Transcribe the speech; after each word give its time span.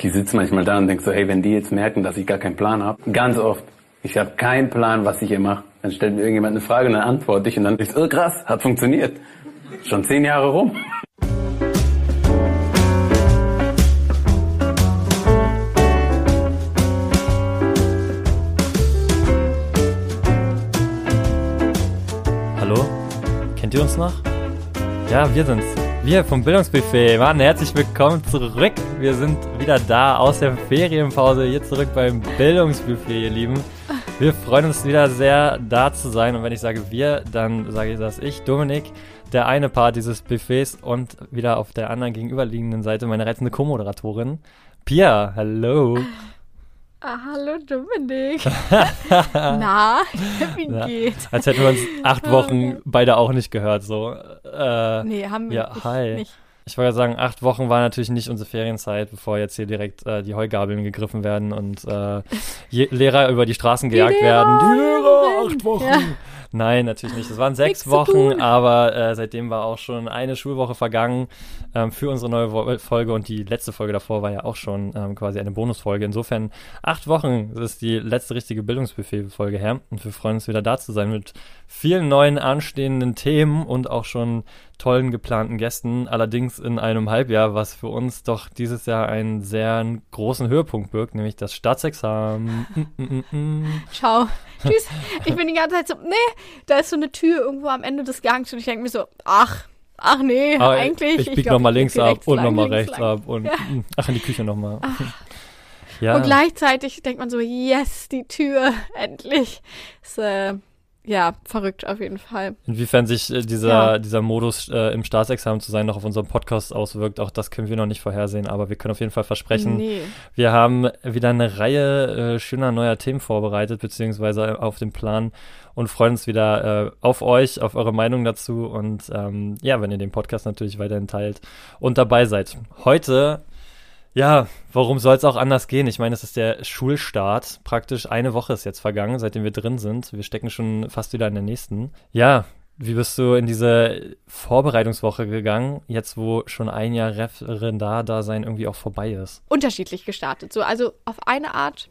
Ich 0.00 0.12
sitze 0.12 0.36
manchmal 0.36 0.64
da 0.64 0.78
und 0.78 0.86
denke 0.86 1.02
so, 1.02 1.10
hey, 1.10 1.26
wenn 1.26 1.42
die 1.42 1.50
jetzt 1.50 1.72
merken, 1.72 2.04
dass 2.04 2.16
ich 2.16 2.24
gar 2.24 2.38
keinen 2.38 2.54
Plan 2.54 2.84
habe, 2.84 3.10
ganz 3.10 3.36
oft, 3.36 3.64
ich 4.04 4.16
habe 4.16 4.30
keinen 4.36 4.70
Plan, 4.70 5.04
was 5.04 5.20
ich 5.22 5.28
hier 5.28 5.40
mache. 5.40 5.64
Dann 5.82 5.90
stellt 5.90 6.14
mir 6.14 6.20
irgendjemand 6.20 6.52
eine 6.52 6.60
Frage 6.60 6.86
und 6.86 6.92
dann 6.92 7.02
antworte 7.02 7.48
ich 7.48 7.58
und 7.58 7.64
dann 7.64 7.76
ist 7.78 7.96
oh 7.96 8.06
krass, 8.08 8.44
hat 8.46 8.62
funktioniert. 8.62 9.16
Schon 9.82 10.04
zehn 10.04 10.24
Jahre 10.24 10.50
rum. 10.50 10.76
Hallo? 22.60 22.86
Kennt 23.56 23.74
ihr 23.74 23.82
uns 23.82 23.96
noch? 23.96 24.12
Ja, 25.10 25.34
wir 25.34 25.44
sind's. 25.44 25.87
Wir 26.08 26.24
vom 26.24 26.42
Bildungsbuffet. 26.42 27.18
Mann, 27.18 27.38
herzlich 27.38 27.76
willkommen 27.76 28.24
zurück. 28.24 28.72
Wir 28.98 29.12
sind 29.12 29.36
wieder 29.60 29.78
da 29.78 30.16
aus 30.16 30.40
der 30.40 30.56
Ferienpause, 30.56 31.44
hier 31.44 31.62
zurück 31.62 31.90
beim 31.94 32.22
Bildungsbuffet, 32.38 33.24
ihr 33.24 33.28
Lieben. 33.28 33.62
Wir 34.18 34.32
freuen 34.32 34.64
uns 34.64 34.86
wieder 34.86 35.10
sehr, 35.10 35.58
da 35.58 35.92
zu 35.92 36.08
sein. 36.08 36.34
Und 36.34 36.42
wenn 36.42 36.52
ich 36.54 36.60
sage 36.60 36.90
wir, 36.90 37.22
dann 37.30 37.70
sage 37.70 37.92
ich 37.92 37.98
das 37.98 38.18
ich, 38.20 38.40
Dominik, 38.40 38.84
der 39.34 39.48
eine 39.48 39.68
Part 39.68 39.96
dieses 39.96 40.22
Buffets 40.22 40.78
und 40.80 41.18
wieder 41.30 41.58
auf 41.58 41.74
der 41.74 41.90
anderen 41.90 42.14
gegenüberliegenden 42.14 42.82
Seite 42.82 43.06
meine 43.06 43.26
reizende 43.26 43.50
Co-Moderatorin, 43.50 44.38
Pia. 44.86 45.34
Hallo. 45.36 45.98
Ah, 47.00 47.16
hallo 47.26 47.58
Dominik. 47.64 48.42
Na, 49.34 50.00
wie 50.56 50.68
Ja, 50.68 50.86
geht's? 50.86 51.28
Als 51.30 51.46
hätten 51.46 51.60
wir 51.60 51.68
uns 51.68 51.78
acht 52.02 52.28
Wochen 52.28 52.78
beide 52.84 53.16
auch 53.16 53.30
nicht 53.32 53.52
gehört. 53.52 53.84
So. 53.84 54.12
Äh, 54.12 55.04
Nee, 55.04 55.28
haben 55.28 55.48
wir 55.50 55.56
Ja, 55.56 55.84
hi. 55.84 56.14
nicht. 56.16 56.32
Ich 56.66 56.76
wollte 56.76 56.92
sagen, 56.92 57.14
acht 57.16 57.42
Wochen 57.42 57.68
war 57.70 57.80
natürlich 57.80 58.10
nicht 58.10 58.28
unsere 58.28 58.48
Ferienzeit, 58.50 59.10
bevor 59.12 59.38
jetzt 59.38 59.54
hier 59.56 59.64
direkt 59.66 60.04
äh, 60.06 60.22
die 60.22 60.34
Heugabeln 60.34 60.82
gegriffen 60.82 61.22
werden 61.24 61.52
und 61.52 61.84
äh, 61.84 62.20
Lehrer 62.70 63.28
über 63.30 63.46
die 63.46 63.54
Straßen 63.54 63.88
gejagt 63.90 64.20
Lehrer, 64.20 64.46
werden. 64.46 64.58
Die 64.58 64.78
Lehrer, 64.80 65.46
acht 65.46 65.64
Wochen. 65.64 65.84
Ja. 65.84 65.98
Nein, 66.50 66.86
natürlich 66.86 67.14
nicht. 67.14 67.30
Es 67.30 67.36
waren 67.36 67.54
sechs 67.54 67.88
Wochen, 67.90 68.40
aber 68.40 68.96
äh, 68.96 69.14
seitdem 69.14 69.50
war 69.50 69.64
auch 69.64 69.76
schon 69.76 70.08
eine 70.08 70.34
Schulwoche 70.34 70.74
vergangen 70.74 71.28
ähm, 71.74 71.92
für 71.92 72.08
unsere 72.08 72.30
neue 72.30 72.52
Wo 72.52 72.78
Folge 72.78 73.12
und 73.12 73.28
die 73.28 73.42
letzte 73.42 73.72
Folge 73.72 73.92
davor 73.92 74.22
war 74.22 74.32
ja 74.32 74.44
auch 74.44 74.56
schon 74.56 74.92
ähm, 74.94 75.14
quasi 75.14 75.38
eine 75.38 75.50
Bonusfolge. 75.50 76.06
Insofern 76.06 76.50
acht 76.82 77.06
Wochen 77.06 77.52
ist 77.56 77.82
die 77.82 77.98
letzte 77.98 78.34
richtige 78.34 78.62
Bildungsbuffet-Folge 78.62 79.58
her 79.58 79.80
und 79.90 80.02
wir 80.02 80.12
freuen 80.12 80.36
uns 80.36 80.48
wieder 80.48 80.62
da 80.62 80.78
zu 80.78 80.92
sein 80.92 81.10
mit 81.10 81.34
vielen 81.66 82.08
neuen 82.08 82.38
anstehenden 82.38 83.14
Themen 83.14 83.66
und 83.66 83.90
auch 83.90 84.06
schon 84.06 84.44
tollen 84.78 85.10
geplanten 85.10 85.58
Gästen, 85.58 86.06
allerdings 86.08 86.58
in 86.58 86.78
einem 86.78 87.10
Halbjahr, 87.10 87.52
was 87.54 87.74
für 87.74 87.88
uns 87.88 88.22
doch 88.22 88.48
dieses 88.48 88.86
Jahr 88.86 89.08
einen 89.08 89.42
sehr 89.42 89.84
großen 90.12 90.48
Höhepunkt 90.48 90.92
birgt, 90.92 91.14
nämlich 91.14 91.34
das 91.36 91.52
Staatsexamen. 91.52 92.66
Mm, 92.96 93.02
mm, 93.02 93.24
mm. 93.36 93.82
Ciao. 93.92 94.28
Tschüss. 94.62 94.86
Ich 95.24 95.34
bin 95.34 95.48
die 95.48 95.54
ganze 95.54 95.76
Zeit 95.76 95.88
so, 95.88 95.94
nee, 96.02 96.14
da 96.66 96.78
ist 96.78 96.90
so 96.90 96.96
eine 96.96 97.10
Tür 97.12 97.40
irgendwo 97.42 97.68
am 97.68 97.82
Ende 97.82 98.04
des 98.04 98.22
Gangs 98.22 98.52
und 98.52 98.60
ich 98.60 98.64
denke 98.64 98.82
mir 98.82 98.88
so, 98.88 99.06
ach, 99.24 99.66
ach 99.96 100.22
nee, 100.22 100.56
Aber 100.56 100.70
eigentlich. 100.70 101.18
ich 101.28 101.34
bieg 101.34 101.44
glaub, 101.44 101.54
nochmal 101.54 101.72
ich 101.72 101.78
links 101.80 101.98
ab 101.98 102.26
und 102.26 102.42
nochmal 102.42 102.68
rechts 102.72 102.98
lang. 102.98 103.18
ab 103.18 103.26
und 103.26 103.44
Ja. 103.46 103.52
ach 103.96 104.08
in 104.08 104.14
die 104.14 104.20
Küche 104.20 104.44
nochmal. 104.44 104.80
Ja, 106.00 106.14
Und 106.16 106.22
gleichzeitig 106.22 107.02
denkt 107.02 107.18
man 107.18 107.30
so, 107.30 107.40
yes, 107.40 108.08
die 108.08 108.24
Tür, 108.28 108.72
endlich. 108.94 109.60
Ist, 110.02 110.18
äh, 110.18 110.54
ja, 111.08 111.32
verrückt 111.44 111.86
auf 111.86 112.00
jeden 112.00 112.18
Fall. 112.18 112.54
inwiefern 112.66 113.06
sich 113.06 113.32
äh, 113.32 113.40
dieser, 113.40 113.68
Ja. 113.68 113.98
dieser 113.98 114.20
Modus 114.22 114.68
äh, 114.68 114.92
im 114.92 115.02
Staatsexamen 115.04 115.60
zu 115.60 115.72
sein 115.72 115.86
noch 115.86 115.96
auf 115.96 116.04
unserem 116.04 116.26
Podcast 116.26 116.74
auswirkt, 116.74 117.18
auch 117.18 117.30
das 117.30 117.50
können 117.50 117.68
wir 117.68 117.76
noch 117.76 117.86
nicht 117.86 118.00
vorhersehen, 118.02 118.46
aber 118.46 118.68
wir 118.68 118.76
können 118.76 118.92
auf 118.92 119.00
jeden 119.00 119.10
Fall 119.12 119.24
versprechen, 119.24 119.76
Nee. 119.78 120.02
Wir 120.34 120.52
haben 120.52 120.88
wieder 121.02 121.30
eine 121.30 121.58
Reihe 121.58 122.34
äh, 122.34 122.38
schöner 122.38 122.70
neuer 122.72 122.98
Themen 122.98 123.20
vorbereitet, 123.20 123.80
beziehungsweise 123.80 124.60
auf 124.62 124.78
dem 124.78 124.92
Plan 124.92 125.32
und 125.74 125.88
freuen 125.88 126.12
uns 126.12 126.26
wieder 126.26 126.86
äh, 126.86 126.90
auf 127.00 127.22
euch, 127.22 127.62
auf 127.62 127.74
eure 127.74 127.92
Meinung 127.94 128.24
dazu 128.24 128.66
und 128.66 129.10
ähm, 129.14 129.56
ja, 129.62 129.80
wenn 129.80 129.90
ihr 129.90 129.98
den 129.98 130.10
Podcast 130.10 130.44
natürlich 130.44 130.78
weiterhin 130.78 131.06
teilt 131.06 131.40
und 131.80 131.96
dabei 131.98 132.26
seid. 132.26 132.56
Heute, 132.84 133.40
ja, 134.14 134.48
warum 134.72 134.98
soll 134.98 135.16
es 135.16 135.24
auch 135.24 135.36
anders 135.36 135.68
gehen? 135.68 135.86
Ich 135.86 135.98
meine, 135.98 136.14
es 136.14 136.24
ist 136.24 136.36
der 136.36 136.64
Schulstart. 136.64 137.60
Praktisch 137.64 138.10
eine 138.10 138.34
Woche 138.34 138.52
ist 138.52 138.64
jetzt 138.64 138.80
vergangen, 138.80 139.18
seitdem 139.18 139.44
wir 139.44 139.50
drin 139.50 139.78
sind. 139.78 140.12
Wir 140.12 140.22
stecken 140.22 140.50
schon 140.50 140.90
fast 140.90 141.12
wieder 141.12 141.28
in 141.28 141.34
der 141.34 141.42
nächsten. 141.42 141.92
Ja, 142.12 142.44
wie 142.80 142.94
bist 142.94 143.18
du 143.18 143.34
in 143.34 143.46
diese 143.46 144.16
Vorbereitungswoche 144.28 145.26
gegangen, 145.26 145.82
jetzt 145.88 146.16
wo 146.16 146.44
schon 146.46 146.68
ein 146.68 146.94
Jahr 146.94 147.16
Referendar-Dasein 147.16 148.44
irgendwie 148.44 148.68
auch 148.68 148.76
vorbei 148.76 149.12
ist? 149.12 149.42
unterschiedlich 149.48 150.04
gestartet. 150.04 150.52
So, 150.52 150.62
also 150.62 150.92
auf 151.04 151.16
eine 151.26 151.54
Art 151.54 151.88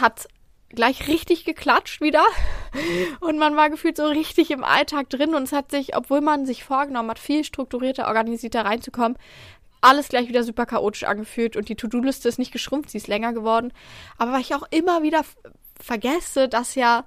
hat 0.00 0.26
gleich 0.70 1.08
richtig 1.08 1.44
geklatscht 1.44 2.00
wieder 2.00 2.24
und 3.20 3.38
man 3.38 3.56
war 3.56 3.68
gefühlt 3.70 3.96
so 3.96 4.06
richtig 4.06 4.50
im 4.50 4.64
Alltag 4.64 5.10
drin 5.10 5.34
und 5.34 5.42
es 5.42 5.52
hat 5.52 5.70
sich, 5.70 5.96
obwohl 5.96 6.20
man 6.20 6.46
sich 6.46 6.64
vorgenommen 6.64 7.10
hat, 7.10 7.18
viel 7.18 7.44
strukturierter, 7.44 8.06
organisierter 8.06 8.64
reinzukommen, 8.64 9.18
alles 9.80 10.08
gleich 10.08 10.28
wieder 10.28 10.44
super 10.44 10.66
chaotisch 10.66 11.04
angefühlt 11.04 11.56
und 11.56 11.68
die 11.68 11.76
To-Do-Liste 11.76 12.28
ist 12.28 12.38
nicht 12.38 12.52
geschrumpft, 12.52 12.90
sie 12.90 12.98
ist 12.98 13.08
länger 13.08 13.32
geworden. 13.32 13.72
Aber 14.18 14.32
weil 14.32 14.40
ich 14.40 14.54
auch 14.54 14.64
immer 14.70 15.02
wieder 15.02 15.22
vergesse, 15.80 16.48
dass 16.48 16.74
ja 16.74 17.04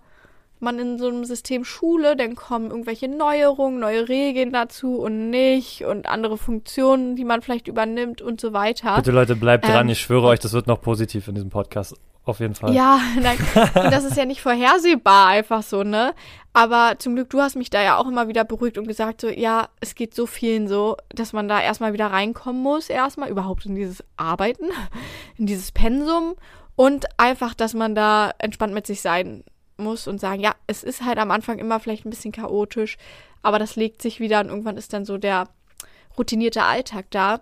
man 0.64 0.80
in 0.80 0.98
so 0.98 1.08
einem 1.08 1.26
System 1.26 1.66
Schule, 1.66 2.16
dann 2.16 2.36
kommen 2.36 2.72
irgendwelche 2.72 3.08
Neuerungen, 3.08 3.80
neue 3.80 4.08
Regeln 4.10 4.52
dazu 4.52 4.96
und 4.96 5.30
nicht 5.30 5.84
und 5.84 6.08
andere 6.08 6.38
Funktionen, 6.38 7.16
die 7.16 7.26
man 7.26 7.42
vielleicht 7.42 7.68
übernimmt 7.68 8.22
und 8.22 8.42
so 8.42 8.54
weiter. 8.54 8.96
Bitte 8.96 9.12
Leute, 9.12 9.36
bleibt 9.36 9.68
dran. 9.68 9.88
Ähm, 9.88 9.92
ich 9.92 10.00
schwöre 10.00 10.28
euch, 10.28 10.40
das 10.40 10.54
wird 10.54 10.68
noch 10.68 10.82
positiv 10.82 11.28
in 11.28 11.36
diesem 11.36 11.50
Podcast. 11.50 11.96
Auf 12.26 12.40
jeden 12.40 12.56
Fall. 12.56 12.74
Ja, 12.74 13.02
nein, 13.22 13.38
und 13.76 13.92
das 13.92 14.06
ist 14.06 14.16
ja 14.16 14.26
nicht 14.26 14.42
vorhersehbar 14.42 15.28
einfach 15.28 15.62
so, 15.62 15.84
ne? 15.84 16.14
Aber 16.54 16.96
zum 17.00 17.16
Glück, 17.16 17.30
du 17.32 17.42
hast 17.42 17.56
mich 17.56 17.70
da 17.70 17.82
ja 17.82 17.98
auch 17.98 18.08
immer 18.08 18.28
wieder 18.28 18.46
beruhigt 18.46 18.78
und 18.78 18.88
gesagt, 18.88 19.22
so, 19.22 19.28
ja, 19.28 19.70
es 19.82 19.96
geht 19.96 20.14
so 20.14 20.26
vielen 20.26 20.68
so, 20.68 20.98
dass 21.10 21.34
man 21.34 21.48
da 21.48 21.60
erstmal 21.60 21.94
wieder 21.94 22.08
reinkommen 22.08 22.62
muss, 22.62 22.90
erstmal 22.90 23.30
überhaupt 23.30 23.66
in 23.66 23.76
dieses 23.76 24.04
Arbeiten, 24.16 24.66
in 25.38 25.48
dieses 25.48 25.72
Pensum 25.72 26.36
und 26.76 27.08
einfach, 27.18 27.54
dass 27.54 27.74
man 27.74 27.96
da 27.96 28.32
entspannt 28.38 28.74
mit 28.74 28.88
sich 28.88 29.02
sein 29.02 29.44
muss 29.78 30.08
und 30.08 30.20
sagen, 30.20 30.42
ja, 30.42 30.54
es 30.68 30.84
ist 30.84 31.04
halt 31.04 31.18
am 31.18 31.32
Anfang 31.32 31.58
immer 31.58 31.80
vielleicht 31.80 32.06
ein 32.06 32.12
bisschen 32.12 32.32
chaotisch, 32.32 32.98
aber 33.42 33.60
das 33.60 33.76
legt 33.76 34.02
sich 34.02 34.20
wieder 34.20 34.40
und 34.40 34.48
irgendwann 34.48 34.78
ist 34.78 34.94
dann 34.94 35.06
so 35.06 35.18
der 35.18 35.50
routinierte 36.18 36.64
Alltag 36.64 37.08
da. 37.10 37.42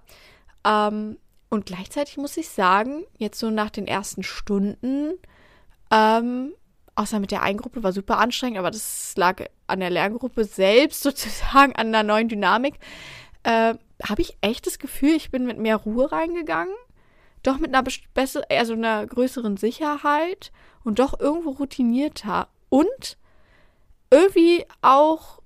Ähm, 0.65 1.17
und 1.51 1.65
gleichzeitig 1.65 2.17
muss 2.17 2.37
ich 2.37 2.49
sagen, 2.49 3.03
jetzt 3.17 3.37
so 3.37 3.49
nach 3.49 3.69
den 3.69 3.85
ersten 3.85 4.23
Stunden, 4.23 5.11
ähm, 5.91 6.53
außer 6.95 7.19
mit 7.19 7.31
der 7.31 7.43
einen 7.43 7.59
Gruppe 7.59 7.83
war 7.83 7.91
super 7.91 8.19
anstrengend, 8.19 8.57
aber 8.57 8.71
das 8.71 9.13
lag 9.17 9.43
an 9.67 9.81
der 9.81 9.89
Lerngruppe 9.89 10.45
selbst 10.45 11.03
sozusagen, 11.03 11.75
an 11.75 11.91
der 11.91 12.03
neuen 12.03 12.29
Dynamik, 12.29 12.75
äh, 13.43 13.75
habe 14.01 14.21
ich 14.21 14.37
echt 14.39 14.65
das 14.65 14.79
Gefühl, 14.79 15.11
ich 15.11 15.29
bin 15.29 15.45
mit 15.45 15.57
mehr 15.57 15.75
Ruhe 15.75 16.09
reingegangen, 16.09 16.73
doch 17.43 17.57
mit 17.59 17.75
einer 17.75 17.83
besser, 18.13 18.43
also 18.49 18.73
einer 18.73 19.05
größeren 19.05 19.57
Sicherheit 19.57 20.53
und 20.85 20.99
doch 20.99 21.19
irgendwo 21.19 21.51
routinierter. 21.51 22.47
Und 22.69 23.17
irgendwie 24.09 24.65
auch 24.81 25.40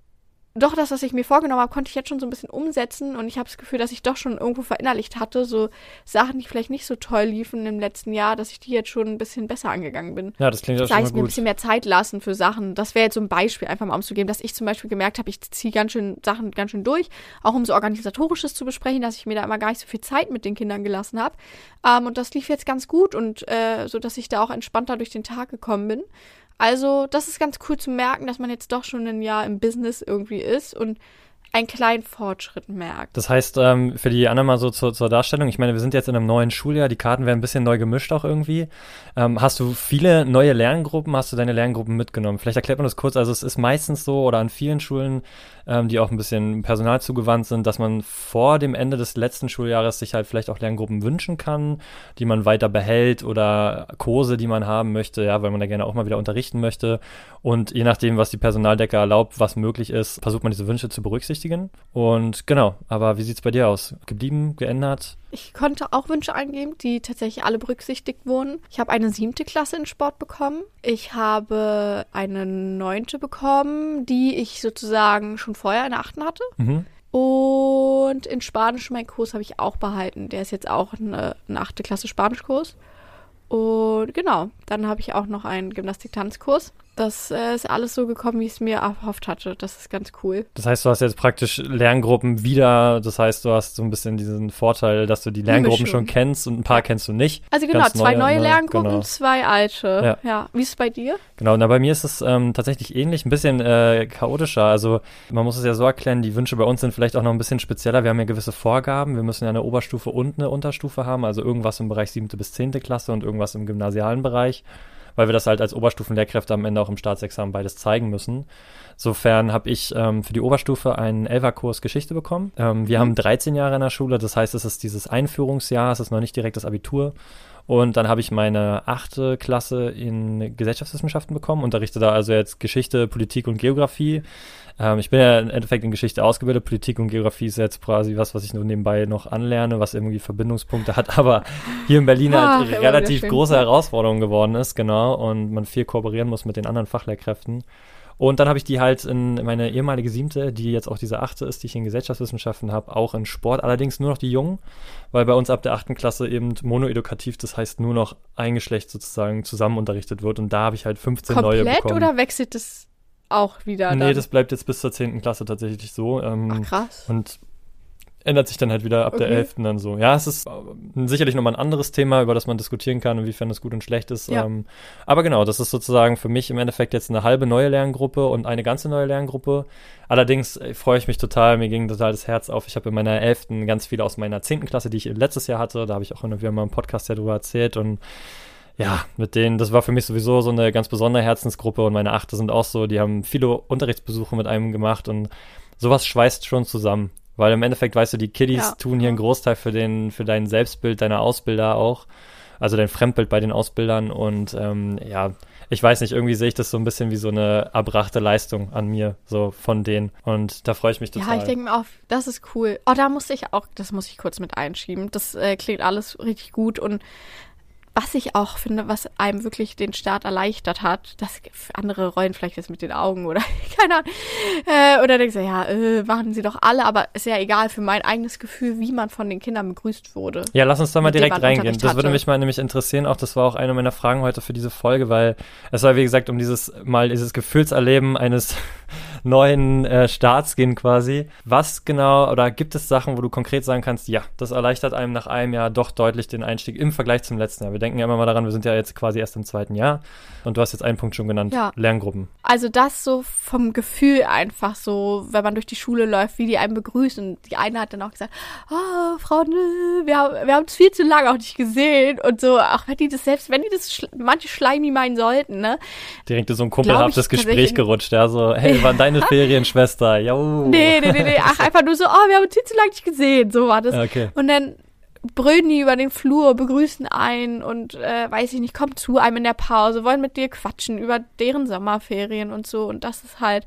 doch 0.55 0.73
das, 0.73 0.89
was 0.89 1.03
ich 1.03 1.11
mir 1.11 1.25
vorgenommen 1.25 1.59
habe, 1.59 1.71
konnte 1.71 1.89
ich 1.89 1.95
jetzt 1.95 2.07
schon 2.07 2.19
so 2.19 2.25
ein 2.25 2.29
bisschen 2.29 2.49
umsetzen 2.49 3.17
und 3.17 3.27
ich 3.27 3.37
habe 3.37 3.49
das 3.49 3.57
Gefühl, 3.57 3.77
dass 3.77 3.91
ich 3.91 4.01
doch 4.01 4.15
schon 4.15 4.37
irgendwo 4.37 4.61
verinnerlicht 4.61 5.19
hatte, 5.19 5.43
so 5.43 5.69
Sachen, 6.05 6.39
die 6.39 6.47
vielleicht 6.47 6.69
nicht 6.69 6.85
so 6.85 6.95
toll 6.95 7.23
liefen 7.23 7.65
im 7.65 7.77
letzten 7.79 8.13
Jahr, 8.13 8.37
dass 8.37 8.51
ich 8.51 8.61
die 8.61 8.71
jetzt 8.71 8.89
schon 8.89 9.07
ein 9.07 9.17
bisschen 9.17 9.47
besser 9.47 9.69
angegangen 9.69 10.15
bin. 10.15 10.33
Ja, 10.39 10.49
das 10.49 10.61
klingt 10.61 10.79
ja 10.79 10.87
Sei 10.87 10.95
schon 10.95 11.03
es 11.03 11.11
mal 11.11 11.15
mir 11.15 11.19
ein 11.19 11.21
gut. 11.23 11.29
bisschen 11.29 11.43
mehr 11.43 11.57
Zeit 11.57 11.83
lassen 11.83 12.21
für 12.21 12.35
Sachen. 12.35 12.73
Das 12.73 12.95
wäre 12.95 13.03
jetzt 13.05 13.15
so 13.15 13.19
ein 13.19 13.27
Beispiel, 13.27 13.67
einfach 13.67 13.85
mal 13.85 13.95
umzugeben, 13.95 14.27
dass 14.27 14.39
ich 14.39 14.55
zum 14.55 14.65
Beispiel 14.65 14.89
gemerkt 14.89 15.19
habe, 15.19 15.29
ich 15.29 15.41
ziehe 15.41 15.73
ganz 15.73 15.91
schön 15.91 16.17
Sachen 16.23 16.51
ganz 16.51 16.71
schön 16.71 16.85
durch, 16.85 17.09
auch 17.43 17.53
um 17.53 17.65
so 17.65 17.73
Organisatorisches 17.73 18.53
zu 18.53 18.63
besprechen, 18.63 19.01
dass 19.01 19.17
ich 19.17 19.25
mir 19.25 19.35
da 19.35 19.43
immer 19.43 19.57
gar 19.57 19.69
nicht 19.69 19.81
so 19.81 19.87
viel 19.87 20.01
Zeit 20.01 20.31
mit 20.31 20.45
den 20.45 20.55
Kindern 20.55 20.85
gelassen 20.85 21.19
habe. 21.19 21.35
Ähm, 21.85 22.05
und 22.05 22.17
das 22.17 22.33
lief 22.33 22.47
jetzt 22.47 22.65
ganz 22.65 22.87
gut 22.87 23.13
und 23.13 23.45
äh, 23.49 23.87
so, 23.87 23.99
dass 23.99 24.17
ich 24.17 24.29
da 24.29 24.41
auch 24.41 24.51
entspannter 24.51 24.95
durch 24.95 25.09
den 25.09 25.23
Tag 25.23 25.49
gekommen 25.49 25.87
bin. 25.89 26.03
Also, 26.57 27.07
das 27.07 27.27
ist 27.27 27.39
ganz 27.39 27.57
cool 27.67 27.77
zu 27.77 27.89
merken, 27.89 28.27
dass 28.27 28.39
man 28.39 28.49
jetzt 28.49 28.71
doch 28.71 28.83
schon 28.83 29.07
ein 29.07 29.21
Jahr 29.21 29.45
im 29.45 29.59
Business 29.59 30.01
irgendwie 30.01 30.41
ist 30.41 30.73
und 30.73 30.99
einen 31.55 31.67
kleinen 31.67 32.03
Fortschritt 32.03 32.67
merkt. 32.67 33.15
Das 33.15 33.29
heißt, 33.29 33.57
ähm, 33.59 33.97
für 33.97 34.09
die 34.09 34.27
anderen 34.27 34.45
mal 34.45 34.57
so 34.57 34.71
zur, 34.71 34.93
zur 34.93 35.07
Darstellung, 35.07 35.47
ich 35.47 35.57
meine, 35.57 35.71
wir 35.71 35.79
sind 35.79 35.93
jetzt 35.93 36.09
in 36.09 36.15
einem 36.15 36.25
neuen 36.25 36.51
Schuljahr, 36.51 36.89
die 36.89 36.97
Karten 36.97 37.25
werden 37.25 37.37
ein 37.37 37.41
bisschen 37.41 37.63
neu 37.63 37.77
gemischt 37.77 38.11
auch 38.11 38.25
irgendwie. 38.25 38.67
Ähm, 39.15 39.39
hast 39.39 39.61
du 39.61 39.71
viele 39.71 40.25
neue 40.25 40.51
Lerngruppen, 40.51 41.15
hast 41.15 41.31
du 41.31 41.37
deine 41.37 41.53
Lerngruppen 41.53 41.95
mitgenommen? 41.95 42.39
Vielleicht 42.39 42.57
erklärt 42.57 42.77
man 42.77 42.83
das 42.83 42.97
kurz, 42.97 43.15
also 43.15 43.31
es 43.31 43.41
ist 43.41 43.57
meistens 43.57 44.03
so 44.03 44.25
oder 44.25 44.39
an 44.39 44.49
vielen 44.49 44.81
Schulen, 44.81 45.21
ähm, 45.65 45.87
die 45.87 45.99
auch 45.99 46.11
ein 46.11 46.17
bisschen 46.17 46.61
Personal 46.61 46.99
zugewandt 46.99 47.45
sind, 47.45 47.65
dass 47.65 47.79
man 47.79 48.01
vor 48.01 48.59
dem 48.59 48.75
Ende 48.75 48.97
des 48.97 49.15
letzten 49.15 49.47
Schuljahres 49.47 49.97
sich 49.99 50.13
halt 50.13 50.27
vielleicht 50.27 50.49
auch 50.49 50.59
Lerngruppen 50.59 51.03
wünschen 51.03 51.37
kann, 51.37 51.81
die 52.19 52.25
man 52.25 52.43
weiter 52.43 52.67
behält 52.67 53.23
oder 53.23 53.87
Kurse, 53.97 54.35
die 54.35 54.47
man 54.47 54.67
haben 54.67 54.91
möchte, 54.91 55.23
ja, 55.23 55.41
weil 55.41 55.51
man 55.51 55.61
da 55.61 55.67
gerne 55.67 55.85
auch 55.85 55.93
mal 55.93 56.05
wieder 56.05 56.17
unterrichten 56.17 56.59
möchte. 56.59 56.99
Und 57.41 57.71
je 57.71 57.83
nachdem, 57.83 58.17
was 58.17 58.29
die 58.29 58.37
Personaldecke 58.37 58.97
erlaubt, 58.97 59.39
was 59.39 59.55
möglich 59.55 59.89
ist, 59.89 60.21
versucht 60.21 60.43
man 60.43 60.51
diese 60.51 60.67
Wünsche 60.67 60.89
zu 60.89 61.01
berücksichtigen. 61.01 61.44
Berücksichtigen. 61.45 61.69
Und 61.93 62.47
genau, 62.47 62.75
aber 62.87 63.17
wie 63.17 63.23
sieht's 63.23 63.41
bei 63.41 63.51
dir 63.51 63.67
aus? 63.67 63.95
Geblieben, 64.05 64.55
geändert? 64.55 65.17
Ich 65.31 65.53
konnte 65.53 65.93
auch 65.93 66.09
Wünsche 66.09 66.35
eingeben, 66.35 66.77
die 66.81 66.99
tatsächlich 66.99 67.45
alle 67.45 67.57
berücksichtigt 67.57 68.25
wurden. 68.25 68.59
Ich 68.69 68.79
habe 68.79 68.91
eine 68.91 69.11
siebte 69.11 69.45
Klasse 69.45 69.77
in 69.77 69.85
Sport 69.85 70.19
bekommen. 70.19 70.63
Ich 70.81 71.13
habe 71.13 72.05
eine 72.11 72.45
neunte 72.45 73.19
bekommen, 73.19 74.05
die 74.05 74.35
ich 74.35 74.61
sozusagen 74.61 75.37
schon 75.37 75.55
vorher 75.55 75.85
in 75.85 75.91
der 75.91 75.99
achten 75.99 76.23
hatte. 76.23 76.43
Mhm. 76.57 76.85
Und 77.11 78.25
in 78.25 78.41
Spanisch 78.41 78.91
meinen 78.91 79.07
Kurs 79.07 79.33
habe 79.33 79.41
ich 79.41 79.57
auch 79.59 79.77
behalten. 79.77 80.27
Der 80.27 80.41
ist 80.41 80.51
jetzt 80.51 80.69
auch 80.69 80.93
eine, 80.93 81.37
eine 81.47 81.61
achte 81.61 81.81
Klasse 81.81 82.09
Spanischkurs. 82.09 82.75
Und 83.47 84.13
genau, 84.13 84.49
dann 84.65 84.85
habe 84.85 84.99
ich 84.99 85.13
auch 85.13 85.25
noch 85.27 85.45
einen 85.45 85.73
Gymnastik-Tanzkurs. 85.73 86.73
Das 86.95 87.29
äh, 87.31 87.53
ist 87.55 87.69
alles 87.69 87.93
so 87.93 88.07
gekommen, 88.07 88.39
wie 88.39 88.45
ich 88.45 88.53
es 88.53 88.59
mir 88.61 88.77
erhofft 88.77 89.27
hatte. 89.27 89.55
Das 89.57 89.77
ist 89.77 89.89
ganz 89.89 90.11
cool. 90.23 90.45
Das 90.53 90.65
heißt, 90.65 90.85
du 90.85 90.89
hast 90.89 91.01
jetzt 91.01 91.17
praktisch 91.17 91.57
Lerngruppen 91.57 92.43
wieder. 92.43 93.01
Das 93.01 93.19
heißt, 93.19 93.43
du 93.43 93.51
hast 93.51 93.75
so 93.75 93.83
ein 93.83 93.89
bisschen 93.89 94.15
diesen 94.17 94.49
Vorteil, 94.49 95.05
dass 95.05 95.23
du 95.23 95.31
die 95.31 95.41
Lerngruppen 95.41 95.87
schon 95.87 96.05
kennst 96.05 96.47
und 96.47 96.59
ein 96.59 96.63
paar 96.63 96.81
kennst 96.81 97.07
du 97.07 97.13
nicht. 97.13 97.43
Also 97.51 97.67
genau, 97.67 97.79
Ganz 97.79 97.93
zwei 97.93 98.15
neue 98.15 98.37
ne? 98.37 98.43
Lerngruppen, 98.43 98.89
Genau. 98.91 99.01
zwei 99.01 99.45
alte. 99.45 100.17
Ja. 100.23 100.29
Ja. 100.29 100.49
Wie 100.53 100.61
ist 100.61 100.69
es 100.69 100.75
bei 100.75 100.89
dir? 100.89 101.17
Genau, 101.37 101.57
na 101.57 101.67
bei 101.67 101.79
mir 101.79 101.91
ist 101.91 102.03
es 102.05 102.21
ähm, 102.21 102.53
tatsächlich 102.53 102.95
ähnlich, 102.95 103.25
ein 103.25 103.29
bisschen 103.29 103.59
äh, 103.59 104.07
chaotischer. 104.07 104.63
Also 104.63 105.01
man 105.31 105.43
muss 105.43 105.57
es 105.57 105.65
ja 105.65 105.73
so 105.73 105.83
erklären, 105.83 106.21
die 106.21 106.35
Wünsche 106.35 106.55
bei 106.55 106.63
uns 106.63 106.81
sind 106.81 106.93
vielleicht 106.93 107.15
auch 107.17 107.23
noch 107.23 107.31
ein 107.31 107.37
bisschen 107.37 107.59
spezieller. 107.59 108.03
Wir 108.03 108.09
haben 108.11 108.19
ja 108.19 108.25
gewisse 108.25 108.51
Vorgaben. 108.51 109.15
Wir 109.15 109.23
müssen 109.23 109.43
ja 109.43 109.49
eine 109.49 109.63
Oberstufe 109.63 110.09
und 110.11 110.39
eine 110.39 110.49
Unterstufe 110.49 111.05
haben, 111.05 111.25
also 111.25 111.41
irgendwas 111.41 111.79
im 111.79 111.89
Bereich 111.89 112.11
siebte 112.11 112.37
bis 112.37 112.53
zehnte 112.53 112.79
Klasse 112.79 113.11
und 113.11 113.23
irgendwas 113.23 113.55
im 113.55 113.65
gymnasialen 113.65 114.21
Bereich, 114.23 114.63
weil 115.15 115.27
wir 115.27 115.33
das 115.33 115.47
halt 115.47 115.61
als 115.61 115.73
Oberstufenlehrkräfte 115.73 116.53
am 116.53 116.65
Ende 116.65 116.81
auch 116.81 116.89
im 116.89 116.97
Staatsexamen 116.97 117.51
beides 117.51 117.75
zeigen 117.75 118.09
müssen. 118.09 118.45
Insofern 118.93 119.51
habe 119.51 119.69
ich 119.69 119.93
ähm, 119.95 120.23
für 120.23 120.33
die 120.33 120.41
Oberstufe 120.41 120.97
einen 120.97 121.25
Elferkurs 121.25 121.81
Geschichte 121.81 122.13
bekommen. 122.13 122.51
Ähm, 122.57 122.87
wir 122.87 122.99
haben 122.99 123.15
13 123.15 123.55
Jahre 123.55 123.75
in 123.75 123.81
der 123.81 123.89
Schule, 123.89 124.17
das 124.17 124.35
heißt, 124.35 124.55
es 124.55 124.65
ist 124.65 124.83
dieses 124.83 125.07
Einführungsjahr, 125.07 125.91
es 125.91 125.99
ist 125.99 126.11
noch 126.11 126.21
nicht 126.21 126.35
direkt 126.35 126.55
das 126.55 126.65
Abitur. 126.65 127.13
Und 127.67 127.97
dann 127.97 128.07
habe 128.07 128.21
ich 128.21 128.31
meine 128.31 128.87
achte 128.87 129.37
Klasse 129.37 129.89
in 129.89 130.55
Gesellschaftswissenschaften 130.55 131.33
bekommen, 131.33 131.63
unterrichte 131.63 131.99
da 131.99 132.11
also 132.11 132.31
jetzt 132.33 132.59
Geschichte, 132.59 133.07
Politik 133.07 133.47
und 133.47 133.57
Geografie. 133.57 134.21
Ähm, 134.79 134.99
ich 134.99 135.09
bin 135.09 135.19
ja 135.19 135.39
im 135.39 135.49
Endeffekt 135.49 135.83
in 135.83 135.91
Geschichte 135.91 136.23
ausgebildet. 136.23 136.65
Politik 136.65 136.99
und 136.99 137.07
Geografie 137.07 137.47
ist 137.47 137.57
jetzt 137.57 137.81
quasi 137.81 138.17
was, 138.17 138.35
was 138.35 138.43
ich 138.43 138.53
nur 138.53 138.63
nebenbei 138.63 139.05
noch 139.05 139.25
anlerne, 139.25 139.79
was 139.79 139.93
irgendwie 139.93 140.19
Verbindungspunkte 140.19 140.95
hat, 140.95 141.17
aber 141.17 141.43
hier 141.87 141.99
in 141.99 142.05
Berlin 142.05 142.33
Ach, 142.35 142.59
halt 142.59 142.81
relativ 142.81 143.21
große 143.21 143.55
Herausforderung 143.55 144.19
geworden 144.19 144.55
ist, 144.55 144.75
genau, 144.75 145.15
und 145.15 145.51
man 145.51 145.65
viel 145.65 145.85
kooperieren 145.85 146.27
muss 146.27 146.45
mit 146.45 146.57
den 146.57 146.67
anderen 146.67 146.85
Fachlehrkräften. 146.85 147.63
Und 148.17 148.39
dann 148.39 148.47
habe 148.47 148.57
ich 148.57 148.63
die 148.63 148.79
halt 148.79 149.03
in 149.03 149.35
meine 149.43 149.71
ehemalige 149.71 150.09
siebte, 150.09 150.53
die 150.53 150.71
jetzt 150.71 150.87
auch 150.87 150.97
diese 150.97 151.21
achte 151.21 151.45
ist, 151.45 151.63
die 151.63 151.67
ich 151.67 151.75
in 151.75 151.83
Gesellschaftswissenschaften 151.83 152.71
habe, 152.71 152.95
auch 152.95 153.13
in 153.13 153.25
Sport, 153.25 153.63
allerdings 153.63 153.99
nur 153.99 154.09
noch 154.09 154.17
die 154.17 154.31
Jungen, 154.31 154.59
weil 155.11 155.25
bei 155.25 155.33
uns 155.33 155.49
ab 155.49 155.61
der 155.63 155.73
achten 155.73 155.95
Klasse 155.95 156.27
eben 156.27 156.53
monoedukativ, 156.63 157.37
das 157.37 157.57
heißt 157.57 157.79
nur 157.79 157.93
noch 157.93 158.15
ein 158.35 158.55
Geschlecht 158.55 158.89
sozusagen 158.89 159.43
zusammen 159.43 159.77
unterrichtet 159.77 160.21
wird 160.21 160.39
und 160.39 160.53
da 160.53 160.59
habe 160.59 160.75
ich 160.75 160.85
halt 160.85 160.97
15 160.97 161.35
neue 161.37 161.63
Komplett 161.65 161.91
oder 161.91 162.15
wechselt 162.15 162.55
es 162.55 162.87
auch 163.27 163.65
wieder? 163.65 163.93
nee, 163.93 163.99
dann? 163.99 164.15
das 164.15 164.27
bleibt 164.27 164.51
jetzt 164.51 164.65
bis 164.65 164.79
zur 164.79 164.91
10. 164.91 165.21
Klasse 165.21 165.45
tatsächlich 165.45 165.91
so. 165.91 166.21
Ähm, 166.21 166.51
Ach, 166.51 166.69
krass. 166.69 167.05
und 167.07 167.39
ändert 168.25 168.47
sich 168.47 168.57
dann 168.57 168.71
halt 168.71 168.83
wieder 168.83 169.05
ab 169.05 169.17
der 169.17 169.27
Okay. 169.27 169.35
11. 169.35 169.55
dann 169.59 169.79
so. 169.79 169.97
Ja, 169.97 170.15
es 170.15 170.27
ist 170.27 170.47
äh, 170.47 170.51
sicherlich 171.05 171.35
nochmal 171.35 171.53
ein 171.53 171.59
anderes 171.59 171.91
Thema, 171.91 172.21
über 172.21 172.33
das 172.33 172.47
man 172.47 172.57
diskutieren 172.57 172.99
kann, 172.99 173.19
inwiefern 173.19 173.49
das 173.49 173.61
gut 173.61 173.73
und 173.73 173.83
schlecht 173.83 174.11
ist. 174.11 174.29
Ja. 174.29 174.45
Ähm, 174.45 174.65
aber 175.05 175.23
genau, 175.23 175.45
das 175.45 175.59
ist 175.59 175.69
sozusagen 175.69 176.17
für 176.17 176.27
mich 176.27 176.49
im 176.49 176.57
Endeffekt 176.57 176.93
jetzt 176.93 177.09
eine 177.09 177.23
halbe 177.23 177.45
neue 177.45 177.69
Lerngruppe 177.69 178.25
und 178.27 178.45
eine 178.47 178.63
ganze 178.63 178.89
neue 178.89 179.05
Lerngruppe. 179.05 179.65
Allerdings 180.07 180.57
äh, 180.57 180.73
freue 180.73 180.97
ich 180.97 181.07
mich 181.07 181.17
total, 181.17 181.57
mir 181.57 181.69
ging 181.69 181.87
total 181.87 182.11
das 182.11 182.27
Herz 182.27 182.49
auf. 182.49 182.67
Ich 182.67 182.75
habe 182.75 182.89
in 182.89 182.95
meiner 182.95 183.21
11. 183.21 183.47
ganz 183.67 183.85
viele 183.85 184.03
aus 184.03 184.17
meiner 184.17 184.41
10. 184.41 184.65
Klasse, 184.65 184.89
die 184.89 184.97
ich 184.97 185.05
letztes 185.05 185.47
Jahr 185.47 185.59
hatte, 185.59 185.85
da 185.85 185.93
habe 185.93 186.03
ich 186.03 186.15
auch 186.15 186.23
immer 186.23 186.41
wieder 186.41 186.51
mal 186.51 186.63
im 186.63 186.69
Podcast 186.69 187.07
ja 187.09 187.15
drüber 187.15 187.33
erzählt 187.33 187.77
und 187.77 187.99
ja, 188.77 189.05
mit 189.15 189.35
denen, 189.35 189.57
das 189.57 189.71
war 189.71 189.81
für 189.81 189.93
mich 189.93 190.05
sowieso 190.05 190.41
so 190.41 190.49
eine 190.49 190.71
ganz 190.71 190.89
besondere 190.89 191.23
Herzensgruppe 191.23 191.85
und 191.85 191.93
meine 191.93 192.11
Achte 192.11 192.35
sind 192.35 192.51
auch 192.51 192.65
so, 192.65 192.87
die 192.87 192.99
haben 192.99 193.23
viele 193.23 193.47
Unterrichtsbesuche 193.49 194.35
mit 194.35 194.47
einem 194.47 194.71
gemacht 194.73 195.07
und 195.07 195.29
sowas 195.77 196.05
schweißt 196.05 196.45
schon 196.45 196.65
zusammen. 196.65 197.11
Weil 197.37 197.53
im 197.53 197.63
Endeffekt, 197.63 197.95
weißt 197.95 198.13
du, 198.13 198.17
die 198.17 198.29
Kiddies 198.29 198.57
Ja. 198.69 198.75
tun 198.77 198.99
hier 198.99 199.09
einen 199.09 199.17
Großteil 199.17 199.55
für 199.55 199.71
den, 199.71 200.11
für 200.11 200.25
dein 200.25 200.47
Selbstbild 200.47 201.01
deiner 201.01 201.19
Ausbilder 201.19 201.75
auch. 201.75 202.07
Also 202.59 202.77
dein 202.77 202.87
Fremdbild 202.87 203.27
bei 203.27 203.41
den 203.41 203.51
Ausbildern 203.51 204.11
und 204.11 204.53
ähm, 204.53 204.97
ja, 205.05 205.33
ich 205.69 205.83
weiß 205.83 206.01
nicht, 206.01 206.13
irgendwie 206.13 206.35
sehe 206.35 206.47
ich 206.47 206.53
das 206.53 206.71
so 206.71 206.77
ein 206.77 206.83
bisschen 206.85 207.11
wie 207.11 207.17
so 207.17 207.27
eine 207.27 207.71
erbrachte 207.73 208.19
Leistung 208.19 208.71
an 208.71 208.87
mir, 208.87 209.15
so 209.25 209.51
von 209.51 209.83
denen. 209.83 210.11
Und 210.23 210.67
da 210.67 210.73
freue 210.73 210.91
ich 210.91 211.01
mich 211.01 211.11
total. 211.11 211.35
Ja, 211.35 211.41
ich 211.41 211.43
denke 211.43 211.65
mir 211.65 211.75
auch, 211.75 211.85
das 212.07 212.27
ist 212.27 212.41
cool. 212.55 212.79
Oh, 212.85 212.93
da 212.95 213.09
musste 213.09 213.33
ich 213.33 213.51
auch, 213.51 213.67
das 213.75 213.91
muss 213.91 214.07
ich 214.07 214.17
kurz 214.17 214.39
mit 214.39 214.57
einschieben. 214.57 215.11
Das 215.11 215.35
äh, 215.35 215.57
klingt 215.57 215.81
alles 215.81 216.17
richtig 216.19 216.53
gut 216.53 216.79
und 216.79 217.01
was 217.95 218.13
ich 218.13 218.35
auch 218.35 218.57
finde, 218.57 218.89
was 218.89 219.09
einem 219.17 219.45
wirklich 219.45 219.77
den 219.77 219.93
Start 219.93 220.25
erleichtert 220.25 220.81
hat, 220.81 221.15
das 221.17 221.41
für 221.53 221.75
andere 221.75 222.09
rollen 222.09 222.33
vielleicht 222.33 222.57
jetzt 222.57 222.69
mit 222.69 222.81
den 222.81 222.91
Augen 222.91 223.25
oder 223.25 223.41
keine 223.79 223.95
Ahnung. 223.95 224.11
Äh, 224.65 225.03
oder 225.03 225.17
denkst 225.17 225.33
du, 225.33 225.41
ja, 225.41 225.63
äh, 225.63 226.03
machen 226.03 226.33
sie 226.33 226.41
doch 226.41 226.57
alle, 226.61 226.85
aber 226.85 227.07
ist 227.13 227.25
ja 227.25 227.37
egal 227.39 227.69
für 227.69 227.79
mein 227.79 228.01
eigenes 228.01 228.37
Gefühl, 228.37 228.79
wie 228.79 228.91
man 228.91 229.09
von 229.09 229.29
den 229.29 229.39
Kindern 229.39 229.69
begrüßt 229.69 230.13
wurde. 230.15 230.43
Ja, 230.51 230.65
lass 230.65 230.81
uns 230.81 230.91
da 230.91 230.99
mal 230.99 231.11
direkt 231.11 231.41
reingehen. 231.41 231.77
Das 231.77 231.95
würde 231.95 232.09
mich 232.09 232.27
mal 232.27 232.37
nämlich 232.37 232.59
interessieren. 232.59 233.05
Auch 233.05 233.15
das 233.15 233.37
war 233.37 233.45
auch 233.45 233.55
eine 233.55 233.73
meiner 233.73 233.93
Fragen 233.93 234.21
heute 234.21 234.41
für 234.41 234.53
diese 234.53 234.69
Folge, 234.69 235.07
weil 235.07 235.37
es 235.71 235.81
soll, 235.81 235.95
wie 235.95 236.03
gesagt, 236.03 236.29
um 236.29 236.37
dieses 236.37 236.73
mal 236.83 237.07
dieses 237.07 237.31
Gefühlserleben 237.31 238.17
eines 238.17 238.55
neuen 239.25 239.85
äh, 239.85 240.07
Starts 240.07 240.55
gehen 240.55 240.75
quasi. 240.75 241.27
Was 241.43 241.85
genau 241.85 242.31
oder 242.31 242.51
gibt 242.51 242.75
es 242.75 242.87
Sachen, 242.87 243.17
wo 243.17 243.21
du 243.21 243.29
konkret 243.29 243.65
sagen 243.65 243.81
kannst, 243.81 244.07
ja, 244.07 244.21
das 244.37 244.51
erleichtert 244.51 244.93
einem 244.93 245.13
nach 245.13 245.27
einem 245.27 245.53
Jahr 245.53 245.69
doch 245.69 245.91
deutlich 245.91 246.27
den 246.27 246.43
Einstieg 246.43 246.77
im 246.77 246.91
Vergleich 246.91 247.23
zum 247.23 247.37
letzten 247.37 247.63
Jahr. 247.63 247.73
Wir 247.73 247.79
denken 247.79 247.99
ja 247.99 248.05
immer 248.05 248.17
mal 248.17 248.25
daran, 248.25 248.45
wir 248.45 248.51
sind 248.51 248.65
ja 248.65 248.73
jetzt 248.73 248.95
quasi 248.95 249.19
erst 249.19 249.35
im 249.35 249.43
zweiten 249.43 249.75
Jahr 249.75 250.01
und 250.43 250.57
du 250.57 250.61
hast 250.61 250.71
jetzt 250.71 250.83
einen 250.83 250.97
Punkt 250.97 251.15
schon 251.15 251.27
genannt, 251.27 251.53
Ja. 251.53 251.71
Lerngruppen. 251.75 252.27
Also 252.43 252.69
das 252.69 253.03
so 253.03 253.23
vom 253.23 253.73
Gefühl 253.73 254.23
einfach 254.23 254.75
so, 254.75 255.25
wenn 255.29 255.43
man 255.43 255.55
durch 255.55 255.65
die 255.65 255.75
Schule 255.75 256.05
läuft, 256.05 256.37
wie 256.37 256.45
die 256.45 256.57
einen 256.57 256.73
begrüßen. 256.73 257.37
Die 257.49 257.57
eine 257.57 257.79
hat 257.81 257.93
dann 257.93 258.01
auch 258.01 258.11
gesagt, 258.11 258.33
oh, 258.71 259.17
Frau, 259.19 259.43
Nö, 259.43 260.05
wir 260.05 260.17
haben 260.17 260.47
wir 260.47 260.55
haben 260.55 260.65
es 260.67 260.75
viel 260.75 260.91
zu 260.91 261.03
lange 261.03 261.29
auch 261.29 261.37
nicht 261.37 261.55
gesehen 261.55 262.19
und 262.19 262.41
so. 262.41 262.59
Auch 262.59 262.87
wenn 262.87 262.97
die 262.97 263.07
das 263.07 263.23
selbst, 263.23 263.49
wenn 263.49 263.61
die 263.61 263.69
das 263.71 263.93
schl 263.93 264.07
manche 264.17 264.47
schleimig 264.47 264.91
meinen 264.91 265.15
sollten, 265.15 265.61
ne? 265.61 265.79
Direkt 266.29 266.49
so 266.49 266.63
ein 266.63 266.69
kumpelhaftes 266.69 267.29
Glaub 267.29 267.39
ich 267.39 267.45
Gespräch 267.45 267.75
gerutscht, 267.75 268.11
ja, 268.11 268.27
so, 268.27 268.53
hey, 268.53 268.79
wann 268.81 268.97
deine 268.97 269.14
Ferien, 269.21 269.65
Schwester? 269.65 270.19
Jo. 270.19 270.67
Nee, 270.67 270.99
nee, 271.01 271.11
nee, 271.11 271.23
nee. 271.23 271.39
Ach, 271.41 271.59
einfach 271.59 271.83
nur 271.83 271.95
so, 271.95 272.05
oh, 272.05 272.27
wir 272.27 272.35
haben 272.35 272.45
uns 272.45 272.53
viel 272.53 272.63
zu 272.63 272.75
lange 272.75 272.89
nicht 272.89 273.05
gesehen. 273.05 273.51
So 273.51 273.67
war 273.67 273.81
das. 273.81 273.95
Okay. 273.95 274.29
Und 274.35 274.47
dann 274.47 274.75
brüllen 275.33 275.69
die 275.69 275.79
über 275.79 275.95
den 275.95 276.11
Flur, 276.11 276.53
begrüßen 276.55 277.07
einen 277.07 277.63
und 277.63 277.95
äh, 277.95 278.29
weiß 278.29 278.53
ich 278.53 278.59
nicht, 278.59 278.73
kommen 278.73 278.95
zu 278.95 279.17
einem 279.17 279.37
in 279.37 279.43
der 279.43 279.53
Pause, 279.53 280.03
wollen 280.03 280.21
mit 280.21 280.37
dir 280.37 280.49
quatschen 280.49 280.97
über 280.97 281.19
deren 281.39 281.67
Sommerferien 281.67 282.51
und 282.51 282.67
so. 282.67 282.85
Und 282.85 283.03
das 283.03 283.23
ist 283.23 283.39
halt. 283.39 283.65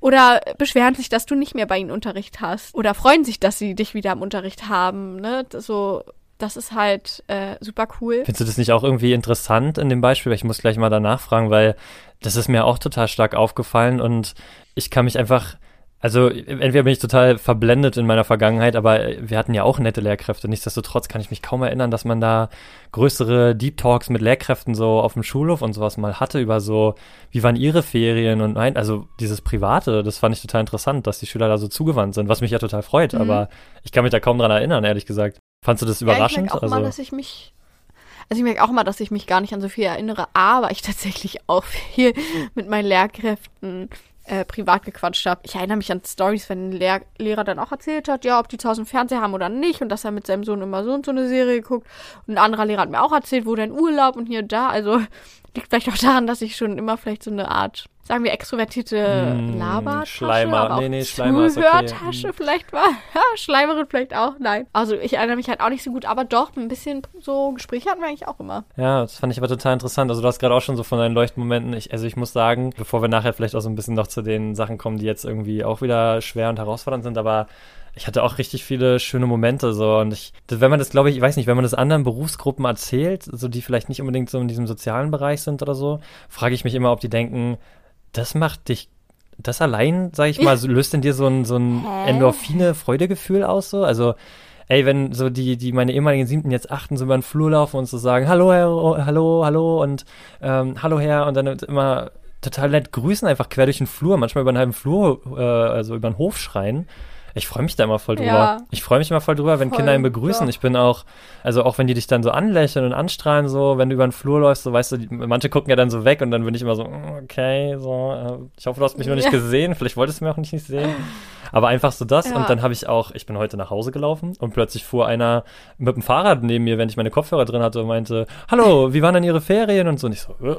Oder 0.00 0.40
beschweren 0.58 0.94
sich, 0.94 1.08
dass 1.08 1.26
du 1.26 1.34
nicht 1.34 1.54
mehr 1.54 1.66
bei 1.66 1.78
ihnen 1.78 1.90
Unterricht 1.90 2.40
hast. 2.40 2.74
Oder 2.74 2.94
freuen 2.94 3.24
sich, 3.24 3.40
dass 3.40 3.58
sie 3.58 3.74
dich 3.74 3.94
wieder 3.94 4.12
im 4.12 4.22
Unterricht 4.22 4.68
haben. 4.68 5.16
Ne? 5.16 5.46
So, 5.56 6.04
das 6.38 6.56
ist 6.56 6.72
halt 6.72 7.22
äh, 7.26 7.56
super 7.60 7.88
cool. 8.00 8.22
Findest 8.24 8.40
du 8.40 8.44
das 8.44 8.58
nicht 8.58 8.72
auch 8.72 8.84
irgendwie 8.84 9.12
interessant 9.12 9.78
in 9.78 9.88
dem 9.88 10.00
Beispiel? 10.00 10.32
Ich 10.32 10.44
muss 10.44 10.58
gleich 10.58 10.76
mal 10.76 10.90
danach 10.90 11.20
fragen, 11.20 11.50
weil 11.50 11.76
das 12.22 12.36
ist 12.36 12.48
mir 12.48 12.64
auch 12.64 12.78
total 12.78 13.08
stark 13.08 13.34
aufgefallen 13.34 14.00
und 14.00 14.34
ich 14.74 14.90
kann 14.90 15.04
mich 15.04 15.18
einfach, 15.18 15.56
also 16.02 16.28
entweder 16.28 16.84
bin 16.84 16.92
ich 16.94 16.98
total 16.98 17.36
verblendet 17.36 17.98
in 17.98 18.06
meiner 18.06 18.24
Vergangenheit, 18.24 18.74
aber 18.74 19.00
wir 19.20 19.36
hatten 19.36 19.52
ja 19.52 19.64
auch 19.64 19.78
nette 19.78 20.00
Lehrkräfte. 20.00 20.48
Nichtsdestotrotz 20.48 21.08
kann 21.08 21.20
ich 21.20 21.28
mich 21.30 21.42
kaum 21.42 21.62
erinnern, 21.62 21.90
dass 21.90 22.06
man 22.06 22.20
da 22.22 22.48
größere 22.92 23.54
Deep 23.54 23.76
Talks 23.76 24.08
mit 24.08 24.22
Lehrkräften 24.22 24.74
so 24.74 25.00
auf 25.00 25.12
dem 25.12 25.22
Schulhof 25.22 25.60
und 25.60 25.74
sowas 25.74 25.98
mal 25.98 26.18
hatte 26.18 26.40
über 26.40 26.60
so, 26.60 26.94
wie 27.30 27.42
waren 27.42 27.56
ihre 27.56 27.82
Ferien 27.82 28.40
und 28.40 28.54
nein, 28.54 28.76
also 28.78 29.08
dieses 29.20 29.42
Private, 29.42 30.02
das 30.02 30.18
fand 30.18 30.34
ich 30.34 30.40
total 30.40 30.62
interessant, 30.62 31.06
dass 31.06 31.18
die 31.20 31.26
Schüler 31.26 31.48
da 31.48 31.58
so 31.58 31.68
zugewandt 31.68 32.14
sind, 32.14 32.28
was 32.28 32.40
mich 32.40 32.50
ja 32.52 32.58
total 32.58 32.82
freut, 32.82 33.12
Mhm. 33.12 33.20
aber 33.20 33.48
ich 33.82 33.92
kann 33.92 34.02
mich 34.02 34.10
da 34.12 34.20
kaum 34.20 34.38
dran 34.38 34.50
erinnern, 34.50 34.84
ehrlich 34.84 35.04
gesagt. 35.06 35.38
Fandst 35.62 35.82
du 35.82 35.86
das 35.86 36.00
Ja, 36.00 36.06
ich 36.08 36.14
überraschend? 36.14 36.44
merke 36.44 36.56
auch 36.56 36.62
also, 36.62 36.74
mal, 36.74 36.82
dass 36.82 36.98
ich 36.98 37.12
mich. 37.12 37.52
Also 38.30 38.40
ich 38.40 38.44
merke 38.44 38.62
auch 38.64 38.70
mal, 38.70 38.84
dass 38.84 39.00
ich 39.00 39.10
mich 39.10 39.26
gar 39.26 39.40
nicht 39.42 39.52
an 39.52 39.60
so 39.60 39.68
viel 39.68 39.84
erinnere, 39.84 40.28
aber 40.32 40.70
ich 40.70 40.80
tatsächlich 40.80 41.40
auch 41.48 41.64
viel 41.94 42.14
mit 42.54 42.68
meinen 42.70 42.86
Lehrkräften 42.86 43.90
äh, 44.24 44.44
privat 44.44 44.84
gequatscht 44.84 45.26
habe. 45.26 45.40
Ich 45.44 45.54
erinnere 45.54 45.78
mich 45.78 45.90
an 45.90 46.02
Stories, 46.04 46.48
wenn 46.48 46.70
ein 46.70 46.72
Lehr 46.72 47.02
Lehrer 47.18 47.44
dann 47.44 47.58
auch 47.58 47.72
erzählt 47.72 48.08
hat, 48.08 48.24
ja, 48.24 48.38
ob 48.38 48.48
die 48.48 48.58
einen 48.64 48.86
Fernseher 48.86 49.20
haben 49.20 49.34
oder 49.34 49.48
nicht 49.48 49.80
und 49.82 49.88
dass 49.88 50.04
er 50.04 50.10
mit 50.10 50.26
seinem 50.26 50.44
Sohn 50.44 50.62
immer 50.62 50.84
so 50.84 50.92
und 50.92 51.06
so 51.06 51.10
eine 51.10 51.28
Serie 51.28 51.62
guckt. 51.62 51.86
Und 52.26 52.34
ein 52.34 52.38
anderer 52.38 52.66
Lehrer 52.66 52.82
hat 52.82 52.90
mir 52.90 53.02
auch 53.02 53.12
erzählt, 53.12 53.46
wo 53.46 53.54
denn 53.54 53.72
Urlaub 53.72 54.16
und 54.16 54.26
hier 54.26 54.40
und 54.40 54.52
da. 54.52 54.68
Also 54.68 55.00
liegt 55.54 55.68
vielleicht 55.68 55.88
auch 55.88 55.98
daran, 55.98 56.26
dass 56.26 56.42
ich 56.42 56.56
schon 56.56 56.78
immer 56.78 56.96
vielleicht 56.96 57.22
so 57.22 57.30
eine 57.30 57.50
Art 57.50 57.86
sagen 58.10 58.24
wir, 58.24 58.32
extrovertierte 58.32 59.30
Hm, 59.36 59.56
Labertasche. 59.58 60.16
Schleimer. 60.16 60.56
aber 60.62 60.74
auch 60.74 60.80
Nee, 60.80 60.88
nee, 60.88 61.04
Schleimer 61.04 61.46
ist 61.46 61.56
okay. 61.56 61.66
Zuhörtasche 61.86 62.32
vielleicht 62.32 62.72
war. 62.72 62.88
Ja, 63.14 63.20
Schleimerin 63.36 63.86
vielleicht 63.88 64.16
auch. 64.16 64.32
Nein. 64.40 64.66
Also 64.72 64.96
ich 64.96 65.14
erinnere 65.14 65.36
mich 65.36 65.48
halt 65.48 65.60
auch 65.60 65.68
nicht 65.68 65.84
so 65.84 65.92
gut, 65.92 66.06
aber 66.06 66.24
doch, 66.24 66.56
ein 66.56 66.66
bisschen 66.66 67.02
so 67.20 67.52
Gespräche 67.52 67.88
hatten 67.88 68.00
wir 68.00 68.08
eigentlich 68.08 68.26
auch 68.26 68.40
immer. 68.40 68.64
Ja, 68.76 69.02
das 69.02 69.16
fand 69.16 69.32
ich 69.32 69.38
aber 69.38 69.46
total 69.46 69.74
interessant. 69.74 70.10
Also 70.10 70.22
du 70.22 70.26
hast 70.28 70.40
gerade 70.40 70.54
auch 70.56 70.60
schon 70.60 70.76
so 70.76 70.82
von 70.82 70.98
deinen 70.98 71.14
Leuchtmomenten. 71.14 71.72
Ich, 71.74 71.92
also 71.92 72.04
ich 72.04 72.16
muss 72.16 72.32
sagen, 72.32 72.72
bevor 72.76 73.00
wir 73.00 73.08
nachher 73.08 73.32
vielleicht 73.32 73.54
auch 73.54 73.60
so 73.60 73.68
ein 73.68 73.76
bisschen 73.76 73.94
noch 73.94 74.08
zu 74.08 74.22
den 74.22 74.56
Sachen 74.56 74.76
kommen, 74.76 74.98
die 74.98 75.06
jetzt 75.06 75.24
irgendwie 75.24 75.62
auch 75.62 75.80
wieder 75.80 76.20
schwer 76.20 76.48
und 76.48 76.58
herausfordernd 76.58 77.04
sind, 77.04 77.16
aber 77.16 77.46
ich 77.94 78.06
hatte 78.06 78.22
auch 78.22 78.38
richtig 78.38 78.64
viele 78.64 79.00
schöne 79.00 79.26
Momente 79.26 79.72
so 79.72 79.98
und 79.98 80.12
ich, 80.12 80.32
wenn 80.48 80.70
man 80.70 80.78
das, 80.78 80.90
glaube 80.90 81.10
ich, 81.10 81.16
ich 81.16 81.22
weiß 81.22 81.36
nicht, 81.36 81.46
wenn 81.48 81.56
man 81.56 81.64
das 81.64 81.74
anderen 81.74 82.04
Berufsgruppen 82.04 82.64
erzählt, 82.64 83.24
so 83.24 83.48
die 83.48 83.62
vielleicht 83.62 83.88
nicht 83.88 84.00
unbedingt 84.00 84.30
so 84.30 84.38
in 84.38 84.46
diesem 84.48 84.66
sozialen 84.68 85.10
Bereich 85.10 85.42
sind 85.42 85.60
oder 85.60 85.74
so, 85.74 85.98
frage 86.28 86.54
ich 86.54 86.62
mich 86.64 86.74
immer, 86.76 86.92
ob 86.92 87.00
die 87.00 87.08
denken, 87.10 87.58
das 88.12 88.34
macht 88.34 88.68
dich, 88.68 88.88
das 89.38 89.60
allein, 89.62 90.10
sag 90.14 90.28
ich 90.28 90.40
mal, 90.40 90.56
so, 90.58 90.68
löst 90.68 90.94
in 90.94 91.00
dir 91.00 91.14
so 91.14 91.26
ein, 91.26 91.44
so 91.44 91.56
ein 91.56 91.84
Hä? 91.84 92.10
Endorphine-Freudegefühl 92.10 93.44
aus 93.44 93.70
so, 93.70 93.84
also 93.84 94.14
Ey, 94.70 94.86
wenn 94.86 95.12
so 95.12 95.30
die, 95.30 95.56
die 95.56 95.72
meine 95.72 95.90
ehemaligen 95.90 96.28
Siebten 96.28 96.52
jetzt 96.52 96.70
achten, 96.70 96.96
so 96.96 97.04
über 97.04 97.18
den 97.18 97.22
Flur 97.22 97.50
laufen 97.50 97.76
und 97.76 97.86
so 97.86 97.98
sagen, 97.98 98.28
hallo 98.28 98.52
Herr, 98.52 98.70
oh, 98.70 98.96
hallo, 98.96 99.44
hallo 99.44 99.82
und 99.82 100.04
ähm, 100.40 100.80
hallo 100.80 101.00
Herr 101.00 101.26
und 101.26 101.34
dann 101.34 101.48
immer 101.48 102.12
total 102.40 102.70
nett 102.70 102.92
grüßen, 102.92 103.26
einfach 103.26 103.48
quer 103.48 103.66
durch 103.66 103.78
den 103.78 103.88
Flur, 103.88 104.16
manchmal 104.16 104.42
über 104.42 104.50
einen 104.50 104.58
halben 104.58 104.72
Flur, 104.72 105.22
äh, 105.36 105.42
also 105.42 105.96
über 105.96 106.08
den 106.08 106.18
Hof 106.18 106.38
schreien. 106.38 106.86
Ich 107.34 107.46
freue 107.46 107.62
mich 107.62 107.76
da 107.76 107.84
immer 107.84 107.98
voll 107.98 108.16
drüber. 108.16 108.26
Ja. 108.28 108.56
Ich 108.70 108.82
freue 108.82 108.98
mich 108.98 109.10
immer 109.10 109.20
voll 109.20 109.34
drüber, 109.36 109.58
wenn 109.60 109.68
Voll, 109.68 109.76
Kinder 109.78 109.94
ihn 109.94 110.02
begrüßen. 110.02 110.46
doch. 110.46 110.50
Ich 110.50 110.60
bin 110.60 110.76
auch, 110.76 111.04
also 111.42 111.64
auch 111.64 111.78
wenn 111.78 111.86
die 111.86 111.94
dich 111.94 112.06
dann 112.06 112.22
so 112.22 112.30
anlächeln 112.30 112.84
und 112.84 112.92
anstrahlen, 112.92 113.48
so, 113.48 113.78
wenn 113.78 113.88
du 113.88 113.94
über 113.94 114.06
den 114.06 114.12
Flur 114.12 114.40
läufst, 114.40 114.64
so 114.64 114.72
weißt 114.72 114.92
du, 114.92 114.96
die, 114.98 115.08
manche 115.10 115.48
gucken 115.48 115.70
ja 115.70 115.76
dann 115.76 115.90
so 115.90 116.04
weg 116.04 116.20
und 116.22 116.30
dann 116.30 116.44
bin 116.44 116.54
ich 116.54 116.62
immer 116.62 116.74
so, 116.74 116.84
mm, 116.84 117.20
okay, 117.24 117.76
so, 117.78 118.12
äh, 118.12 118.58
ich 118.58 118.66
hoffe, 118.66 118.80
du 118.80 118.84
hast 118.84 118.98
mich 118.98 119.06
noch 119.06 119.14
nicht 119.14 119.24
Ja. 119.26 119.30
gesehen, 119.30 119.74
vielleicht 119.74 119.96
wolltest 119.96 120.20
du 120.20 120.24
mich 120.24 120.32
auch 120.34 120.36
nicht 120.38 120.50
sehen. 120.64 120.94
Aber 121.52 121.68
einfach 121.68 121.92
so 121.92 122.04
das 122.04 122.30
Ja. 122.30 122.36
und 122.36 122.48
dann 122.48 122.62
habe 122.62 122.72
ich 122.72 122.88
auch, 122.88 123.10
ich 123.12 123.26
bin 123.26 123.36
heute 123.38 123.56
nach 123.56 123.70
Hause 123.70 123.90
gelaufen 123.92 124.36
und 124.38 124.52
plötzlich 124.54 124.84
fuhr 124.84 125.06
einer 125.06 125.44
mit 125.78 125.96
dem 125.96 126.02
Fahrrad 126.02 126.42
neben 126.42 126.64
mir, 126.64 126.78
wenn 126.78 126.88
ich 126.88 126.96
meine 126.96 127.10
Kopfhörer 127.10 127.44
drin 127.44 127.62
hatte 127.62 127.80
und 127.80 127.88
meinte, 127.88 128.26
hallo, 128.50 128.92
wie 128.92 129.02
waren 129.02 129.14
denn 129.14 129.24
Ihre 129.24 129.40
Ferien 129.40 129.88
und 129.88 129.98
so 129.98 130.06
und 130.06 130.12
ich 130.12 130.20
so, 130.20 130.32
äh, 130.44 130.56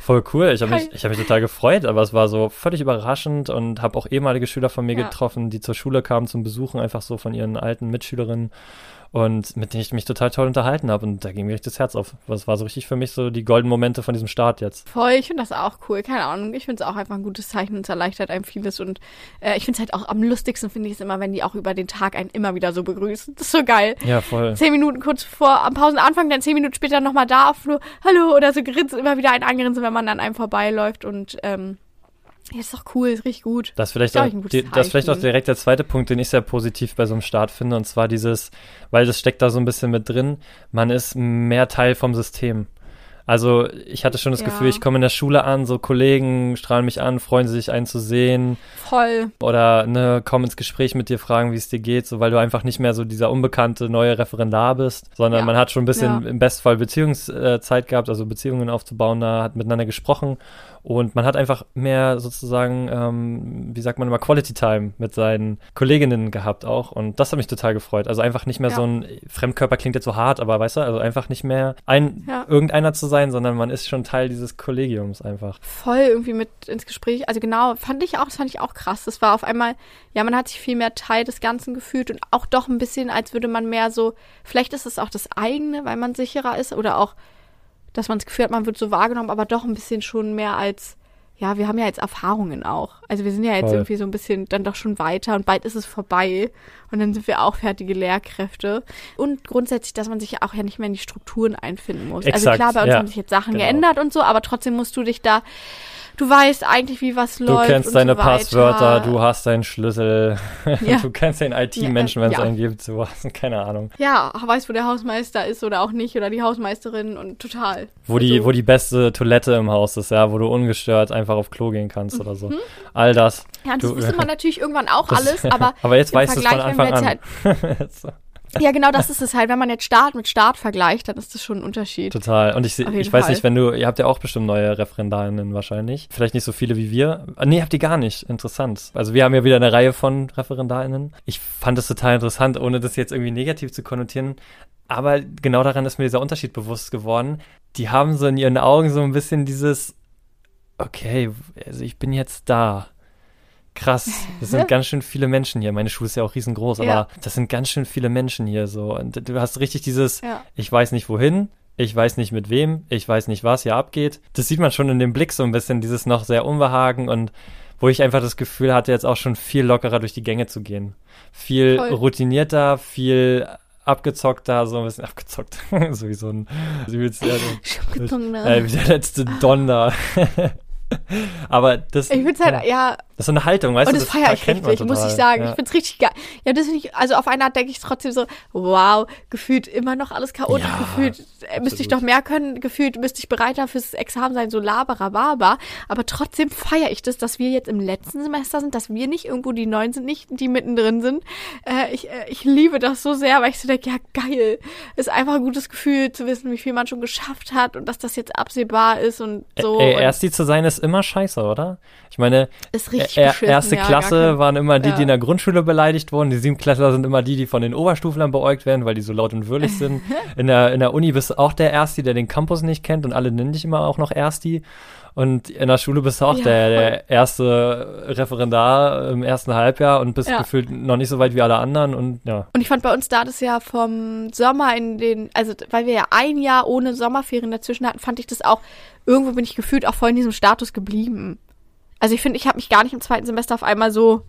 voll 0.00 0.22
cool, 0.32 0.48
ich 0.48 0.60
habe 0.62 0.72
mich, 0.74 0.90
ich 0.92 1.04
habe 1.04 1.14
mich 1.14 1.22
total 1.24 1.40
gefreut, 1.40 1.84
aber 1.84 2.02
es 2.02 2.12
war 2.12 2.28
so 2.28 2.48
völlig 2.48 2.80
überraschend 2.80 3.48
und 3.50 3.80
habe 3.82 3.96
auch 3.98 4.06
ehemalige 4.10 4.46
Schüler 4.46 4.68
von 4.68 4.84
mir 4.84 4.96
Ja. 4.96 5.04
getroffen, 5.04 5.50
die 5.50 5.60
zur 5.60 5.74
Schule 5.74 6.02
kamen 6.02 6.26
zum 6.26 6.42
Besuchen, 6.42 6.80
einfach 6.80 7.02
so 7.02 7.16
von 7.16 7.34
ihren 7.34 7.56
alten 7.56 7.88
Mitschülerinnen 7.88 8.50
und 9.12 9.56
mit 9.58 9.74
denen 9.74 9.82
ich 9.82 9.92
mich 9.92 10.06
total 10.06 10.30
toll 10.30 10.46
unterhalten 10.46 10.90
habe 10.90 11.04
und 11.04 11.22
da 11.22 11.32
ging 11.32 11.46
mir 11.46 11.52
richtig 11.52 11.72
das 11.72 11.78
Herz 11.78 11.94
auf. 11.94 12.14
Das 12.26 12.48
war 12.48 12.56
so 12.56 12.64
richtig 12.64 12.86
für 12.86 12.96
mich 12.96 13.12
so 13.12 13.28
die 13.28 13.44
goldenen 13.44 13.68
Momente 13.68 14.02
von 14.02 14.14
diesem 14.14 14.26
Start 14.26 14.62
jetzt. 14.62 14.88
Voll, 14.88 15.12
ich 15.12 15.26
finde 15.26 15.42
das 15.42 15.52
auch 15.52 15.78
cool. 15.88 16.02
Keine 16.02 16.24
Ahnung, 16.24 16.54
ich 16.54 16.64
finde 16.64 16.82
es 16.82 16.88
auch 16.88 16.96
einfach 16.96 17.14
ein 17.14 17.22
gutes 17.22 17.48
Zeichen 17.48 17.76
und 17.76 17.82
es 17.82 17.90
erleichtert 17.90 18.30
einem 18.30 18.44
vieles. 18.44 18.80
Und 18.80 19.00
äh, 19.40 19.56
ich 19.58 19.66
finde 19.66 19.76
es 19.76 19.80
halt 19.80 19.92
auch 19.92 20.08
am 20.08 20.22
lustigsten, 20.22 20.70
finde 20.70 20.88
ich 20.88 20.94
es 20.94 21.00
immer, 21.00 21.20
wenn 21.20 21.32
die 21.32 21.42
auch 21.42 21.54
über 21.54 21.74
den 21.74 21.86
Tag 21.86 22.16
einen 22.16 22.30
immer 22.30 22.54
wieder 22.54 22.72
so 22.72 22.82
begrüßen. 22.82 23.34
Das 23.34 23.46
ist 23.46 23.52
so 23.52 23.64
geil. 23.64 23.96
Ja, 24.04 24.22
voll. 24.22 24.56
Zehn 24.56 24.72
Minuten 24.72 24.98
kurz 24.98 25.22
vor 25.22 25.62
am 25.62 25.74
Pausenanfang, 25.74 26.30
dann 26.30 26.40
zehn 26.40 26.54
Minuten 26.54 26.74
später 26.74 27.00
nochmal 27.00 27.26
da 27.26 27.50
auf 27.50 27.58
Flur, 27.58 27.80
hallo, 28.02 28.34
oder 28.34 28.54
so 28.54 28.62
grinsen, 28.62 28.98
immer 28.98 29.18
wieder 29.18 29.32
ein 29.32 29.42
angrinsen, 29.42 29.82
wenn 29.82 29.92
man 29.92 30.08
an 30.08 30.20
einem 30.20 30.34
vorbeiläuft. 30.34 31.04
Und 31.04 31.36
ähm, 31.42 31.76
ja, 32.52 32.60
ist 32.60 32.72
doch 32.74 32.84
cool, 32.94 33.08
ist 33.08 33.24
richtig 33.24 33.42
gut. 33.44 33.72
Das 33.76 33.88
ist 33.88 33.92
vielleicht, 33.92 34.14
Glaub 34.14 34.26
auch, 34.26 34.48
die, 34.50 34.64
das 34.70 34.88
vielleicht 34.88 35.10
auch 35.10 35.16
direkt 35.16 35.48
der 35.48 35.56
zweite 35.56 35.84
Punkt, 35.84 36.10
den 36.10 36.18
ich 36.18 36.28
sehr 36.28 36.40
positiv 36.42 36.94
bei 36.94 37.06
so 37.06 37.14
einem 37.14 37.22
Start 37.22 37.50
finde, 37.50 37.76
und 37.76 37.84
zwar 37.86 38.08
dieses, 38.08 38.50
weil 38.90 39.06
das 39.06 39.18
steckt 39.18 39.42
da 39.42 39.50
so 39.50 39.58
ein 39.58 39.64
bisschen 39.64 39.90
mit 39.90 40.08
drin, 40.08 40.38
man 40.70 40.90
ist 40.90 41.14
mehr 41.16 41.68
Teil 41.68 41.94
vom 41.94 42.14
System. 42.14 42.66
Also 43.24 43.68
ich 43.86 44.04
hatte 44.04 44.18
schon 44.18 44.32
das 44.32 44.40
Ja. 44.40 44.46
Gefühl, 44.46 44.66
ich 44.66 44.80
komme 44.80 44.96
in 44.96 45.00
der 45.00 45.08
Schule 45.08 45.44
an, 45.44 45.64
so 45.64 45.78
Kollegen 45.78 46.56
strahlen 46.56 46.84
mich 46.84 47.00
an, 47.00 47.20
freuen 47.20 47.46
sich 47.46 47.70
einen 47.70 47.86
zu 47.86 48.00
sehen 48.00 48.56
Voll. 48.74 49.30
oder 49.40 49.86
ne, 49.86 50.22
kommen 50.24 50.44
ins 50.44 50.56
Gespräch 50.56 50.96
mit 50.96 51.08
dir, 51.08 51.20
fragen, 51.20 51.52
wie 51.52 51.56
es 51.56 51.68
dir 51.68 51.78
geht, 51.78 52.08
so 52.08 52.18
weil 52.18 52.32
du 52.32 52.38
einfach 52.38 52.64
nicht 52.64 52.80
mehr 52.80 52.94
so 52.94 53.04
dieser 53.04 53.30
unbekannte 53.30 53.88
neue 53.88 54.18
Referendar 54.18 54.74
bist, 54.74 55.08
sondern 55.16 55.38
Ja. 55.42 55.46
man 55.46 55.56
hat 55.56 55.70
schon 55.70 55.84
ein 55.84 55.86
bisschen 55.86 56.24
Ja. 56.24 56.28
im 56.30 56.40
Bestfall 56.40 56.78
Beziehungszeit 56.78 57.86
gehabt, 57.86 58.08
also 58.08 58.26
Beziehungen 58.26 58.68
aufzubauen, 58.68 59.20
da 59.20 59.44
hat 59.44 59.54
miteinander 59.54 59.86
gesprochen 59.86 60.36
und 60.84 61.14
man 61.14 61.24
hat 61.24 61.36
einfach 61.36 61.64
mehr 61.74 62.18
sozusagen, 62.18 62.88
ähm, 62.92 63.70
wie 63.74 63.80
sagt 63.80 63.98
man 63.98 64.08
immer, 64.08 64.18
Quality 64.18 64.52
Time 64.54 64.92
mit 64.98 65.14
seinen 65.14 65.58
Kolleginnen 65.74 66.30
gehabt 66.30 66.64
auch 66.64 66.90
und 66.92 67.20
das 67.20 67.30
hat 67.30 67.36
mich 67.36 67.46
total 67.46 67.72
gefreut. 67.74 68.08
Also 68.08 68.20
einfach 68.22 68.46
nicht 68.46 68.58
mehr 68.60 68.70
Ja. 68.70 68.76
so 68.76 68.84
ein 68.84 69.06
Fremdkörper 69.28 69.76
klingt 69.76 69.94
jetzt 69.94 70.04
so 70.04 70.16
hart, 70.16 70.40
aber 70.40 70.58
weißt 70.58 70.76
du, 70.78 70.80
also 70.80 70.98
einfach 70.98 71.28
nicht 71.28 71.44
mehr 71.44 71.76
ein 71.86 72.24
Ja. 72.26 72.44
irgendeiner 72.48 72.92
zu 72.92 73.06
sein, 73.06 73.30
sondern 73.30 73.56
man 73.56 73.70
ist 73.70 73.88
schon 73.88 74.02
Teil 74.04 74.28
dieses 74.28 74.56
Kollegiums 74.56 75.22
einfach. 75.22 75.58
voll 75.62 75.98
irgendwie 75.98 76.32
mit 76.32 76.48
ins 76.66 76.86
Gespräch. 76.86 77.28
Also 77.28 77.38
genau, 77.40 77.74
fand 77.76 78.02
ich 78.02 78.18
auch, 78.18 78.24
das 78.24 78.36
fand 78.36 78.50
ich 78.50 78.60
auch 78.60 78.74
krass. 78.74 79.04
Das 79.04 79.22
war 79.22 79.34
auf 79.34 79.44
einmal, 79.44 79.74
ja, 80.14 80.24
man 80.24 80.34
hat 80.34 80.48
sich 80.48 80.58
viel 80.60 80.76
mehr 80.76 80.94
Teil 80.94 81.24
des 81.24 81.40
Ganzen 81.40 81.74
gefühlt 81.74 82.10
und 82.10 82.20
auch 82.30 82.46
doch 82.46 82.68
ein 82.68 82.78
bisschen, 82.78 83.10
als 83.10 83.32
würde 83.32 83.48
man 83.48 83.68
mehr 83.68 83.90
so, 83.90 84.14
vielleicht 84.44 84.72
ist 84.72 84.86
es 84.86 84.98
auch 84.98 85.10
das 85.10 85.28
eigene, 85.36 85.84
weil 85.84 85.96
man 85.96 86.14
sicherer 86.14 86.58
ist 86.58 86.72
oder 86.72 86.98
auch, 86.98 87.14
dass 87.92 88.08
man 88.08 88.18
das 88.18 88.26
Gefühl 88.26 88.44
hat, 88.44 88.50
man 88.50 88.66
wird 88.66 88.78
so 88.78 88.90
wahrgenommen, 88.90 89.30
aber 89.30 89.44
doch 89.44 89.64
ein 89.64 89.74
bisschen 89.74 90.02
schon 90.02 90.34
mehr 90.34 90.56
als, 90.56 90.96
ja, 91.36 91.58
wir 91.58 91.68
haben 91.68 91.78
ja 91.78 91.86
jetzt 91.86 91.98
Erfahrungen 91.98 92.62
auch. 92.62 92.96
Also 93.08 93.24
wir 93.24 93.32
sind 93.32 93.44
ja 93.44 93.52
jetzt 93.52 93.66
Voll. 93.66 93.74
irgendwie 93.74 93.96
so 93.96 94.04
ein 94.04 94.10
bisschen 94.10 94.46
dann 94.46 94.64
doch 94.64 94.74
schon 94.74 94.98
weiter 94.98 95.34
und 95.34 95.44
bald 95.44 95.64
ist 95.64 95.74
es 95.74 95.86
vorbei 95.86 96.50
und 96.90 97.00
dann 97.00 97.14
sind 97.14 97.26
wir 97.26 97.42
auch 97.42 97.56
fertige 97.56 97.94
Lehrkräfte. 97.94 98.82
Und 99.16 99.46
grundsätzlich, 99.46 99.94
dass 99.94 100.08
man 100.08 100.20
sich 100.20 100.32
ja 100.32 100.38
auch 100.42 100.54
ja 100.54 100.62
nicht 100.62 100.78
mehr 100.78 100.86
in 100.86 100.94
die 100.94 100.98
Strukturen 100.98 101.54
einfinden 101.54 102.08
muss. 102.08 102.24
also 102.26 102.50
Exakt, 102.50 102.56
klar, 102.56 102.72
bei 102.72 102.82
uns 102.82 102.90
ja, 102.90 102.98
haben 102.98 103.06
sich 103.06 103.16
jetzt 103.16 103.30
Sachen 103.30 103.54
genau. 103.54 103.64
geändert 103.64 103.98
und 103.98 104.12
so, 104.12 104.22
aber 104.22 104.40
trotzdem 104.40 104.74
musst 104.74 104.96
du 104.96 105.02
dich 105.02 105.20
da, 105.20 105.42
du 106.16 106.28
weißt 106.28 106.64
eigentlich, 106.68 107.00
wie 107.00 107.16
was 107.16 107.36
Du 107.36 107.44
läuft. 107.44 107.66
kennst 107.68 107.88
und 107.88 107.94
deine 107.94 108.14
so. 108.14 108.20
Passwörter, 108.20 109.00
du 109.00 109.20
hast 109.20 109.46
deinen 109.46 109.64
Schlüssel, 109.64 110.36
Ja. 110.80 110.98
du 110.98 111.10
kennst 111.10 111.40
den 111.40 111.52
IT-Menschen, 111.52 112.22
wenn 112.22 112.30
es 112.32 112.38
Ja. 112.38 112.44
einen 112.44 112.56
gibt, 112.56 112.86
du 112.86 113.00
hast 113.06 113.32
keine 113.34 113.62
Ahnung. 113.64 113.90
Ja, 113.98 114.32
weißt, 114.46 114.68
wo 114.68 114.72
der 114.72 114.84
Hausmeister 114.86 115.46
ist 115.46 115.62
oder 115.64 115.80
auch 115.82 115.92
nicht 115.92 116.16
oder 116.16 116.30
die 116.30 116.42
Hausmeisterin 116.42 117.16
und 117.16 117.38
total. 117.40 117.88
Wo 118.06 118.18
die, 118.18 118.32
Also- 118.34 118.44
wo 118.44 118.52
die 118.52 118.62
beste 118.62 119.12
Toilette 119.12 119.52
im 119.54 119.70
Haus 119.70 119.96
ist, 119.96 120.10
ja, 120.10 120.30
wo 120.32 120.38
du 120.38 120.46
ungestört 120.46 121.12
einfach 121.12 121.36
auf 121.36 121.50
Klo 121.50 121.70
gehen 121.70 121.88
kannst 121.88 122.20
oder 122.20 122.34
so. 122.34 122.48
Mhm. 122.50 122.58
All 122.94 123.12
das. 123.14 123.44
Ja, 123.64 123.76
das 123.78 123.90
Du- 123.90 123.96
wusste 123.96 124.14
man 124.16 124.26
natürlich 124.26 124.60
irgendwann 124.60 124.88
auch 124.88 125.08
alles, 125.10 125.44
aber 125.44 125.74
aber 125.82 125.96
jetzt 125.96 126.12
weißt 126.14 126.36
du 126.36 126.40
es 126.40 126.46
von 126.46 126.60
Anfang 126.60 126.92
an. 126.92 127.04
halt 127.06 127.92
so. 127.92 128.08
Ja, 128.60 128.70
genau, 128.70 128.90
das 128.90 129.08
ist 129.08 129.22
es 129.22 129.34
halt. 129.34 129.48
Wenn 129.48 129.58
man 129.58 129.70
jetzt 129.70 129.84
Start 129.84 130.14
mit 130.14 130.28
Start 130.28 130.56
vergleicht, 130.56 131.08
dann 131.08 131.16
ist 131.16 131.34
das 131.34 131.42
schon 131.42 131.58
ein 131.58 131.64
Unterschied. 131.64 132.12
Total. 132.12 132.54
Und 132.54 132.66
ich, 132.66 132.78
ich 132.78 133.12
weiß 133.12 133.24
Fall. 133.24 133.30
nicht, 133.30 133.42
wenn 133.42 133.54
du, 133.54 133.72
ihr 133.72 133.86
habt 133.86 133.98
ja 133.98 134.06
auch 134.06 134.18
bestimmt 134.18 134.46
neue 134.46 134.76
Referendarinnen 134.76 135.54
wahrscheinlich. 135.54 136.08
Vielleicht 136.10 136.34
nicht 136.34 136.44
so 136.44 136.52
viele 136.52 136.76
wie 136.76 136.90
wir. 136.90 137.26
Ah, 137.36 137.46
Nee, 137.46 137.62
habt 137.62 137.72
ihr 137.72 137.78
gar 137.78 137.96
nicht. 137.96 138.24
Interessant. 138.24 138.90
Also 138.94 139.14
wir 139.14 139.24
haben 139.24 139.34
ja 139.34 139.44
wieder 139.44 139.56
eine 139.56 139.72
Reihe 139.72 139.92
von 139.92 140.28
Referendarinnen. 140.30 141.14
Ich 141.24 141.40
fand 141.40 141.78
es 141.78 141.86
total 141.86 142.14
interessant, 142.14 142.60
ohne 142.60 142.80
das 142.80 142.96
jetzt 142.96 143.12
irgendwie 143.12 143.30
negativ 143.30 143.72
zu 143.72 143.82
konnotieren. 143.82 144.36
Aber 144.88 145.20
genau 145.20 145.62
daran 145.62 145.86
ist 145.86 145.98
mir 145.98 146.04
dieser 146.04 146.20
Unterschied 146.20 146.52
bewusst 146.52 146.90
geworden. 146.90 147.40
Die 147.76 147.88
haben 147.88 148.16
so 148.16 148.26
in 148.26 148.36
ihren 148.36 148.58
Augen 148.58 148.90
so 148.90 149.00
ein 149.02 149.12
bisschen 149.12 149.46
dieses, 149.46 149.94
okay, 150.78 151.30
also 151.66 151.82
ich 151.84 151.98
bin 151.98 152.12
jetzt 152.12 152.50
da. 152.50 152.88
Krass, 153.74 154.10
das 154.40 154.50
sind 154.50 154.68
ganz 154.68 154.86
schön 154.86 155.02
viele 155.02 155.28
Menschen 155.28 155.62
hier. 155.62 155.72
Meine 155.72 155.88
Schule 155.88 156.06
ist 156.06 156.16
ja 156.16 156.22
auch 156.22 156.34
riesengroß, 156.34 156.80
aber 156.80 156.88
Ja. 156.88 157.08
das 157.22 157.34
sind 157.34 157.48
ganz 157.48 157.68
schön 157.70 157.84
viele 157.86 158.08
Menschen 158.08 158.46
hier 158.46 158.66
so. 158.66 158.94
Und 158.96 159.28
du 159.28 159.40
hast 159.40 159.60
richtig 159.60 159.82
dieses, 159.82 160.20
Ja. 160.20 160.42
ich 160.54 160.70
weiß 160.70 160.92
nicht 160.92 161.08
wohin, 161.08 161.48
ich 161.76 161.94
weiß 161.96 162.18
nicht 162.18 162.32
mit 162.32 162.50
wem, 162.50 162.84
ich 162.90 163.08
weiß 163.08 163.28
nicht, 163.28 163.44
was 163.44 163.62
hier 163.62 163.76
abgeht. 163.76 164.20
Das 164.34 164.46
sieht 164.48 164.60
man 164.60 164.70
schon 164.72 164.88
in 164.90 164.98
dem 164.98 165.12
Blick 165.14 165.32
so 165.32 165.42
ein 165.42 165.52
bisschen, 165.52 165.80
dieses 165.80 166.04
noch 166.06 166.24
sehr 166.24 166.44
Unbehagen 166.44 167.08
und 167.08 167.32
wo 167.80 167.88
ich 167.88 168.02
einfach 168.02 168.20
das 168.20 168.36
Gefühl 168.36 168.72
hatte, 168.74 168.92
jetzt 168.92 169.04
auch 169.06 169.16
schon 169.16 169.34
viel 169.36 169.64
lockerer 169.64 169.98
durch 169.98 170.12
die 170.12 170.22
Gänge 170.22 170.46
zu 170.46 170.60
gehen. 170.60 170.94
Viel 171.32 171.78
Voll. 171.78 171.88
routinierter, 171.94 172.78
viel 172.78 173.48
abgezockter, 173.84 174.66
so 174.68 174.78
ein 174.78 174.84
bisschen 174.84 175.04
abgezockt. 175.06 175.58
so 175.90 176.06
wie 176.08 176.14
so 176.14 176.28
ein, 176.28 176.46
so 176.86 176.92
wie, 177.00 177.04
jetzt, 177.04 177.24
Gezogener. 177.92 178.46
äh, 178.46 178.64
wie 178.64 178.70
der 178.76 178.86
letzte 178.86 179.24
Don 179.40 179.66
da. 179.66 179.92
Aber 181.48 181.76
das, 181.78 182.10
Ich 182.10 182.22
find's 182.22 182.40
halt, 182.40 182.64
ja, 182.64 182.96
das 183.16 183.24
ist 183.24 183.26
so 183.26 183.32
eine 183.32 183.44
Haltung, 183.44 183.74
weißt 183.74 183.88
und 183.92 183.94
du? 183.94 184.00
das 184.00 184.08
feiere 184.08 184.32
ich 184.32 184.46
richtig, 184.46 184.80
muss 184.86 185.04
ich 185.04 185.12
sagen. 185.12 185.42
Ja. 185.44 185.50
Ich 185.50 185.54
find's 185.54 185.74
richtig 185.74 185.98
geil. 185.98 186.10
Ja, 186.44 186.52
das 186.52 186.64
finde 186.64 186.78
ich, 186.78 186.94
also 186.94 187.14
auf 187.14 187.28
eine 187.28 187.44
Art 187.44 187.54
denke 187.56 187.70
ich 187.70 187.78
trotzdem 187.78 188.10
so, 188.12 188.26
wow, 188.52 189.06
gefühlt 189.30 189.68
immer 189.68 189.96
noch 189.96 190.10
alles 190.10 190.32
chaotisch, 190.32 190.66
Ja, 190.66 190.78
gefühlt 190.78 191.18
äh, 191.42 191.60
müsste 191.60 191.82
ich 191.82 191.86
absolut. 191.86 191.92
doch 191.92 192.00
mehr 192.00 192.22
können, 192.22 192.60
gefühlt 192.60 192.98
müsste 193.00 193.20
ich 193.20 193.28
bereiter 193.28 193.68
fürs 193.68 193.94
Examen 193.94 194.34
sein, 194.34 194.50
so 194.50 194.58
laberababa. 194.58 195.58
Aber 195.88 196.06
trotzdem 196.06 196.50
feiere 196.50 196.90
ich 196.90 197.02
das, 197.02 197.18
dass 197.18 197.38
wir 197.38 197.50
jetzt 197.50 197.68
im 197.68 197.80
letzten 197.80 198.22
Semester 198.22 198.60
sind, 198.60 198.74
dass 198.74 198.88
wir 198.90 199.06
nicht 199.06 199.26
irgendwo 199.26 199.52
die 199.52 199.66
Neuen 199.66 199.92
sind, 199.92 200.06
nicht 200.06 200.28
die 200.30 200.48
mittendrin 200.48 201.02
sind. 201.02 201.22
Äh, 201.66 201.92
ich, 201.94 202.08
äh, 202.08 202.24
ich 202.28 202.44
liebe 202.44 202.78
das 202.78 203.02
so 203.02 203.14
sehr, 203.14 203.40
weil 203.42 203.50
ich 203.50 203.58
so 203.60 203.68
denke, 203.68 203.90
ja 203.90 203.96
geil, 204.14 204.58
ist 204.96 205.08
einfach 205.10 205.34
ein 205.34 205.42
gutes 205.42 205.68
Gefühl 205.68 206.12
zu 206.12 206.26
wissen, 206.26 206.50
wie 206.50 206.58
viel 206.58 206.72
man 206.72 206.86
schon 206.86 207.00
geschafft 207.00 207.52
hat 207.52 207.76
und 207.76 207.86
dass 207.86 207.98
das 207.98 208.16
jetzt 208.16 208.36
absehbar 208.36 209.00
ist 209.00 209.20
und 209.20 209.44
so. 209.60 209.78
Ey, 209.78 209.94
und 209.94 210.00
erst 210.00 210.22
die 210.22 210.30
zu 210.30 210.44
sein 210.44 210.64
ist 210.64 210.78
immer 210.82 211.02
scheiße, 211.02 211.42
oder? 211.42 211.78
Ich 212.10 212.18
meine, 212.18 212.48
er, 213.16 213.42
erste 213.42 213.76
ja, 213.76 213.84
Klasse 213.84 214.38
waren 214.38 214.56
immer 214.56 214.78
die, 214.78 214.90
ja. 214.90 214.96
die 214.96 215.02
in 215.02 215.08
der 215.08 215.18
Grundschule 215.18 215.62
beleidigt 215.62 216.12
wurden. 216.12 216.30
Die 216.30 216.36
Siebenklässler 216.36 216.92
sind 216.92 217.06
immer 217.06 217.22
die, 217.22 217.36
die 217.36 217.46
von 217.46 217.62
den 217.62 217.74
Oberstuflern 217.74 218.30
beäugt 218.30 218.66
werden, 218.66 218.84
weil 218.84 218.94
die 218.94 219.00
so 219.00 219.12
laut 219.12 219.32
und 219.32 219.48
würdig 219.48 219.76
sind. 219.76 220.02
In 220.36 220.46
der, 220.46 220.72
in 220.72 220.80
der 220.80 220.94
Uni 220.94 221.12
bist 221.12 221.30
du 221.30 221.38
auch 221.38 221.52
der 221.52 221.72
Ersti, 221.72 222.02
der 222.02 222.14
den 222.14 222.26
Campus 222.26 222.62
nicht 222.62 222.82
kennt 222.82 223.04
und 223.04 223.12
alle 223.12 223.30
nennen 223.30 223.52
dich 223.52 223.64
immer 223.64 223.80
auch 223.80 223.98
noch 223.98 224.10
Ersti. 224.10 224.62
Und 225.14 225.50
in 225.50 225.68
der 225.68 225.76
Schule 225.76 226.00
bist 226.00 226.20
du 226.20 226.24
auch 226.24 226.38
Ja, 226.38 226.44
der, 226.44 226.68
der 226.70 227.10
erste 227.10 228.04
Referendar 228.08 229.10
im 229.10 229.22
ersten 229.22 229.52
Halbjahr 229.52 230.00
und 230.00 230.14
bist 230.14 230.30
Ja. 230.30 230.38
gefühlt 230.38 230.70
noch 230.70 230.96
nicht 230.96 231.10
so 231.10 231.18
weit 231.18 231.34
wie 231.34 231.42
alle 231.42 231.56
anderen 231.56 231.94
und 231.94 232.20
ja. 232.24 232.46
Und 232.54 232.60
ich 232.60 232.68
fand 232.68 232.82
bei 232.82 232.92
uns 232.94 233.08
da 233.08 233.24
das 233.24 233.40
ja 233.40 233.60
vom 233.60 234.32
Sommer 234.32 234.74
in 234.74 234.96
den, 234.96 235.28
also 235.34 235.52
weil 235.70 235.84
wir 235.84 235.92
ja 235.92 236.04
ein 236.10 236.38
Jahr 236.38 236.66
ohne 236.66 236.94
Sommerferien 236.94 237.50
dazwischen 237.50 237.86
hatten, 237.86 237.98
fand 237.98 238.20
ich 238.20 238.26
das 238.26 238.42
auch, 238.42 238.60
irgendwo 239.06 239.32
bin 239.32 239.44
ich 239.44 239.54
gefühlt 239.54 239.86
auch 239.86 239.94
voll 239.94 240.10
in 240.10 240.16
diesem 240.16 240.32
Status 240.32 240.72
geblieben. 240.72 241.38
Also 241.98 242.14
ich 242.14 242.22
finde, 242.22 242.36
ich 242.36 242.46
habe 242.46 242.56
mich 242.56 242.68
gar 242.68 242.82
nicht 242.82 242.92
im 242.92 243.00
zweiten 243.00 243.26
Semester 243.26 243.54
auf 243.54 243.62
einmal 243.62 243.90
so 243.90 244.22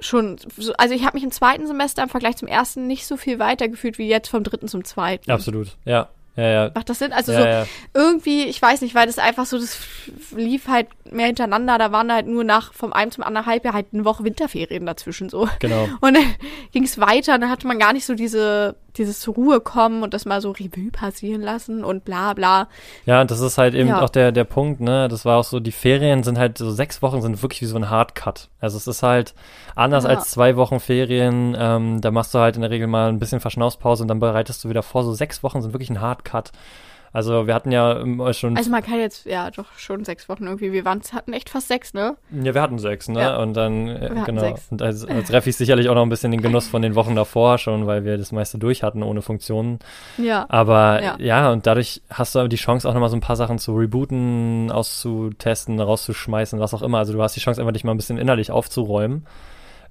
schon, 0.00 0.38
so, 0.56 0.72
also 0.74 0.94
ich 0.94 1.04
habe 1.04 1.16
mich 1.16 1.24
im 1.24 1.30
zweiten 1.30 1.66
Semester 1.66 2.02
im 2.02 2.08
Vergleich 2.08 2.36
zum 2.36 2.48
ersten 2.48 2.86
nicht 2.86 3.06
so 3.06 3.16
viel 3.16 3.38
weiter 3.38 3.68
gefühlt 3.68 3.98
wie 3.98 4.08
jetzt 4.08 4.28
vom 4.28 4.44
dritten 4.44 4.68
zum 4.68 4.84
zweiten. 4.84 5.30
Absolut. 5.30 5.76
Ja. 5.84 6.08
Ja, 6.36 6.48
ja. 6.48 6.70
Macht 6.74 6.88
das 6.88 7.00
Sinn? 7.00 7.12
Also 7.12 7.32
ja, 7.32 7.38
so 7.38 7.46
ja. 7.46 7.66
irgendwie, 7.92 8.44
ich 8.44 8.62
weiß 8.62 8.80
nicht, 8.82 8.94
weil 8.94 9.06
das 9.06 9.18
einfach 9.18 9.46
so, 9.46 9.58
das 9.58 9.78
lief 10.34 10.68
halt 10.68 10.86
mehr 11.10 11.26
hintereinander. 11.26 11.76
Da 11.76 11.92
waren 11.92 12.10
halt 12.12 12.26
nur 12.26 12.44
nach 12.44 12.72
vom 12.72 12.92
einen 12.92 13.10
zum 13.10 13.24
anderen 13.24 13.46
Halbjahr 13.46 13.74
halt 13.74 13.88
eine 13.92 14.04
Woche 14.04 14.24
Winterferien 14.24 14.86
dazwischen 14.86 15.28
so. 15.28 15.48
Genau. 15.58 15.88
Und 16.00 16.14
dann 16.14 16.24
ging 16.72 16.84
es 16.84 16.98
weiter, 16.98 17.34
und 17.34 17.42
dann 17.42 17.50
hatte 17.50 17.66
man 17.66 17.78
gar 17.78 17.92
nicht 17.92 18.06
so 18.06 18.14
diese, 18.14 18.76
dieses 18.96 19.20
zur 19.20 19.34
Ruhe 19.34 19.60
kommen 19.60 20.02
und 20.02 20.14
das 20.14 20.24
mal 20.24 20.40
so 20.40 20.50
Revue 20.50 20.90
passieren 20.90 21.40
lassen 21.42 21.84
und 21.84 22.04
bla 22.04 22.34
bla. 22.34 22.68
Ja, 23.06 23.24
das 23.24 23.40
ist 23.40 23.58
halt 23.58 23.74
eben 23.74 23.88
Ja. 23.88 24.02
auch 24.02 24.10
der, 24.10 24.32
der 24.32 24.44
Punkt, 24.44 24.80
ne? 24.80 25.08
Das 25.08 25.24
war 25.24 25.38
auch 25.38 25.44
so, 25.44 25.60
die 25.60 25.72
Ferien 25.72 26.22
sind 26.22 26.38
halt 26.38 26.58
so 26.58 26.70
sechs 26.70 27.02
Wochen 27.02 27.22
sind 27.22 27.42
wirklich 27.42 27.60
wie 27.62 27.66
so 27.66 27.76
ein 27.76 27.90
Hardcut. 27.90 28.48
Also 28.60 28.76
es 28.76 28.86
ist 28.86 29.02
halt 29.02 29.34
anders 29.74 30.04
Ja. 30.04 30.10
als 30.10 30.30
zwei 30.30 30.56
Wochen 30.56 30.80
Ferien. 30.80 31.56
Ähm, 31.58 32.00
da 32.00 32.10
machst 32.10 32.34
du 32.34 32.38
halt 32.38 32.56
in 32.56 32.62
der 32.62 32.70
Regel 32.70 32.86
mal 32.86 33.08
ein 33.08 33.18
bisschen 33.18 33.40
Verschnaufspause 33.40 34.02
und 34.02 34.08
dann 34.08 34.20
bereitest 34.20 34.64
du 34.64 34.68
wieder 34.68 34.82
vor. 34.82 35.04
So 35.04 35.12
sechs 35.12 35.42
Wochen 35.42 35.62
sind 35.62 35.72
wirklich 35.72 35.90
ein 35.90 36.00
Hardcut. 36.00 36.50
Also 37.12 37.46
wir 37.46 37.54
hatten 37.54 37.72
ja 37.72 38.00
ähm, 38.00 38.22
schon, 38.32 38.56
Also 38.56 38.70
man 38.70 38.82
kann 38.82 39.00
jetzt, 39.00 39.26
ja 39.26 39.50
doch, 39.50 39.66
schon 39.76 40.04
sechs 40.04 40.28
Wochen 40.28 40.44
irgendwie. 40.44 40.72
Wir 40.72 40.84
waren, 40.84 41.00
hatten 41.12 41.32
echt 41.32 41.50
fast 41.50 41.68
sechs, 41.68 41.92
ne? 41.92 42.16
ja, 42.30 42.54
wir 42.54 42.62
hatten 42.62 42.78
sechs, 42.78 43.08
ne? 43.08 43.20
Ja. 43.20 43.42
Und 43.42 43.54
dann, 43.54 43.88
äh, 43.88 44.10
Wir 44.14 44.24
genau. 44.24 44.56
Und 44.70 44.80
als, 44.80 45.04
als 45.04 45.32
Reffi 45.32 45.50
sicherlich 45.50 45.88
auch 45.88 45.94
noch 45.94 46.02
ein 46.02 46.08
bisschen 46.08 46.30
den 46.30 46.40
Genuss 46.40 46.68
von 46.68 46.82
den 46.82 46.94
Wochen 46.94 47.16
davor 47.16 47.58
schon, 47.58 47.86
weil 47.86 48.04
wir 48.04 48.16
das 48.16 48.30
meiste 48.30 48.58
durch 48.58 48.82
hatten 48.82 49.02
ohne 49.02 49.22
Funktionen. 49.22 49.80
Ja. 50.18 50.46
Aber 50.48 51.02
ja. 51.02 51.16
Ja. 51.18 51.50
und 51.50 51.66
dadurch 51.66 52.02
hast 52.10 52.34
du 52.34 52.38
aber 52.38 52.48
die 52.48 52.56
Chance 52.56 52.88
auch 52.88 52.94
nochmal 52.94 53.10
so 53.10 53.16
ein 53.16 53.20
paar 53.20 53.36
Sachen 53.36 53.58
zu 53.58 53.74
rebooten, 53.74 54.70
auszutesten, 54.70 55.80
rauszuschmeißen, 55.80 56.60
was 56.60 56.74
auch 56.74 56.82
immer. 56.82 56.98
Also 56.98 57.12
du 57.12 57.22
hast 57.22 57.34
die 57.34 57.40
Chance 57.40 57.60
einfach 57.60 57.72
dich 57.72 57.84
mal 57.84 57.92
ein 57.92 57.96
bisschen 57.96 58.18
innerlich 58.18 58.52
aufzuräumen. 58.52 59.26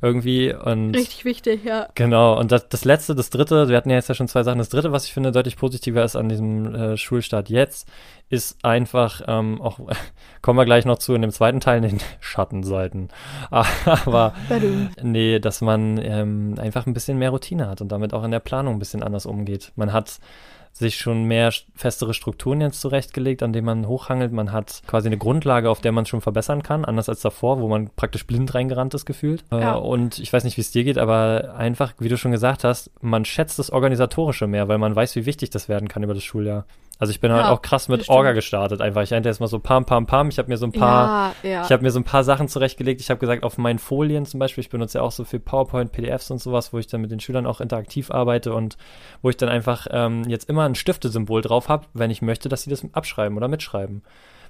Irgendwie 0.01 0.53
und 0.53 0.95
Richtig 0.95 1.25
wichtig, 1.25 1.65
ja. 1.65 1.89
genau. 1.93 2.39
Und 2.39 2.53
das, 2.53 2.69
das 2.69 2.85
letzte, 2.85 3.15
das 3.15 3.29
dritte, 3.29 3.67
wir 3.67 3.75
hatten 3.75 3.89
ja 3.89 3.97
jetzt 3.97 4.07
ja 4.07 4.15
schon 4.15 4.29
zwei 4.29 4.43
Sachen. 4.43 4.57
Das 4.57 4.69
dritte, 4.69 4.93
was 4.93 5.05
ich 5.05 5.13
finde 5.13 5.33
deutlich 5.33 5.57
positiver 5.57 6.03
ist 6.05 6.15
an 6.15 6.29
diesem 6.29 6.73
äh, 6.73 6.97
Schulstart 6.97 7.49
jetzt, 7.49 7.85
ist 8.29 8.63
einfach, 8.63 9.21
ähm, 9.27 9.61
auch 9.61 9.79
kommen 10.41 10.57
wir 10.57 10.65
gleich 10.65 10.85
noch 10.85 10.99
zu 10.99 11.13
in 11.15 11.21
dem 11.21 11.31
zweiten 11.31 11.59
Teil, 11.59 11.81
den 11.81 11.99
Schattenseiten. 12.21 13.09
Aber. 13.51 14.33
Nee, 15.01 15.39
dass 15.39 15.59
man 15.59 15.97
ähm, 15.97 16.55
einfach 16.57 16.87
ein 16.87 16.93
bisschen 16.93 17.17
mehr 17.17 17.31
Routine 17.31 17.67
hat 17.67 17.81
und 17.81 17.91
damit 17.91 18.13
auch 18.13 18.23
in 18.23 18.31
der 18.31 18.39
Planung 18.39 18.75
ein 18.75 18.79
bisschen 18.79 19.03
anders 19.03 19.25
umgeht. 19.25 19.73
Man 19.75 19.91
hat 19.91 20.19
sich 20.71 20.95
schon 20.97 21.23
mehr 21.23 21.51
st- 21.51 21.65
festere 21.75 22.13
Strukturen 22.13 22.61
jetzt 22.61 22.79
zurechtgelegt, 22.79 23.43
an 23.43 23.51
denen 23.51 23.65
man 23.65 23.87
hochhangelt. 23.87 24.31
Man 24.31 24.51
hat 24.51 24.81
quasi 24.87 25.07
eine 25.07 25.17
Grundlage, 25.17 25.69
auf 25.69 25.81
der 25.81 25.91
man 25.91 26.05
schon 26.05 26.21
verbessern 26.21 26.63
kann, 26.63 26.85
anders 26.85 27.09
als 27.09 27.21
davor, 27.21 27.59
wo 27.59 27.67
man 27.67 27.89
praktisch 27.95 28.25
blind 28.25 28.53
reingerannt 28.55 28.93
ist 28.93 29.05
gefühlt. 29.05 29.43
Ja. 29.51 29.75
Äh, 29.75 29.79
und 29.79 30.19
ich 30.19 30.31
weiß 30.31 30.43
nicht, 30.43 30.57
wie 30.57 30.61
es 30.61 30.71
dir 30.71 30.83
geht, 30.83 30.97
aber 30.97 31.55
einfach, 31.57 31.93
wie 31.99 32.09
du 32.09 32.17
schon 32.17 32.31
gesagt 32.31 32.63
hast, 32.63 32.91
man 33.01 33.25
schätzt 33.25 33.59
das 33.59 33.71
Organisatorische 33.71 34.47
mehr, 34.47 34.67
weil 34.67 34.77
man 34.77 34.95
weiß, 34.95 35.15
wie 35.15 35.25
wichtig 35.25 35.49
das 35.49 35.67
werden 35.67 35.87
kann 35.87 36.03
über 36.03 36.13
das 36.13 36.23
Schuljahr. 36.23 36.65
Also 36.99 37.11
ich 37.11 37.21
bin 37.21 37.31
halt 37.31 37.45
Ja, 37.45 37.51
auch 37.51 37.61
krass 37.61 37.87
mit. 37.87 38.09
Orga 38.09 38.33
gestartet 38.33 38.81
einfach. 38.81 39.01
Ich 39.03 39.13
hatte 39.13 39.29
erstmal 39.29 39.47
so 39.47 39.57
pam, 39.59 39.85
pam, 39.85 40.05
pam. 40.05 40.27
Ich 40.27 40.37
habe 40.37 40.49
mir 40.49 40.57
so 40.57 40.65
ein 40.65 40.73
paar 40.73 41.33
Ja, 41.43 41.49
ja. 41.49 41.63
ich 41.63 41.71
habe 41.71 41.81
mir 41.81 41.91
so 41.91 41.99
ein 41.99 42.03
paar 42.03 42.25
Sachen 42.25 42.49
zurechtgelegt. 42.49 42.99
Ich 42.99 43.09
habe 43.09 43.21
gesagt, 43.21 43.43
auf 43.43 43.57
meinen 43.57 43.79
Folien 43.79 44.25
zum 44.25 44.41
Beispiel, 44.41 44.61
ich 44.61 44.69
benutze 44.69 44.97
ja 44.97 45.03
auch 45.03 45.13
so 45.13 45.23
viel 45.23 45.39
PowerPoint, 45.39 45.93
PDFs 45.93 46.29
und 46.29 46.39
sowas, 46.39 46.73
wo 46.73 46.77
ich 46.77 46.87
dann 46.87 46.99
mit 46.99 47.09
den 47.09 47.21
Schülern 47.21 47.45
auch 47.45 47.61
interaktiv 47.61 48.11
arbeite 48.11 48.53
und 48.53 48.75
wo 49.21 49.29
ich 49.29 49.37
dann 49.37 49.47
einfach 49.47 49.87
ähm, 49.91 50.23
jetzt 50.27 50.49
immer 50.49 50.65
ein 50.65 50.75
Stiftesymbol 50.75 51.41
drauf 51.41 51.69
habe, 51.69 51.85
wenn 51.93 52.11
ich 52.11 52.21
möchte, 52.21 52.49
dass 52.49 52.63
sie 52.63 52.69
das 52.69 52.85
abschreiben 52.91 53.37
oder 53.37 53.47
mitschreiben. 53.47 54.03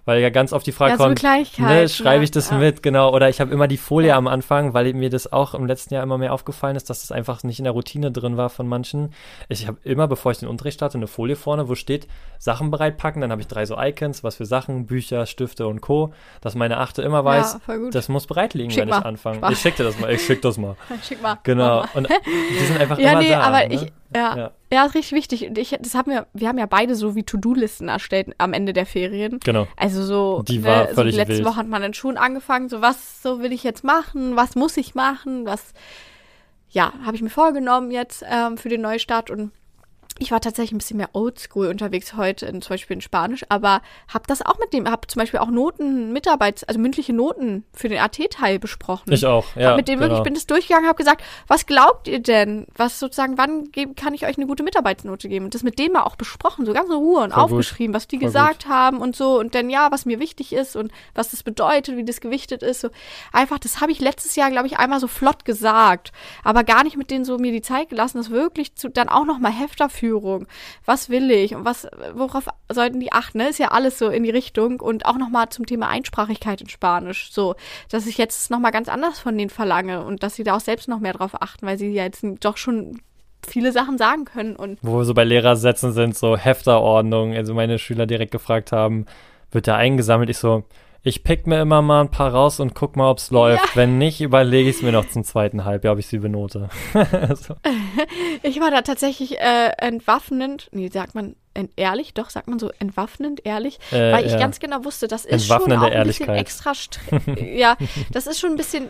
Weil 0.09 0.21
ja 0.21 0.31
ganz 0.31 0.53
oft 0.53 0.65
die 0.65 0.71
Frage 0.71 0.93
Ja, 0.93 0.97
kommt, 0.97 1.21
ne, 1.21 1.87
schreibe 1.87 2.23
ich 2.23 2.31
das 2.31 2.49
ja. 2.49 2.57
mit, 2.57 2.81
genau, 2.81 3.13
oder 3.13 3.29
ich 3.29 3.39
habe 3.39 3.51
immer 3.51 3.67
die 3.67 3.77
Folie 3.77 4.07
Ja. 4.09 4.17
am 4.17 4.25
Anfang, 4.27 4.73
weil 4.73 4.91
mir 4.95 5.11
das 5.11 5.31
auch 5.31 5.53
im 5.53 5.67
letzten 5.67 5.93
Jahr 5.93 6.01
immer 6.01 6.17
mehr 6.17 6.33
aufgefallen 6.33 6.75
ist, 6.75 6.89
dass 6.89 7.01
das 7.01 7.11
einfach 7.11 7.43
nicht 7.43 7.59
in 7.59 7.65
der 7.65 7.73
Routine 7.73 8.11
drin 8.11 8.35
war 8.35 8.49
von 8.49 8.67
manchen. 8.67 9.13
Ich 9.49 9.67
habe 9.67 9.77
immer, 9.83 10.07
bevor 10.07 10.31
ich 10.31 10.39
den 10.39 10.49
Unterricht 10.49 10.73
starte, 10.79 10.97
eine 10.97 11.05
Folie 11.05 11.35
vorne, 11.35 11.69
wo 11.69 11.75
steht, 11.75 12.07
Sachen 12.39 12.71
bereitpacken, 12.71 13.21
dann 13.21 13.29
habe 13.31 13.41
ich 13.41 13.47
drei 13.47 13.67
so 13.67 13.77
Icons, 13.79 14.23
was 14.23 14.37
für 14.37 14.45
Sachen, 14.45 14.87
Bücher, 14.87 15.27
Stifte 15.27 15.67
und 15.67 15.79
Co., 15.81 16.11
dass 16.41 16.55
meine 16.55 16.77
Achte 16.77 17.03
immer 17.03 17.23
weiß, 17.23 17.59
das 17.91 18.09
muss 18.09 18.25
bereit 18.25 18.55
liegen, 18.55 18.71
Schick 18.71 18.81
wenn 18.81 18.89
mal. 18.89 18.99
ich 19.01 19.05
anfange. 19.05 19.37
Spaß. 19.37 19.51
Ich 19.53 19.59
schick 19.59 19.75
dir 19.75 19.83
das 19.83 19.99
mal, 19.99 20.11
ich 20.11 20.25
schick 20.25 20.41
das 20.41 20.57
mal. 20.57 20.75
Schick 21.07 21.21
mal. 21.21 21.37
Genau. 21.43 21.83
Und 21.93 22.09
die 22.25 22.65
sind 22.65 22.81
einfach 22.81 22.97
Ja, 22.97 23.11
immer 23.11 23.21
nee, 23.21 23.29
da. 23.29 23.41
aber 23.41 23.67
ne? 23.67 23.73
ich, 23.75 23.91
ja, 24.15 24.37
Ja. 24.37 24.51
ja. 24.71 24.85
ist 24.85 24.95
richtig 24.95 25.11
wichtig. 25.15 25.47
Und 25.49 25.57
ich, 25.57 25.75
das 25.79 25.95
haben 25.95 26.11
wir, 26.11 26.27
wir 26.33 26.47
haben 26.47 26.57
ja 26.57 26.65
beide 26.65 26.95
so 26.95 27.15
wie 27.15 27.23
To-Do-Listen 27.23 27.87
erstellt 27.89 28.33
am 28.37 28.53
Ende 28.53 28.73
der 28.73 28.85
Ferien. 28.85 29.39
Genau. 29.43 29.67
Also 29.77 30.03
so, 30.03 30.43
Die 30.47 30.63
war 30.63 30.87
ne, 30.87 30.93
völlig 30.93 31.15
so 31.15 31.21
letzte 31.21 31.35
wild. 31.37 31.45
Woche 31.45 31.55
hat 31.57 31.67
man 31.67 31.81
dann 31.81 31.93
schon 31.93 32.17
angefangen, 32.17 32.69
so 32.69 32.81
was 32.81 33.21
so 33.21 33.41
will 33.41 33.51
ich 33.51 33.63
jetzt 33.63 33.83
machen, 33.83 34.35
was 34.35 34.55
muss 34.55 34.77
ich 34.77 34.95
machen, 34.95 35.45
was 35.45 35.73
ja, 36.71 36.93
habe 37.03 37.15
ich 37.15 37.21
mir 37.23 37.29
vorgenommen 37.31 37.89
jetzt 37.89 38.23
ähm, 38.29 38.57
für 38.57 38.69
den 38.69 38.81
Neustart 38.81 39.31
und 39.31 39.51
ich 40.19 40.31
war 40.31 40.41
tatsächlich 40.41 40.73
ein 40.73 40.77
bisschen 40.77 40.97
mehr 40.97 41.09
oldschool 41.13 41.67
unterwegs 41.67 42.15
heute, 42.15 42.45
in, 42.45 42.61
zum 42.61 42.73
Beispiel 42.73 42.95
in 42.95 43.01
Spanisch, 43.01 43.45
aber 43.49 43.81
habe 44.07 44.25
das 44.27 44.41
auch 44.45 44.59
mit 44.59 44.73
dem, 44.73 44.89
habe 44.89 45.07
zum 45.07 45.19
Beispiel 45.19 45.39
auch 45.39 45.49
Noten, 45.49 46.11
Mitarbeits-, 46.11 46.63
also 46.65 46.79
mündliche 46.79 47.13
Noten 47.13 47.63
für 47.73 47.89
den 47.89 47.99
AT-Teil 47.99 48.59
besprochen. 48.59 49.11
Ich 49.11 49.25
auch, 49.25 49.55
ja. 49.55 49.69
Hab 49.69 49.77
mit 49.77 49.87
dem 49.87 49.99
genau. 49.99 50.09
wirklich, 50.09 50.23
bin 50.23 50.33
das 50.33 50.45
durchgegangen, 50.45 50.87
habe 50.87 50.97
gesagt, 50.97 51.23
was 51.47 51.65
glaubt 51.65 52.07
ihr 52.07 52.19
denn? 52.19 52.67
Was 52.75 52.99
sozusagen, 52.99 53.37
wann 53.37 53.71
kann 53.95 54.13
ich 54.13 54.25
euch 54.25 54.37
eine 54.37 54.47
gute 54.47 54.63
Mitarbeitsnote 54.63 55.29
geben? 55.29 55.45
Und 55.45 55.55
das 55.55 55.63
mit 55.63 55.79
dem 55.79 55.93
mal 55.93 56.03
auch 56.03 56.15
besprochen, 56.15 56.65
so 56.65 56.73
ganz 56.73 56.89
in 56.89 56.95
Ruhe 56.95 57.21
und 57.21 57.33
Voll 57.33 57.43
gut. 57.43 57.51
aufgeschrieben, 57.51 57.93
was 57.93 58.07
die 58.07 58.17
Voll 58.17 58.27
gesagt 58.27 58.67
haben 58.67 58.99
und 58.99 59.15
so. 59.15 59.39
Und 59.39 59.55
dann 59.55 59.69
ja, 59.69 59.91
was 59.91 60.05
mir 60.05 60.19
wichtig 60.19 60.53
ist 60.53 60.75
und 60.75 60.91
was 61.15 61.31
das 61.31 61.43
bedeutet, 61.43 61.95
wie 61.95 62.03
das 62.03 62.21
gewichtet 62.21 62.61
ist. 62.61 62.81
So 62.81 62.89
einfach, 63.31 63.59
das 63.59 63.81
habe 63.81 63.91
ich 63.91 63.99
letztes 63.99 64.35
Jahr, 64.35 64.51
glaube 64.51 64.67
ich, 64.67 64.77
einmal 64.77 64.99
so 64.99 65.07
flott 65.07 65.45
gesagt, 65.45 66.11
aber 66.43 66.63
gar 66.63 66.83
nicht 66.83 66.97
mit 66.97 67.09
denen 67.09 67.25
so 67.25 67.37
mir 67.37 67.51
die 67.51 67.61
Zeit 67.61 67.89
gelassen, 67.89 68.17
das 68.17 68.29
wirklich 68.29 68.75
zu, 68.75 68.89
dann 68.89 69.09
auch 69.09 69.25
nochmal 69.25 69.51
Hefterführung. 70.09 70.47
Was 70.85 71.09
will 71.09 71.31
ich 71.31 71.55
und 71.55 71.65
was, 71.65 71.87
worauf 72.13 72.47
sollten 72.69 72.99
die 72.99 73.11
achten? 73.11 73.39
Ne? 73.39 73.49
Ist 73.49 73.59
ja 73.59 73.69
alles 73.69 73.99
so 73.99 74.09
in 74.09 74.23
die 74.23 74.29
Richtung 74.29 74.79
und 74.79 75.05
auch 75.05 75.17
nochmal 75.17 75.49
zum 75.49 75.65
Thema 75.65 75.87
Einsprachigkeit 75.87 76.61
in 76.61 76.69
Spanisch. 76.69 77.31
So, 77.31 77.55
dass 77.89 78.07
ich 78.07 78.17
jetzt 78.17 78.49
nochmal 78.51 78.71
ganz 78.71 78.89
anders 78.89 79.19
von 79.19 79.37
denen 79.37 79.49
verlange 79.49 80.03
und 80.03 80.23
dass 80.23 80.35
sie 80.35 80.43
da 80.43 80.55
auch 80.55 80.61
selbst 80.61 80.87
noch 80.87 80.99
mehr 80.99 81.13
drauf 81.13 81.41
achten, 81.41 81.65
weil 81.65 81.77
sie 81.77 81.91
ja 81.91 82.03
jetzt 82.03 82.25
doch 82.41 82.57
schon 82.57 83.01
viele 83.47 83.71
Sachen 83.71 83.97
sagen 83.97 84.25
können 84.25 84.55
und 84.55 84.79
Wo 84.81 84.97
wir 84.97 85.05
so 85.05 85.13
bei 85.13 85.23
Lehrersätzen 85.23 85.93
sind, 85.93 86.17
so 86.17 86.35
Hefterordnung. 86.35 87.33
Also 87.33 87.53
meine 87.53 87.79
Schüler 87.79 88.05
direkt 88.05 88.31
gefragt 88.31 88.71
haben, 88.71 89.05
wird 89.51 89.67
da 89.67 89.75
eingesammelt? 89.75 90.29
Ich 90.29 90.37
so, 90.37 90.63
ich 91.01 91.23
pick 91.23 91.47
mir 91.47 91.61
immer 91.61 91.81
mal 91.81 92.01
ein 92.01 92.11
paar 92.11 92.33
raus 92.33 92.59
und 92.59 92.75
guck 92.75 92.95
mal, 92.95 93.09
ob's 93.09 93.31
läuft. 93.31 93.75
Wenn 93.75 93.97
nicht, 93.97 94.21
überlege 94.21 94.69
ich 94.69 94.77
es 94.77 94.81
mir 94.81 94.91
noch 94.91 95.07
zum 95.09 95.23
zweiten 95.23 95.63
Halbjahr, 95.65 95.93
ob 95.93 95.99
ich 95.99 96.07
sie 96.07 96.19
benote. 96.19 96.69
so. 97.35 97.55
Ich 98.43 98.59
war 98.59 98.69
da 98.71 98.81
tatsächlich 98.81 99.39
äh, 99.39 99.71
entwaffnend, 99.77 100.69
nee, 100.71 100.89
sagt 100.89 101.15
man 101.15 101.35
ehrlich, 101.75 102.13
doch, 102.13 102.29
sagt 102.29 102.47
man 102.47 102.59
so 102.59 102.71
entwaffnend 102.79 103.45
ehrlich, 103.45 103.79
Äh, 103.91 104.11
weil 104.11 104.25
ich 104.25 104.33
ja. 104.33 104.37
ganz 104.39 104.59
genau 104.59 104.85
wusste, 104.85 105.07
das 105.07 105.25
ist 105.25 105.47
schon 105.47 105.71
auch 105.73 105.83
ein 105.83 106.07
bisschen 106.07 106.29
extra 106.29 106.73
Stress. 106.73 107.23
ja, 107.53 107.75
das 108.11 108.27
ist 108.27 108.39
schon 108.39 108.51
ein 108.51 108.57
bisschen 108.57 108.89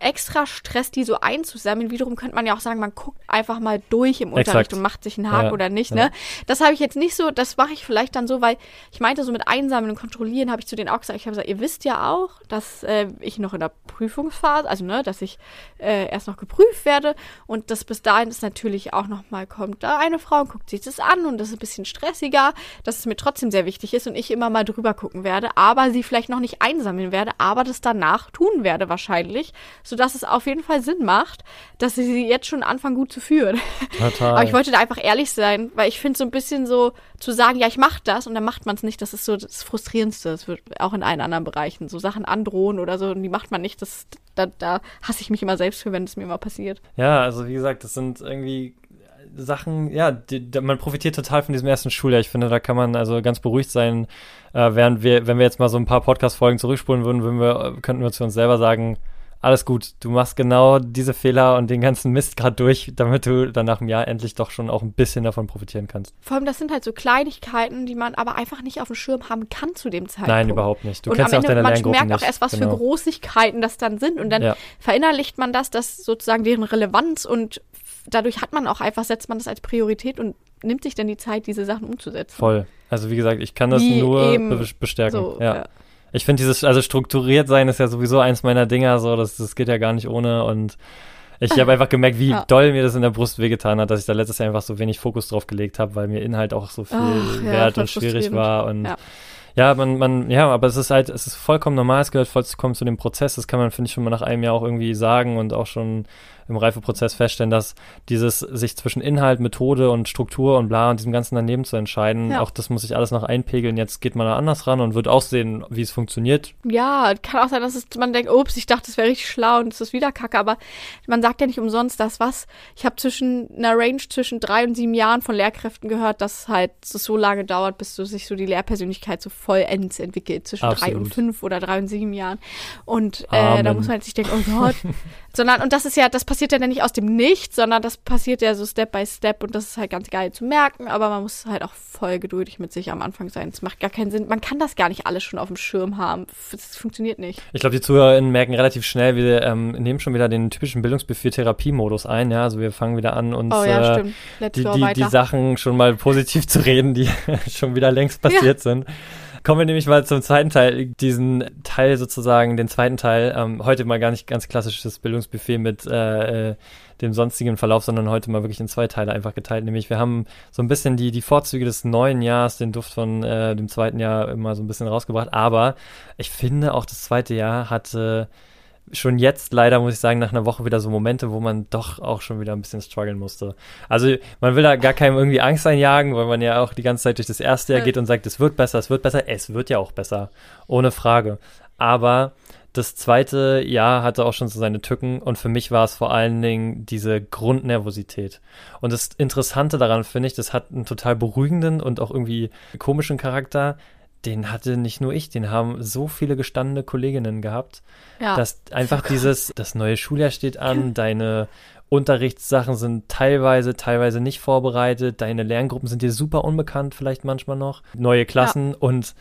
extra 0.00 0.46
Stress, 0.46 0.90
die 0.90 1.04
so 1.04 1.20
einzusammeln. 1.20 1.90
Wiederum 1.90 2.16
könnte 2.16 2.34
man 2.34 2.46
ja 2.46 2.54
auch 2.54 2.60
sagen, 2.60 2.80
man 2.80 2.94
guckt 2.94 3.20
einfach 3.28 3.60
mal 3.60 3.82
durch 3.90 4.20
im 4.20 4.32
Unterricht 4.32 4.48
Exakt. 4.48 4.72
und 4.72 4.82
macht 4.82 5.04
sich 5.04 5.18
einen 5.18 5.30
Haken 5.30 5.46
Ja, 5.46 5.52
oder 5.52 5.68
nicht, 5.68 5.90
ja. 5.90 5.96
ne? 5.96 6.10
Das 6.46 6.60
habe 6.60 6.72
ich 6.72 6.80
jetzt 6.80 6.96
nicht 6.96 7.14
so, 7.14 7.30
das 7.30 7.56
mache 7.56 7.72
ich 7.72 7.84
vielleicht 7.84 8.16
dann 8.16 8.26
so, 8.26 8.40
weil 8.40 8.56
ich 8.92 9.00
meinte, 9.00 9.24
so 9.24 9.32
mit 9.32 9.46
Einsammeln 9.46 9.90
und 9.90 9.98
Kontrollieren 9.98 10.50
habe 10.50 10.60
ich 10.60 10.66
zu 10.66 10.76
denen 10.76 10.88
auch 10.88 11.00
gesagt, 11.00 11.18
ich 11.18 11.26
habe 11.26 11.32
gesagt, 11.32 11.48
ihr 11.48 11.60
wisst 11.60 11.84
ja 11.84 12.10
auch, 12.10 12.30
dass 12.48 12.82
äh, 12.82 13.08
ich 13.20 13.38
noch 13.38 13.54
in 13.54 13.60
der 13.60 13.72
Prüfungsphase, 13.86 14.68
also 14.68 14.84
ne, 14.84 15.02
dass 15.02 15.22
ich 15.22 15.38
äh, 15.78 16.08
erst 16.10 16.26
noch 16.26 16.36
geprüft 16.36 16.84
werde 16.84 17.14
und 17.46 17.70
das 17.70 17.84
bis 17.84 18.02
dahin 18.02 18.28
ist 18.28 18.42
natürlich 18.42 18.92
auch 18.94 19.06
noch 19.06 19.30
mal 19.30 19.46
kommt 19.46 19.82
da 19.82 19.98
eine 19.98 20.18
Frau 20.18 20.40
und 20.40 20.50
guckt 20.50 20.70
sich 20.70 20.80
das 20.80 21.00
an 21.00 21.26
und 21.26 21.38
das 21.38 21.48
ist 21.48 21.56
ein 21.56 21.58
bisschen 21.58 21.84
stressiger, 21.84 22.54
dass 22.84 22.98
es 22.98 23.06
mir 23.06 23.16
trotzdem 23.16 23.50
sehr 23.50 23.66
wichtig 23.66 23.94
ist 23.94 24.06
und 24.06 24.16
ich 24.16 24.30
immer 24.30 24.50
mal 24.50 24.64
drüber 24.64 24.94
gucken 24.94 25.24
werde, 25.24 25.50
aber 25.56 25.90
sie 25.90 26.02
vielleicht 26.02 26.28
noch 26.28 26.40
nicht 26.40 26.62
einsammeln 26.62 27.12
werde, 27.12 27.32
aber 27.38 27.64
das 27.64 27.80
danach 27.80 28.30
tun 28.30 28.64
werde 28.64 28.88
wahrscheinlich, 28.88 29.52
sodass 29.90 30.14
es 30.14 30.24
auf 30.24 30.46
jeden 30.46 30.62
Fall 30.62 30.82
Sinn 30.82 31.04
macht, 31.04 31.44
dass 31.78 31.96
sie 31.96 32.04
sie 32.04 32.26
jetzt 32.26 32.46
schon 32.46 32.62
anfangen 32.62 32.94
gut 32.94 33.12
zu 33.12 33.20
führen. 33.20 33.60
Total. 33.98 34.30
Aber 34.30 34.44
ich 34.44 34.52
wollte 34.52 34.70
da 34.70 34.78
einfach 34.78 35.02
ehrlich 35.02 35.32
sein, 35.32 35.70
weil 35.74 35.88
ich 35.88 36.00
finde 36.00 36.16
so 36.16 36.24
ein 36.24 36.30
bisschen 36.30 36.66
so 36.66 36.92
zu 37.18 37.32
sagen, 37.32 37.58
ja, 37.58 37.66
ich 37.66 37.76
mache 37.76 38.00
das 38.04 38.26
und 38.26 38.34
dann 38.34 38.44
macht 38.44 38.64
man 38.64 38.76
es 38.76 38.82
nicht, 38.82 39.02
das 39.02 39.12
ist 39.12 39.24
so 39.24 39.36
das 39.36 39.62
Frustrierendste. 39.62 40.30
Das 40.30 40.48
wird 40.48 40.62
auch 40.80 40.94
in 40.94 41.02
allen 41.02 41.20
anderen 41.20 41.44
Bereichen. 41.44 41.88
So 41.88 41.98
Sachen 41.98 42.24
androhen 42.24 42.78
oder 42.78 42.98
so 42.98 43.10
und 43.10 43.22
die 43.22 43.28
macht 43.28 43.50
man 43.50 43.60
nicht, 43.60 43.82
das, 43.82 44.06
da, 44.34 44.46
da 44.46 44.80
hasse 45.02 45.20
ich 45.20 45.28
mich 45.28 45.42
immer 45.42 45.56
selbst 45.56 45.82
für, 45.82 45.92
wenn 45.92 46.04
es 46.04 46.16
mir 46.16 46.26
mal 46.26 46.38
passiert. 46.38 46.80
Ja, 46.96 47.20
also 47.20 47.46
wie 47.46 47.52
gesagt, 47.52 47.84
das 47.84 47.92
sind 47.92 48.20
irgendwie 48.20 48.74
Sachen, 49.36 49.90
ja, 49.90 50.10
die, 50.10 50.48
man 50.60 50.78
profitiert 50.78 51.14
total 51.14 51.42
von 51.42 51.52
diesem 51.52 51.68
ersten 51.68 51.90
Schuljahr. 51.90 52.20
Ich 52.20 52.30
finde, 52.30 52.48
da 52.48 52.60
kann 52.60 52.76
man 52.76 52.96
also 52.96 53.20
ganz 53.22 53.40
beruhigt 53.40 53.70
sein, 53.70 54.06
äh, 54.52 54.74
während 54.74 55.02
wir, 55.02 55.26
wenn 55.26 55.38
wir 55.38 55.44
jetzt 55.44 55.58
mal 55.58 55.68
so 55.68 55.76
ein 55.76 55.84
paar 55.84 56.00
Podcast-Folgen 56.00 56.58
zurückspulen 56.58 57.04
würden, 57.04 57.22
würden 57.22 57.40
wir, 57.40 57.76
könnten 57.82 58.02
wir 58.02 58.12
zu 58.12 58.24
uns 58.24 58.34
selber 58.34 58.58
sagen, 58.58 58.98
alles 59.42 59.64
gut, 59.64 59.94
du 60.00 60.10
machst 60.10 60.36
genau 60.36 60.78
diese 60.78 61.14
Fehler 61.14 61.56
und 61.56 61.70
den 61.70 61.80
ganzen 61.80 62.12
Mist 62.12 62.36
gerade 62.36 62.56
durch, 62.56 62.92
damit 62.94 63.24
du 63.24 63.50
dann 63.50 63.64
nach 63.64 63.80
einem 63.80 63.88
Jahr 63.88 64.06
endlich 64.06 64.34
doch 64.34 64.50
schon 64.50 64.68
auch 64.68 64.82
ein 64.82 64.92
bisschen 64.92 65.24
davon 65.24 65.46
profitieren 65.46 65.86
kannst. 65.86 66.14
Vor 66.20 66.36
allem, 66.36 66.44
das 66.44 66.58
sind 66.58 66.70
halt 66.70 66.84
so 66.84 66.92
Kleinigkeiten, 66.92 67.86
die 67.86 67.94
man 67.94 68.14
aber 68.14 68.34
einfach 68.34 68.62
nicht 68.62 68.82
auf 68.82 68.88
dem 68.88 68.96
Schirm 68.96 69.30
haben 69.30 69.48
kann 69.48 69.74
zu 69.74 69.88
dem 69.88 70.08
Zeitpunkt. 70.08 70.28
Nein, 70.28 70.50
überhaupt 70.50 70.84
nicht. 70.84 71.06
Du 71.06 71.10
und 71.10 71.16
kennst 71.16 71.32
am 71.32 71.36
ja 71.36 71.38
auch 71.38 71.50
Ende, 71.50 71.54
deine 71.54 71.62
man 71.62 71.72
Lerngruppen 71.72 72.08
merkt 72.08 72.22
auch 72.22 72.26
erst, 72.26 72.40
was 72.42 72.52
genau. 72.52 72.70
für 72.70 72.76
Großigkeiten 72.76 73.62
das 73.62 73.78
dann 73.78 73.98
sind 73.98 74.20
und 74.20 74.28
dann 74.28 74.42
Ja. 74.42 74.56
verinnerlicht 74.78 75.38
man 75.38 75.54
das, 75.54 75.70
das 75.70 75.96
sozusagen 75.96 76.44
deren 76.44 76.62
Relevanz 76.62 77.24
und 77.24 77.62
dadurch 78.06 78.42
hat 78.42 78.52
man 78.52 78.66
auch 78.66 78.82
einfach, 78.82 79.04
setzt 79.04 79.30
man 79.30 79.38
das 79.38 79.48
als 79.48 79.62
Priorität 79.62 80.20
und 80.20 80.36
nimmt 80.62 80.82
sich 80.82 80.94
dann 80.94 81.06
die 81.06 81.16
Zeit, 81.16 81.46
diese 81.46 81.64
Sachen 81.64 81.84
umzusetzen. 81.84 82.36
Voll. 82.36 82.66
Also 82.90 83.10
wie 83.10 83.16
gesagt, 83.16 83.40
ich 83.40 83.54
kann 83.54 83.70
das 83.70 83.80
Wie 83.80 84.00
nur 84.00 84.36
bestärken. 84.78 85.18
So, 85.18 85.38
ja. 85.40 85.54
ja. 85.54 85.64
Ich 86.12 86.24
finde 86.24 86.42
dieses, 86.42 86.64
also 86.64 86.82
strukturiert 86.82 87.48
sein 87.48 87.68
ist 87.68 87.78
ja 87.80 87.88
sowieso 87.88 88.20
eins 88.20 88.42
meiner 88.42 88.66
Dinger, 88.66 88.98
so, 88.98 89.16
das, 89.16 89.36
das 89.36 89.54
geht 89.54 89.68
ja 89.68 89.78
gar 89.78 89.92
nicht 89.92 90.08
ohne 90.08 90.44
und 90.44 90.76
ich 91.42 91.58
habe 91.58 91.72
einfach 91.72 91.88
gemerkt, 91.88 92.18
wie 92.18 92.30
Ja. 92.30 92.44
doll 92.46 92.72
mir 92.72 92.82
das 92.82 92.94
in 92.94 93.02
der 93.02 93.10
Brust 93.10 93.38
wehgetan 93.38 93.80
hat, 93.80 93.90
dass 93.90 94.00
ich 94.00 94.06
da 94.06 94.12
letztes 94.12 94.38
Jahr 94.38 94.48
einfach 94.48 94.60
so 94.62 94.78
wenig 94.78 94.98
Fokus 95.00 95.28
drauf 95.28 95.46
gelegt 95.46 95.78
habe, 95.78 95.94
weil 95.94 96.06
mir 96.06 96.20
Inhalt 96.20 96.52
auch 96.52 96.68
so 96.68 96.84
viel 96.84 96.98
Ach, 96.98 97.42
ja, 97.42 97.50
wert 97.52 97.74
voll 97.74 97.82
und 97.82 97.90
schwierig 97.90 98.32
war 98.32 98.66
und 98.66 98.84
Ja. 98.84 98.96
ja, 99.56 99.74
man, 99.74 99.96
man, 99.96 100.30
ja, 100.30 100.48
aber 100.48 100.66
es 100.66 100.76
ist 100.76 100.90
halt, 100.90 101.08
es 101.08 101.26
ist 101.26 101.36
vollkommen 101.36 101.76
normal, 101.76 102.02
es 102.02 102.10
gehört 102.10 102.28
vollkommen 102.28 102.74
zu 102.74 102.84
dem 102.84 102.98
Prozess, 102.98 103.36
das 103.36 103.46
kann 103.46 103.58
man, 103.58 103.70
finde 103.70 103.88
ich, 103.88 103.94
schon 103.94 104.04
mal 104.04 104.10
nach 104.10 104.22
einem 104.22 104.42
Jahr 104.42 104.52
auch 104.52 104.62
irgendwie 104.62 104.94
sagen 104.94 105.38
und 105.38 105.54
auch 105.54 105.66
schon 105.66 106.04
im 106.50 106.56
Reifeprozess 106.56 107.14
feststellen, 107.14 107.50
dass 107.50 107.74
dieses 108.08 108.40
sich 108.40 108.76
zwischen 108.76 109.00
Inhalt, 109.00 109.40
Methode 109.40 109.90
und 109.90 110.08
Struktur 110.08 110.58
und 110.58 110.68
bla 110.68 110.90
und 110.90 111.00
diesem 111.00 111.12
ganzen 111.12 111.34
daneben 111.36 111.64
zu 111.64 111.76
entscheiden, 111.76 112.30
Ja. 112.32 112.40
auch 112.40 112.50
das 112.50 112.68
muss 112.70 112.82
sich 112.82 112.94
alles 112.96 113.10
noch 113.10 113.22
einpegeln. 113.22 113.76
Jetzt 113.76 114.00
geht 114.00 114.14
man 114.14 114.26
da 114.26 114.36
anders 114.36 114.66
ran 114.66 114.80
und 114.80 114.94
wird 114.94 115.08
auch 115.08 115.22
sehen, 115.22 115.64
wie 115.70 115.82
es 115.82 115.90
funktioniert. 115.90 116.54
Ja, 116.64 117.14
kann 117.22 117.44
auch 117.44 117.48
sein, 117.48 117.62
dass 117.62 117.74
es, 117.74 117.86
man 117.98 118.12
denkt, 118.12 118.30
ups, 118.30 118.56
ich 118.56 118.66
dachte, 118.66 118.90
es 118.90 118.96
wäre 118.96 119.08
richtig 119.08 119.28
schlau 119.28 119.60
und 119.60 119.72
es 119.72 119.80
ist 119.80 119.92
wieder 119.92 120.12
kacke, 120.12 120.38
aber 120.38 120.58
man 121.06 121.22
sagt 121.22 121.40
ja 121.40 121.46
nicht 121.46 121.58
umsonst 121.60 121.98
das, 122.00 122.20
was. 122.20 122.46
Ich 122.76 122.84
habe 122.84 122.96
zwischen 122.96 123.48
einer 123.56 123.76
Range 123.76 123.98
zwischen 124.08 124.40
drei 124.40 124.64
und 124.64 124.74
sieben 124.74 124.94
Jahren 124.94 125.22
von 125.22 125.34
Lehrkräften 125.34 125.88
gehört, 125.88 126.20
dass 126.20 126.48
halt 126.48 126.72
es 126.82 126.90
so 127.04 127.16
lange 127.16 127.44
dauert, 127.44 127.78
bis 127.78 127.94
so 127.94 128.04
sich 128.04 128.26
so 128.26 128.34
die 128.34 128.46
Lehrpersönlichkeit 128.46 129.22
so 129.22 129.30
vollends 129.30 129.98
entwickelt, 130.00 130.48
zwischen 130.48 130.66
drei 130.66 130.72
Absolut. 130.72 130.96
und 131.04 131.14
fünf 131.14 131.42
oder 131.42 131.60
drei 131.60 131.78
und 131.78 131.88
sieben 131.88 132.12
Jahren. 132.12 132.38
Und 132.84 133.26
äh, 133.30 133.62
da 133.62 133.74
muss 133.74 133.86
man 133.86 133.96
jetzt 133.96 134.06
nicht 134.06 134.16
denken, 134.16 134.32
oh 134.48 134.58
Gott. 134.60 134.74
sondern, 135.36 135.62
und 135.62 135.72
das 135.72 135.84
ist 135.84 135.96
ja, 135.96 136.08
das 136.08 136.24
passiert 136.24 136.39
ja 136.40 136.58
dann 136.58 136.68
nicht 136.68 136.82
aus 136.82 136.92
dem 136.92 137.06
Nichts, 137.06 137.56
sondern 137.56 137.82
das 137.82 137.96
passiert 137.96 138.42
ja 138.42 138.54
so 138.54 138.64
Step 138.66 138.92
by 138.92 139.04
Step 139.06 139.42
und 139.42 139.54
das 139.54 139.64
ist 139.64 139.76
halt 139.76 139.90
ganz 139.90 140.10
geil 140.10 140.32
zu 140.32 140.44
merken, 140.44 140.88
aber 140.88 141.08
man 141.08 141.22
muss 141.22 141.46
halt 141.46 141.62
auch 141.62 141.72
voll 141.72 142.18
geduldig 142.18 142.58
mit 142.58 142.72
sich 142.72 142.90
am 142.90 143.02
Anfang 143.02 143.28
sein. 143.28 143.48
Es 143.48 143.62
macht 143.62 143.80
gar 143.80 143.90
keinen 143.90 144.10
Sinn. 144.10 144.28
Man 144.28 144.40
kann 144.40 144.58
das 144.58 144.76
gar 144.76 144.88
nicht 144.88 145.06
alles 145.06 145.22
schon 145.22 145.38
auf 145.38 145.48
dem 145.48 145.56
Schirm 145.56 145.96
haben. 145.96 146.26
Das 146.52 146.76
funktioniert 146.76 147.18
nicht. 147.18 147.42
Ich 147.52 147.60
glaube, 147.60 147.76
die 147.76 147.82
ZuhörerInnen 147.82 148.30
merken 148.30 148.54
relativ 148.54 148.84
schnell, 148.84 149.16
wir 149.16 149.42
ähm, 149.42 149.72
nehmen 149.72 150.00
schon 150.00 150.14
wieder 150.14 150.28
den 150.28 150.50
typischen 150.50 150.82
Bildungsbuffet-Therapie-Modus 150.82 152.06
ein. 152.06 152.30
Ja, 152.30 152.44
also 152.44 152.60
wir 152.60 152.72
fangen 152.72 152.96
wieder 152.96 153.16
an, 153.16 153.34
uns 153.34 153.54
Oh 153.54 153.64
ja, 153.64 153.98
äh, 153.98 154.50
die, 154.50 154.64
die, 154.64 154.92
die 154.94 155.04
Sachen 155.04 155.56
schon 155.56 155.76
mal 155.76 155.94
positiv 155.96 156.46
zu 156.48 156.64
reden, 156.64 156.94
die 156.94 157.08
schon 157.50 157.74
wieder 157.74 157.90
längst 157.90 158.22
passiert 158.22 158.60
sind. 158.60 158.86
Kommen 159.42 159.60
wir 159.60 159.64
nämlich 159.64 159.86
mal 159.86 160.04
zum 160.04 160.20
zweiten 160.20 160.50
Teil, 160.50 160.86
diesen 161.00 161.44
Teil 161.62 161.96
sozusagen, 161.96 162.58
den 162.58 162.68
zweiten 162.68 162.98
Teil, 162.98 163.34
ähm, 163.34 163.64
heute 163.64 163.86
mal 163.86 163.98
gar 163.98 164.10
nicht 164.10 164.26
ganz 164.26 164.48
klassisches 164.48 164.98
Bildungsbuffet 164.98 165.56
mit 165.56 165.86
äh, 165.86 166.50
äh, 166.50 166.56
dem 167.00 167.14
sonstigen 167.14 167.56
Verlauf, 167.56 167.84
sondern 167.84 168.10
heute 168.10 168.30
mal 168.30 168.42
wirklich 168.42 168.60
in 168.60 168.68
zwei 168.68 168.86
Teile 168.86 169.12
einfach 169.12 169.34
geteilt. 169.34 169.64
Nämlich 169.64 169.88
wir 169.88 169.98
haben 169.98 170.26
so 170.50 170.62
ein 170.62 170.68
bisschen 170.68 170.98
die, 170.98 171.10
die 171.10 171.22
Vorzüge 171.22 171.64
des 171.64 171.84
neuen 171.84 172.20
Jahres, 172.20 172.58
den 172.58 172.70
Duft 172.70 172.92
von 172.92 173.22
äh, 173.22 173.56
dem 173.56 173.68
zweiten 173.68 173.98
Jahr 173.98 174.28
immer 174.28 174.54
so 174.54 174.62
ein 174.62 174.66
bisschen 174.66 174.88
rausgebracht. 174.88 175.32
Aber 175.32 175.74
ich 176.18 176.30
finde 176.30 176.74
auch 176.74 176.84
das 176.84 177.02
zweite 177.02 177.34
Jahr 177.34 177.70
hatte 177.70 178.28
schon 178.92 179.18
jetzt 179.18 179.52
leider, 179.52 179.80
muss 179.80 179.94
ich 179.94 180.00
sagen, 180.00 180.18
nach 180.18 180.32
einer 180.32 180.44
Woche 180.44 180.64
wieder 180.64 180.80
so 180.80 180.90
Momente, 180.90 181.30
wo 181.30 181.40
man 181.40 181.66
doch 181.70 181.98
auch 181.98 182.20
schon 182.20 182.40
wieder 182.40 182.52
ein 182.52 182.60
bisschen 182.62 182.82
strugglen 182.82 183.18
musste. 183.18 183.54
Also 183.88 184.16
man 184.40 184.56
will 184.56 184.62
da 184.62 184.76
gar 184.76 184.92
keinem 184.92 185.16
irgendwie 185.16 185.40
Angst 185.40 185.66
einjagen, 185.66 186.14
weil 186.14 186.26
man 186.26 186.42
ja 186.42 186.62
auch 186.62 186.74
die 186.74 186.82
ganze 186.82 187.04
Zeit 187.04 187.18
durch 187.18 187.26
das 187.28 187.40
erste 187.40 187.72
Jahr 187.72 187.80
Ja. 187.80 187.84
geht 187.84 187.96
und 187.96 188.06
sagt, 188.06 188.26
es 188.26 188.40
wird 188.40 188.56
besser, 188.56 188.78
es 188.78 188.90
wird 188.90 189.02
besser. 189.02 189.28
Es 189.28 189.52
wird 189.52 189.70
ja 189.70 189.78
auch 189.78 189.92
besser, 189.92 190.30
ohne 190.66 190.90
Frage. 190.90 191.38
Aber 191.78 192.32
das 192.72 192.94
zweite 192.94 193.62
Jahr 193.66 194.02
hatte 194.02 194.24
auch 194.24 194.32
schon 194.32 194.46
so 194.48 194.60
seine 194.60 194.80
Tücken 194.80 195.20
und 195.20 195.38
für 195.38 195.48
mich 195.48 195.70
war 195.72 195.84
es 195.84 195.94
vor 195.94 196.12
allen 196.12 196.40
Dingen 196.40 196.86
diese 196.86 197.20
Grundnervosität. 197.20 198.40
Und 198.80 198.92
das 198.92 199.10
Interessante 199.18 199.76
daran 199.78 200.04
finde 200.04 200.28
ich, 200.28 200.34
das 200.34 200.52
hat 200.52 200.66
einen 200.72 200.84
total 200.84 201.16
beruhigenden 201.16 201.80
und 201.80 202.00
auch 202.00 202.10
irgendwie 202.10 202.50
komischen 202.78 203.16
Charakter. 203.16 203.76
Den 204.24 204.52
hatte 204.52 204.76
nicht 204.76 205.00
nur 205.00 205.12
ich, 205.12 205.30
den 205.30 205.50
haben 205.50 205.82
so 205.82 206.06
viele 206.06 206.36
gestandene 206.36 206.82
Kolleginnen 206.82 207.40
gehabt 207.40 207.82
ja. 208.20 208.36
dass 208.36 208.60
einfach 208.70 209.02
Oh 209.04 209.08
dieses, 209.08 209.52
das 209.54 209.74
neue 209.74 209.96
Schuljahr 209.96 210.30
steht 210.30 210.58
an, 210.58 210.94
deine 210.94 211.48
Unterrichtssachen 211.88 212.76
sind 212.76 213.08
teilweise, 213.08 213.74
teilweise 213.74 214.20
nicht 214.20 214.40
vorbereitet, 214.40 215.20
deine 215.20 215.42
Lerngruppen 215.42 215.88
sind 215.88 216.02
dir 216.02 216.12
super 216.12 216.44
unbekannt, 216.44 216.94
vielleicht 216.94 217.24
manchmal 217.24 217.56
noch, 217.56 217.82
neue 217.94 218.26
Klassen 218.26 218.74
und 218.74 219.14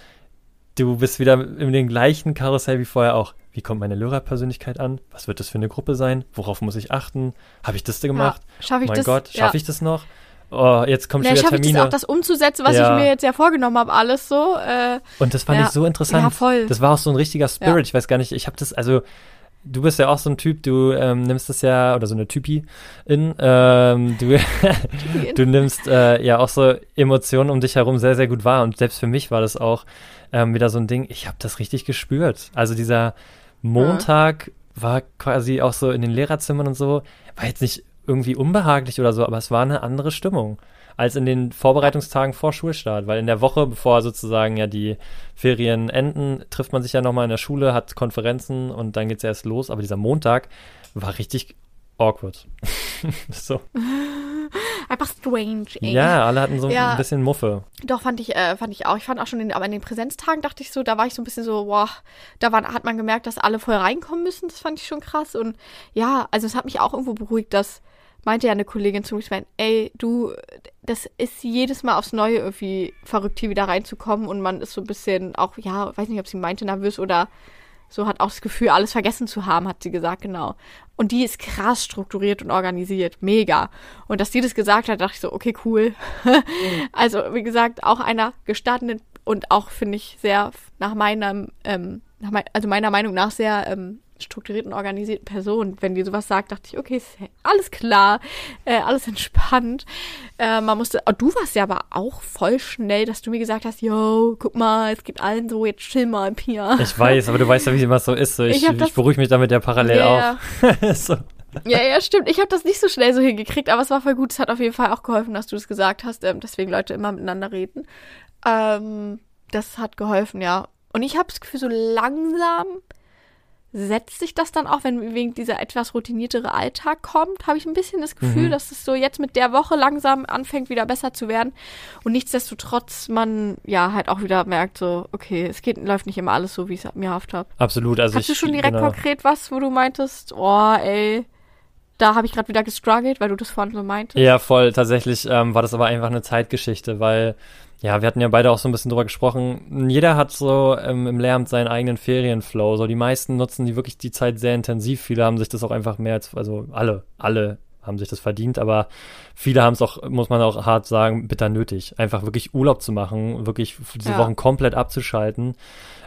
du 0.78 0.98
bist 0.98 1.20
wieder 1.20 1.34
in 1.34 1.74
dem 1.74 1.88
gleichen 1.88 2.34
Karussell 2.34 2.80
wie 2.80 2.86
vorher 2.86 3.16
auch. 3.16 3.34
Wie 3.52 3.62
kommt 3.62 3.80
meine 3.80 3.96
Lehrerpersönlichkeit 3.96 4.80
an? 4.80 5.02
Was 5.12 5.28
wird 5.28 5.40
das 5.40 5.50
für 5.50 5.58
eine 5.58 5.68
Gruppe 5.68 5.96
sein? 5.96 6.24
Worauf 6.34 6.62
muss 6.62 6.76
ich 6.76 6.92
achten? 6.92 7.34
Habe 7.64 7.78
ich 7.78 7.84
das 7.84 8.00
gemacht? 8.00 8.42
Ja. 8.46 8.64
Schaffe 8.64 8.84
ich 8.84 8.90
mein 8.90 8.98
das? 8.98 9.06
Gott, 9.06 9.34
ja. 9.34 9.40
schaffe 9.40 9.58
ich 9.58 9.64
das 9.64 9.82
noch? 9.82 10.06
Oh, 10.52 10.84
jetzt 10.88 11.06
Ja, 11.06 11.12
schon 11.12 11.22
wieder 11.22 11.36
schaffe 11.36 11.56
ich 11.56 11.62
das 11.62 11.68
Termine. 11.68 11.84
auch, 11.86 11.90
das 11.90 12.04
umzusetzen, 12.04 12.66
was 12.66 12.76
Ja. 12.76 12.96
ich 12.98 13.04
mir 13.04 13.08
jetzt 13.10 13.24
ja 13.24 13.34
vorgenommen 13.34 13.78
habe, 13.78 13.94
alles 13.94 14.28
so. 14.28 14.56
Äh, 14.58 15.00
Und 15.20 15.34
das 15.34 15.44
fand 15.44 15.60
Ja. 15.60 15.66
ich 15.66 15.72
so 15.72 15.86
interessant. 15.86 16.24
Ja, 16.24 16.30
voll. 16.32 16.66
Das 16.68 16.82
war 16.82 16.94
auch 16.94 16.98
so 16.98 17.10
ein 17.12 17.16
richtiger 17.16 17.48
Spirit. 17.48 17.76
Ja. 17.76 17.82
Ich 17.82 17.94
weiß 17.94 18.08
gar 18.08 18.18
nicht, 18.18 18.32
ich 18.32 18.48
habe 18.48 18.58
das, 18.58 18.74
also 18.74 19.02
du 19.64 19.82
bist 19.82 20.00
ja 20.00 20.08
auch 20.08 20.18
so 20.18 20.30
ein 20.30 20.38
Typ, 20.38 20.64
du 20.64 20.94
ähm, 20.94 21.24
nimmst 21.24 21.50
das 21.50 21.62
ja, 21.62 21.94
oder 21.96 22.08
so 22.08 22.16
eine 22.16 22.28
Typi 22.28 22.64
in, 23.06 23.36
ähm, 23.38 24.18
du, 24.18 24.40
du 25.36 25.46
nimmst 25.46 25.88
äh, 25.88 26.22
ja 26.24 26.40
auch 26.40 26.50
so 26.50 26.74
Emotionen 26.96 27.50
um 27.50 27.60
dich 27.62 27.76
herum 27.76 28.00
sehr, 28.00 28.16
sehr 28.16 28.28
gut 28.28 28.44
wahr. 28.46 28.64
Und 28.64 28.78
selbst 28.78 29.00
für 29.00 29.08
mich 29.08 29.30
war 29.32 29.42
das 29.42 29.56
auch 29.58 29.86
ähm, 30.32 30.54
wieder 30.54 30.70
so 30.70 30.80
ein 30.80 30.88
Ding, 30.88 31.06
ich 31.10 31.28
habe 31.28 31.36
das 31.40 31.60
richtig 31.60 31.86
gespürt. 31.86 32.50
Also 32.56 32.74
dieser 32.74 33.14
Montag 33.62 34.52
war 34.76 35.02
quasi 35.18 35.62
auch 35.62 35.74
so 35.74 35.92
in 35.92 36.02
den 36.02 36.12
Lehrerzimmern 36.12 36.68
und 36.68 36.74
so, 36.76 37.04
war 37.36 37.46
jetzt 37.46 37.62
nicht 37.62 37.84
irgendwie 38.10 38.36
unbehaglich 38.36 39.00
oder 39.00 39.14
so, 39.14 39.24
aber 39.26 39.38
es 39.38 39.52
war 39.52 39.62
eine 39.62 39.84
andere 39.84 40.12
Stimmung 40.12 40.60
als 40.98 41.16
in 41.16 41.26
den 41.26 41.54
Vorbereitungstagen 41.54 42.34
vor 42.34 42.52
Schulstart, 42.52 43.08
weil 43.08 43.20
in 43.20 43.28
der 43.28 43.40
Woche, 43.40 43.68
bevor 43.68 44.02
sozusagen 44.02 44.58
ja 44.58 44.68
die 44.68 44.98
Ferien 45.34 45.90
enden, 45.90 46.44
trifft 46.50 46.74
man 46.74 46.84
sich 46.84 46.92
ja 46.92 47.02
nochmal 47.02 47.24
in 47.24 47.30
der 47.30 47.38
Schule, 47.38 47.74
hat 47.74 47.96
Konferenzen 47.96 48.70
und 48.70 48.98
dann 48.98 49.08
geht's 49.08 49.24
erst 49.24 49.46
los, 49.46 49.70
aber 49.70 49.82
dieser 49.82 49.96
Montag 49.96 50.50
war 50.96 51.18
richtig 51.18 51.56
awkward. 51.98 52.48
so. 53.32 53.62
einfach 54.90 55.08
strange, 55.08 55.68
ey. 55.82 55.92
Ja, 55.94 56.26
alle 56.26 56.42
hatten 56.42 56.60
so 56.60 56.70
Ja. 56.70 56.92
ein 56.92 56.98
bisschen 56.98 57.22
Muffe. 57.24 57.64
Doch, 57.84 58.02
fand 58.02 58.20
ich, 58.20 58.36
äh, 58.36 58.58
fand 58.58 58.74
ich 58.74 58.86
auch. 58.86 58.98
Ich 58.98 59.06
fand 59.06 59.20
auch 59.22 59.28
schon, 59.28 59.40
in, 59.40 59.54
aber 59.54 59.66
in 59.66 59.72
den 59.72 59.82
Präsenztagen 59.82 60.42
dachte 60.42 60.64
ich 60.64 60.72
so, 60.74 60.84
da 60.84 60.98
war 60.98 61.06
ich 61.06 61.14
so 61.14 61.22
ein 61.22 61.26
bisschen 61.26 61.44
so, 61.46 61.66
boah, 61.66 61.88
da 62.40 62.52
war, 62.52 62.64
hat 62.74 62.84
man 62.84 62.98
gemerkt, 62.98 63.26
dass 63.28 63.38
alle 63.38 63.60
voll 63.60 63.76
reinkommen 63.76 64.24
müssen. 64.24 64.50
Das 64.50 64.60
fand 64.60 64.80
ich 64.80 64.88
schon 64.88 65.00
krass. 65.00 65.36
Und 65.36 65.56
ja, 65.94 66.28
also 66.32 66.46
es 66.48 66.56
hat 66.56 66.66
mich 66.66 66.80
auch 66.80 66.94
irgendwo 66.94 67.14
beruhigt, 67.14 67.54
dass 67.54 67.82
meinte 68.26 68.48
ja 68.48 68.52
eine 68.54 68.66
Kollegin 68.66 69.04
zu 69.04 69.16
mir, 69.16 69.22
ich 69.22 69.32
mein, 69.32 69.46
ey, 69.58 69.92
du, 69.98 70.34
das 70.84 71.10
ist 71.18 71.44
jedes 71.44 71.84
Mal 71.84 71.98
aufs 71.98 72.14
Neue 72.14 72.38
irgendwie 72.38 72.94
verrückt, 73.04 73.40
hier 73.40 73.50
wieder 73.50 73.68
reinzukommen 73.68 74.28
und 74.28 74.42
man 74.42 74.62
ist 74.62 74.74
so 74.74 74.82
ein 74.82 74.88
bisschen 74.88 75.36
auch, 75.36 75.58
ja, 75.58 75.96
weiß 75.98 76.10
nicht, 76.10 76.20
ob 76.20 76.28
sie 76.28 76.38
meinte, 76.38 76.66
nervös 76.66 77.00
oder 77.00 77.30
so 77.90 78.06
hat 78.06 78.20
auch 78.20 78.28
das 78.28 78.42
Gefühl, 78.42 78.70
alles 78.70 78.92
vergessen 78.92 79.28
zu 79.28 79.48
haben, 79.48 79.68
hat 79.68 79.82
sie 79.82 79.90
gesagt, 79.90 80.22
genau. 80.22 80.56
Und 80.96 81.12
die 81.12 81.24
ist 81.24 81.40
krass 81.40 81.84
strukturiert 81.84 82.44
und 82.44 82.52
organisiert, 82.52 83.18
mega. 83.22 83.72
Und 84.08 84.22
dass 84.22 84.30
die 84.30 84.42
das 84.42 84.54
gesagt 84.54 84.90
hat, 84.90 85.02
dachte 85.02 85.16
ich 85.16 85.20
so, 85.20 85.34
okay, 85.34 85.56
cool. 85.66 85.96
also, 86.92 87.34
wie 87.34 87.42
gesagt, 87.42 87.84
auch 87.84 88.00
einer 88.00 88.34
gestandenen 88.46 89.02
und 89.24 89.50
auch, 89.50 89.70
finde 89.70 89.96
ich, 89.96 90.18
sehr 90.22 90.52
nach 90.78 90.94
meinem, 90.94 91.52
ähm, 91.64 92.02
nach 92.20 92.32
mein, 92.32 92.44
also 92.54 92.68
meiner 92.68 92.92
Meinung 92.92 93.14
nach 93.14 93.32
sehr 93.32 93.66
ähm, 93.68 94.02
strukturierten, 94.24 94.74
organisierten 94.74 95.26
Person. 95.26 95.78
Wenn 95.80 95.96
die 95.96 96.04
sowas 96.04 96.28
sagt, 96.28 96.52
dachte 96.52 96.70
ich, 96.72 96.78
okay, 96.78 97.02
alles 97.44 97.72
klar, 97.72 98.20
äh, 98.66 98.78
alles 98.78 99.08
entspannt. 99.08 99.86
Äh, 100.38 100.62
man 100.62 100.78
musste, 100.78 101.02
oh, 101.06 101.12
du 101.18 101.34
warst 101.36 101.56
ja 101.56 101.64
aber 101.64 101.86
auch 101.90 102.22
voll 102.22 102.60
schnell, 102.60 103.06
dass 103.06 103.22
du 103.22 103.32
mir 103.32 103.40
gesagt 103.40 103.66
hast, 103.66 103.82
yo, 103.82 104.36
guck 104.40 104.56
mal, 104.56 104.94
es 104.94 105.04
gibt 105.04 105.22
allen 105.22 105.50
so, 105.50 105.66
jetzt 105.66 105.82
chill 105.82 106.06
mal, 106.06 106.32
Pia. 106.34 106.80
Ich 106.80 106.98
weiß, 106.98 107.30
aber 107.30 107.38
du 107.38 107.48
weißt 107.48 107.68
ja, 107.68 107.74
wie 107.74 107.84
immer 107.84 108.00
so 108.00 108.14
ist. 108.14 108.36
So, 108.36 108.44
ich, 108.44 108.64
ich, 108.64 108.82
ich 108.82 108.94
beruhige 108.94 109.20
mich 109.20 109.30
damit 109.30 109.52
ja 109.52 109.60
parallel 109.60 109.98
yeah. 109.98 110.40
auch. 110.62 110.94
so. 110.94 111.18
Ja, 111.66 111.82
ja, 111.82 112.00
stimmt. 112.00 112.30
Ich 112.30 112.38
habe 112.38 112.48
das 112.48 112.64
nicht 112.64 112.80
so 112.80 112.88
schnell 112.88 113.14
so 113.14 113.22
hingekriegt, 113.22 113.70
aber 113.70 113.82
es 113.82 113.90
war 113.90 114.02
voll 114.02 114.16
gut. 114.16 114.32
Es 114.32 114.40
hat 114.40 114.50
auf 114.50 114.60
jeden 114.60 114.74
Fall 114.74 114.92
auch 114.92 115.04
geholfen, 115.04 115.34
dass 115.34 115.48
du 115.48 115.56
das 115.56 115.68
gesagt 115.68 116.04
hast. 116.04 116.24
Ähm, 116.24 116.40
deswegen 116.40 116.72
Leute 116.72 116.94
immer 116.94 117.12
miteinander 117.12 117.52
reden. 117.52 117.88
Ähm, 118.46 119.20
das 119.52 119.78
hat 119.78 119.98
geholfen, 119.98 120.42
ja. 120.42 120.68
Und 120.94 121.04
ich 121.04 121.18
habe 121.18 121.28
das 121.28 121.40
Gefühl, 121.40 121.60
so 121.60 121.68
langsam 121.68 122.68
setzt 123.72 124.20
sich 124.20 124.34
das 124.34 124.52
dann 124.52 124.66
auch, 124.66 124.84
wenn 124.84 125.14
wegen 125.14 125.36
dieser 125.36 125.62
etwas 125.62 125.94
routiniertere 125.94 126.54
Alltag 126.54 127.04
kommt, 127.04 127.46
habe 127.46 127.58
ich 127.58 127.68
ein 127.68 127.74
bisschen 127.74 128.02
das 128.02 128.16
Gefühl, 128.16 128.48
mhm. 128.48 128.52
dass 128.52 128.72
es 128.72 128.84
so 128.84 128.96
jetzt 128.96 129.20
mit 129.20 129.36
der 129.36 129.54
Woche 129.54 129.76
langsam 129.76 130.26
anfängt, 130.28 130.70
wieder 130.70 130.88
besser 130.88 131.14
zu 131.14 131.28
werden. 131.28 131.54
Und 132.04 132.14
nichtsdestotrotz 132.14 133.10
man 133.10 133.58
ja 133.66 133.94
halt 133.94 134.10
auch 134.10 134.22
wieder 134.22 134.46
merkt, 134.46 134.80
so, 134.80 135.08
okay, 135.12 135.46
es 135.46 135.62
geht, 135.62 135.78
läuft 135.78 136.08
nicht 136.08 136.18
immer 136.18 136.32
alles 136.32 136.56
so, 136.56 136.68
wie 136.68 136.74
ich 136.74 136.86
es 136.86 136.96
mir 136.96 137.10
erhofft 137.10 137.34
habe. 137.34 137.48
Absolut. 137.58 138.00
Also 138.00 138.16
Hast 138.16 138.24
ich, 138.24 138.28
du 138.28 138.36
schon 138.36 138.54
direkt 138.54 138.74
genau. 138.74 138.88
konkret 138.88 139.24
was, 139.24 139.52
wo 139.52 139.60
du 139.60 139.70
meintest, 139.70 140.34
oh, 140.34 140.74
ey, 140.74 141.26
da 142.00 142.16
habe 142.16 142.26
ich 142.26 142.34
gerade 142.34 142.48
wieder 142.48 142.64
gestruggelt, 142.64 143.20
weil 143.20 143.30
du 143.30 143.36
das 143.36 143.52
vorhin 143.52 143.76
so 143.76 143.84
meintest. 143.84 144.18
Ja, 144.18 144.40
voll. 144.40 144.74
Tatsächlich 144.74 145.28
ähm, 145.30 145.54
war 145.54 145.62
das 145.62 145.76
aber 145.76 145.86
einfach 145.86 146.08
eine 146.08 146.24
Zeitgeschichte, 146.24 147.00
weil 147.00 147.36
ja, 147.82 148.02
wir 148.02 148.08
hatten 148.08 148.20
ja 148.20 148.28
beide 148.28 148.52
auch 148.52 148.58
so 148.58 148.68
ein 148.68 148.74
bisschen 148.74 148.90
drüber 148.90 149.06
gesprochen. 149.06 149.90
Jeder 149.90 150.18
hat 150.18 150.32
so 150.32 150.78
ähm, 150.78 151.08
im 151.08 151.20
Lehramt 151.20 151.48
seinen 151.48 151.68
eigenen 151.68 151.96
Ferienflow. 151.96 152.76
So 152.76 152.88
die 152.88 152.96
meisten 152.96 153.38
nutzen 153.38 153.66
die 153.66 153.76
wirklich 153.78 153.98
die 153.98 154.12
Zeit 154.12 154.40
sehr 154.40 154.54
intensiv. 154.54 155.02
Viele 155.02 155.24
haben 155.24 155.38
sich 155.38 155.48
das 155.48 155.64
auch 155.64 155.72
einfach 155.72 155.98
mehr 155.98 156.14
als, 156.14 156.36
also 156.36 156.68
alle, 156.72 157.04
alle 157.18 157.58
haben 157.82 157.98
sich 157.98 158.10
das 158.10 158.20
verdient, 158.20 158.60
aber 158.60 158.88
viele 159.36 159.64
haben 159.64 159.74
es 159.74 159.82
auch, 159.82 160.08
muss 160.10 160.30
man 160.30 160.42
auch 160.42 160.66
hart 160.66 160.86
sagen, 160.86 161.28
bitter 161.28 161.50
nötig. 161.50 161.96
Einfach 161.98 162.24
wirklich 162.24 162.54
Urlaub 162.54 162.82
zu 162.82 162.92
machen, 162.92 163.46
wirklich 163.46 163.78
diese 163.96 164.12
ja. 164.12 164.18
Wochen 164.18 164.36
komplett 164.36 164.76
abzuschalten. 164.76 165.56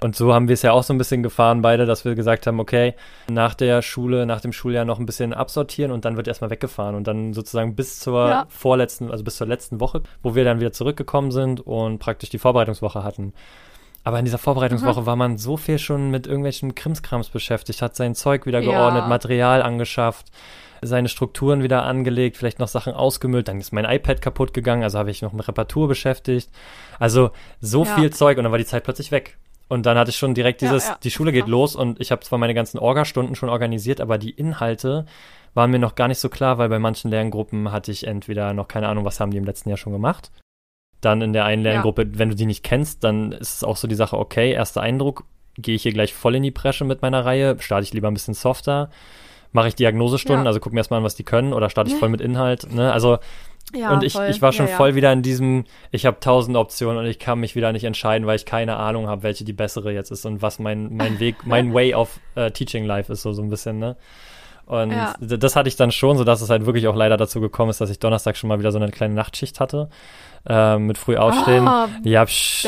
Und 0.02 0.16
so 0.16 0.34
haben 0.34 0.48
wir 0.48 0.54
es 0.54 0.62
ja 0.62 0.72
auch 0.72 0.82
so 0.82 0.92
ein 0.92 0.98
bisschen 0.98 1.22
gefahren, 1.22 1.62
beide, 1.62 1.86
dass 1.86 2.04
wir 2.04 2.14
gesagt 2.14 2.46
haben, 2.46 2.60
okay, 2.60 2.94
nach 3.30 3.54
der 3.54 3.82
Schule, 3.82 4.26
nach 4.26 4.40
dem 4.40 4.52
Schuljahr 4.52 4.84
noch 4.84 4.98
ein 4.98 5.06
bisschen 5.06 5.32
absortieren 5.32 5.92
und 5.92 6.04
dann 6.04 6.16
wird 6.16 6.28
erstmal 6.28 6.50
weggefahren 6.50 6.94
und 6.94 7.06
dann 7.06 7.32
sozusagen 7.32 7.74
bis 7.74 7.98
zur 7.98 8.28
ja. 8.28 8.46
vorletzten, 8.48 9.10
also 9.10 9.24
bis 9.24 9.36
zur 9.36 9.46
letzten 9.46 9.80
Woche, 9.80 10.02
wo 10.22 10.34
wir 10.34 10.44
dann 10.44 10.60
wieder 10.60 10.72
zurückgekommen 10.72 11.30
sind 11.30 11.60
und 11.60 11.98
praktisch 11.98 12.30
die 12.30 12.38
Vorbereitungswoche 12.38 13.02
hatten. 13.02 13.32
Aber 14.04 14.18
in 14.18 14.24
dieser 14.24 14.38
Vorbereitungswoche 14.38 15.02
mhm. 15.02 15.06
war 15.06 15.16
man 15.16 15.38
so 15.38 15.56
viel 15.56 15.78
schon 15.78 16.10
mit 16.10 16.26
irgendwelchen 16.26 16.74
Krimskrams 16.74 17.28
beschäftigt, 17.28 17.82
hat 17.82 17.94
sein 17.94 18.14
Zeug 18.14 18.46
wieder 18.46 18.60
geordnet, 18.60 19.04
ja. 19.04 19.08
Material 19.08 19.62
angeschafft, 19.62 20.26
seine 20.82 21.08
Strukturen 21.08 21.62
wieder 21.62 21.84
angelegt, 21.84 22.36
vielleicht 22.36 22.58
noch 22.58 22.68
Sachen 22.68 22.92
ausgemüllt, 22.92 23.48
dann 23.48 23.60
ist 23.60 23.72
mein 23.72 23.84
iPad 23.84 24.20
kaputt 24.20 24.52
gegangen, 24.52 24.82
also 24.82 24.98
habe 24.98 25.10
ich 25.10 25.22
noch 25.22 25.32
mit 25.32 25.46
Reparatur 25.46 25.88
beschäftigt. 25.88 26.50
Also 26.98 27.30
so 27.60 27.84
ja. 27.84 27.94
viel 27.94 28.10
Zeug 28.10 28.36
und 28.36 28.44
dann 28.44 28.52
war 28.52 28.58
die 28.58 28.66
Zeit 28.66 28.84
plötzlich 28.84 29.12
weg. 29.12 29.38
Und 29.68 29.86
dann 29.86 29.96
hatte 29.96 30.10
ich 30.10 30.16
schon 30.16 30.34
direkt 30.34 30.60
dieses, 30.60 30.84
ja, 30.84 30.90
ja. 30.90 30.98
die 31.02 31.10
Schule 31.10 31.32
geht 31.32 31.46
los 31.46 31.76
und 31.76 32.00
ich 32.00 32.10
habe 32.10 32.20
zwar 32.20 32.38
meine 32.38 32.52
ganzen 32.52 32.78
Orga-Stunden 32.78 33.34
schon 33.34 33.48
organisiert, 33.48 34.00
aber 34.00 34.18
die 34.18 34.30
Inhalte 34.30 35.06
waren 35.54 35.70
mir 35.70 35.78
noch 35.78 35.94
gar 35.94 36.08
nicht 36.08 36.18
so 36.18 36.28
klar, 36.28 36.58
weil 36.58 36.68
bei 36.68 36.78
manchen 36.78 37.10
Lerngruppen 37.10 37.72
hatte 37.72 37.90
ich 37.90 38.06
entweder 38.06 38.52
noch 38.52 38.68
keine 38.68 38.88
Ahnung, 38.88 39.04
was 39.04 39.20
haben 39.20 39.30
die 39.30 39.38
im 39.38 39.44
letzten 39.44 39.70
Jahr 39.70 39.78
schon 39.78 39.92
gemacht. 39.92 40.30
Dann 41.00 41.22
in 41.22 41.32
der 41.32 41.44
einen 41.44 41.62
Lerngruppe, 41.62 42.18
wenn 42.18 42.28
du 42.28 42.36
die 42.36 42.46
nicht 42.46 42.64
kennst, 42.64 43.02
dann 43.04 43.32
ist 43.32 43.54
es 43.56 43.64
auch 43.64 43.76
so 43.76 43.88
die 43.88 43.94
Sache, 43.94 44.18
okay, 44.18 44.52
erster 44.52 44.82
Eindruck, 44.82 45.24
gehe 45.56 45.74
ich 45.74 45.82
hier 45.82 45.92
gleich 45.92 46.14
voll 46.14 46.34
in 46.34 46.42
die 46.42 46.50
Bresche 46.50 46.84
mit 46.84 47.02
meiner 47.02 47.24
Reihe, 47.24 47.56
starte 47.58 47.84
ich 47.84 47.92
lieber 47.92 48.08
ein 48.08 48.14
bisschen 48.14 48.34
softer 48.34 48.90
mache 49.52 49.68
ich 49.68 49.74
Diagnosestunden, 49.74 50.44
ja. 50.44 50.48
also 50.48 50.60
gucken 50.60 50.76
wir 50.76 50.80
erstmal 50.80 50.98
an, 50.98 51.04
was 51.04 51.14
die 51.14 51.24
können, 51.24 51.52
oder 51.52 51.70
starte 51.70 51.90
ich 51.90 51.96
voll 51.96 52.08
mit 52.08 52.20
Inhalt. 52.20 52.72
Ne? 52.72 52.92
Also 52.92 53.18
ja, 53.74 53.92
und 53.92 54.02
ich, 54.02 54.18
ich 54.18 54.42
war 54.42 54.52
schon 54.52 54.66
ja, 54.66 54.76
voll 54.76 54.94
wieder 54.94 55.12
in 55.12 55.22
diesem, 55.22 55.64
ich 55.90 56.04
habe 56.04 56.20
tausend 56.20 56.56
Optionen 56.56 56.98
und 56.98 57.06
ich 57.06 57.18
kann 57.18 57.38
mich 57.38 57.54
wieder 57.54 57.72
nicht 57.72 57.84
entscheiden, 57.84 58.26
weil 58.26 58.36
ich 58.36 58.44
keine 58.44 58.76
Ahnung 58.76 59.06
habe, 59.06 59.22
welche 59.22 59.44
die 59.44 59.52
bessere 59.52 59.92
jetzt 59.92 60.10
ist 60.10 60.26
und 60.26 60.42
was 60.42 60.58
mein, 60.58 60.94
mein 60.96 61.20
Weg, 61.20 61.36
mein 61.44 61.72
Way 61.72 61.94
of 61.94 62.18
uh, 62.36 62.50
Teaching 62.50 62.84
Life 62.84 63.12
ist, 63.12 63.22
so, 63.22 63.32
so 63.32 63.42
ein 63.42 63.48
bisschen, 63.48 63.78
ne? 63.78 63.96
Und 64.64 64.94
das 65.20 65.56
hatte 65.56 65.68
ich 65.68 65.76
dann 65.76 65.90
schon, 65.90 66.16
so 66.16 66.24
dass 66.24 66.40
es 66.40 66.48
halt 66.48 66.64
wirklich 66.66 66.86
auch 66.86 66.94
leider 66.94 67.16
dazu 67.16 67.40
gekommen 67.40 67.70
ist, 67.70 67.80
dass 67.80 67.90
ich 67.90 67.98
Donnerstag 67.98 68.36
schon 68.36 68.48
mal 68.48 68.60
wieder 68.60 68.70
so 68.70 68.78
eine 68.78 68.90
kleine 68.90 69.12
Nachtschicht 69.12 69.58
hatte 69.58 69.90
äh, 70.46 70.78
mit 70.78 70.98
früh 70.98 71.16
aufstehen. 71.16 71.68
Oh, 71.68 71.86
ja, 72.04 72.24
psch, 72.24 72.66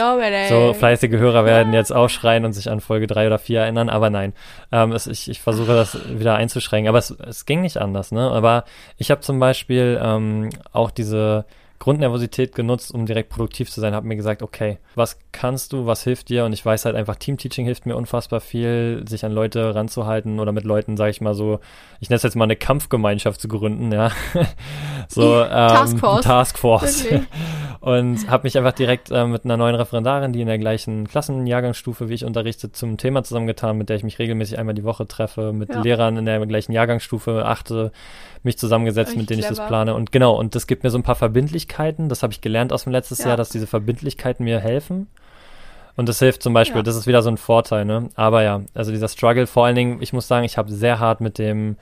so 0.48 0.74
fleißige 0.74 1.12
Hörer 1.12 1.44
werden 1.44 1.72
jetzt 1.72 1.92
aufschreien 1.92 2.44
und 2.44 2.52
sich 2.52 2.70
an 2.70 2.80
Folge 2.80 3.06
drei 3.06 3.26
oder 3.26 3.38
vier 3.38 3.60
erinnern, 3.60 3.88
aber 3.88 4.10
nein. 4.10 4.32
Ähm, 4.72 4.92
es, 4.92 5.06
ich, 5.06 5.28
ich 5.28 5.40
versuche 5.40 5.74
das 5.74 5.98
wieder 6.08 6.36
einzuschränken, 6.36 6.88
aber 6.88 6.98
es, 6.98 7.10
es 7.10 7.46
ging 7.46 7.62
nicht 7.62 7.78
anders, 7.78 8.12
ne? 8.12 8.30
Aber 8.30 8.64
ich 8.96 9.10
habe 9.10 9.20
zum 9.20 9.40
Beispiel 9.40 10.00
ähm, 10.02 10.50
auch 10.72 10.90
diese 10.90 11.44
Grundnervosität 11.84 12.54
genutzt, 12.54 12.94
um 12.94 13.04
direkt 13.04 13.28
produktiv 13.28 13.70
zu 13.70 13.78
sein, 13.78 13.94
habe 13.94 14.06
mir 14.06 14.16
gesagt, 14.16 14.42
okay, 14.42 14.78
was 14.94 15.18
kannst 15.32 15.74
du, 15.74 15.84
was 15.84 16.02
hilft 16.02 16.30
dir? 16.30 16.46
Und 16.46 16.54
ich 16.54 16.64
weiß 16.64 16.86
halt 16.86 16.96
einfach, 16.96 17.16
Teamteaching 17.16 17.66
hilft 17.66 17.84
mir 17.84 17.94
unfassbar 17.94 18.40
viel, 18.40 19.04
sich 19.06 19.22
an 19.24 19.32
Leute 19.32 19.74
ranzuhalten 19.74 20.40
oder 20.40 20.52
mit 20.52 20.64
Leuten, 20.64 20.96
sage 20.96 21.10
ich 21.10 21.20
mal 21.20 21.34
so, 21.34 21.60
ich 22.00 22.08
nenne 22.08 22.16
es 22.16 22.22
jetzt 22.22 22.36
mal 22.36 22.44
eine 22.44 22.56
Kampfgemeinschaft 22.56 23.38
zu 23.38 23.48
gründen, 23.48 23.92
ja. 23.92 24.12
so 25.08 25.40
ähm, 25.42 25.48
Taskforce. 25.48 26.24
Taskforce. 26.24 27.06
und 27.80 28.30
habe 28.30 28.44
mich 28.44 28.56
einfach 28.58 28.72
direkt 28.72 29.10
äh, 29.10 29.26
mit 29.26 29.44
einer 29.44 29.56
neuen 29.56 29.74
Referendarin, 29.74 30.32
die 30.32 30.40
in 30.40 30.46
der 30.46 30.58
gleichen 30.58 31.06
Klassenjahrgangsstufe 31.06 32.08
wie 32.08 32.14
ich 32.14 32.24
unterrichtet, 32.24 32.76
zum 32.76 32.96
Thema 32.96 33.22
zusammengetan, 33.24 33.76
mit 33.76 33.88
der 33.88 33.96
ich 33.96 34.02
mich 34.02 34.18
regelmäßig 34.18 34.58
einmal 34.58 34.74
die 34.74 34.84
Woche 34.84 35.06
treffe, 35.06 35.52
mit 35.52 35.70
ja. 35.70 35.80
Lehrern 35.80 36.16
in 36.16 36.24
der 36.24 36.44
gleichen 36.46 36.72
Jahrgangsstufe 36.72 37.44
achte, 37.44 37.92
mich 38.42 38.58
zusammengesetzt, 38.58 39.10
Echt 39.10 39.18
mit 39.18 39.30
denen 39.30 39.40
clever. 39.40 39.52
ich 39.52 39.58
das 39.58 39.66
plane. 39.66 39.94
Und 39.94 40.12
genau, 40.12 40.38
und 40.38 40.54
das 40.54 40.66
gibt 40.66 40.84
mir 40.84 40.90
so 40.90 40.98
ein 40.98 41.02
paar 41.02 41.14
Verbindlichkeiten. 41.14 42.08
Das 42.08 42.22
habe 42.22 42.32
ich 42.32 42.40
gelernt 42.40 42.72
aus 42.72 42.84
dem 42.84 42.92
letzten 42.92 43.14
ja. 43.20 43.28
Jahr, 43.28 43.36
dass 43.36 43.48
diese 43.48 43.66
Verbindlichkeiten 43.66 44.44
mir 44.44 44.60
helfen. 44.60 45.08
Und 45.96 46.08
das 46.08 46.18
hilft 46.18 46.42
zum 46.42 46.52
Beispiel, 46.52 46.78
ja. 46.78 46.82
das 46.82 46.96
ist 46.96 47.06
wieder 47.06 47.22
so 47.22 47.30
ein 47.30 47.36
Vorteil, 47.36 47.84
ne? 47.84 48.08
Aber 48.16 48.42
ja, 48.42 48.62
also 48.74 48.90
dieser 48.90 49.08
Struggle, 49.08 49.46
vor 49.46 49.66
allen 49.66 49.76
Dingen, 49.76 50.02
ich 50.02 50.12
muss 50.12 50.26
sagen, 50.26 50.44
ich 50.44 50.58
habe 50.58 50.72
sehr 50.72 50.98
hart 50.98 51.20
mit 51.20 51.38
dem 51.38 51.76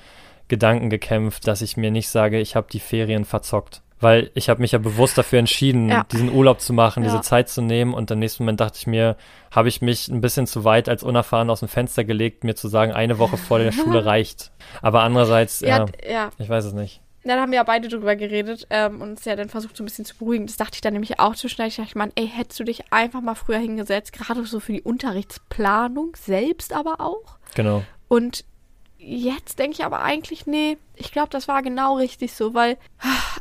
Gedanken 0.48 0.90
gekämpft, 0.90 1.46
dass 1.46 1.62
ich 1.62 1.78
mir 1.78 1.90
nicht 1.90 2.10
sage, 2.10 2.38
ich 2.38 2.56
habe 2.56 2.66
die 2.70 2.80
Ferien 2.80 3.24
verzockt. 3.24 3.80
Weil 4.02 4.30
ich 4.34 4.48
habe 4.48 4.60
mich 4.60 4.72
ja 4.72 4.78
bewusst 4.78 5.16
dafür 5.16 5.38
entschieden, 5.38 5.88
ja. 5.88 6.04
diesen 6.10 6.32
Urlaub 6.32 6.60
zu 6.60 6.72
machen, 6.72 7.04
ja. 7.04 7.10
diese 7.10 7.22
Zeit 7.22 7.48
zu 7.48 7.62
nehmen. 7.62 7.94
Und 7.94 8.10
im 8.10 8.18
nächsten 8.18 8.42
Moment 8.42 8.60
dachte 8.60 8.76
ich 8.78 8.86
mir, 8.86 9.16
habe 9.50 9.68
ich 9.68 9.80
mich 9.80 10.08
ein 10.08 10.20
bisschen 10.20 10.46
zu 10.46 10.64
weit 10.64 10.88
als 10.88 11.04
unerfahren 11.04 11.50
aus 11.50 11.60
dem 11.60 11.68
Fenster 11.68 12.02
gelegt, 12.02 12.42
mir 12.42 12.54
zu 12.54 12.66
sagen, 12.68 12.92
eine 12.92 13.18
Woche 13.18 13.36
vor 13.36 13.60
der 13.60 13.70
Schule 13.72 14.04
reicht. 14.04 14.50
Aber 14.82 15.02
andererseits, 15.02 15.60
ja, 15.60 15.86
ja, 16.08 16.30
ich 16.38 16.48
weiß 16.48 16.64
es 16.64 16.72
nicht. 16.72 17.00
Ja, 17.24 17.36
da 17.36 17.42
haben 17.42 17.52
wir 17.52 17.58
ja 17.58 17.62
beide 17.62 17.86
drüber 17.86 18.16
geredet 18.16 18.66
ähm, 18.70 19.00
und 19.00 19.20
es 19.20 19.24
ja 19.24 19.36
dann 19.36 19.48
versucht, 19.48 19.76
so 19.76 19.84
ein 19.84 19.86
bisschen 19.86 20.04
zu 20.04 20.16
beruhigen. 20.16 20.46
Das 20.46 20.56
dachte 20.56 20.74
ich 20.74 20.80
dann 20.80 20.92
nämlich 20.92 21.20
auch 21.20 21.36
zu 21.36 21.48
schnell. 21.48 21.68
Ich 21.68 21.76
dachte, 21.76 21.96
Mann, 21.96 22.10
ey, 22.16 22.28
hättest 22.28 22.58
du 22.58 22.64
dich 22.64 22.92
einfach 22.92 23.20
mal 23.20 23.36
früher 23.36 23.58
hingesetzt, 23.58 24.12
gerade 24.12 24.44
so 24.44 24.58
für 24.58 24.72
die 24.72 24.82
Unterrichtsplanung 24.82 26.16
selbst 26.16 26.72
aber 26.72 27.00
auch. 27.00 27.38
Genau. 27.54 27.84
Und 28.08 28.44
jetzt 29.04 29.58
denke 29.58 29.72
ich 29.74 29.84
aber 29.84 30.02
eigentlich, 30.02 30.46
nee, 30.46 30.78
ich 30.96 31.10
glaube, 31.10 31.28
das 31.30 31.48
war 31.48 31.62
genau 31.62 31.96
richtig 31.96 32.34
so, 32.34 32.54
weil 32.54 32.78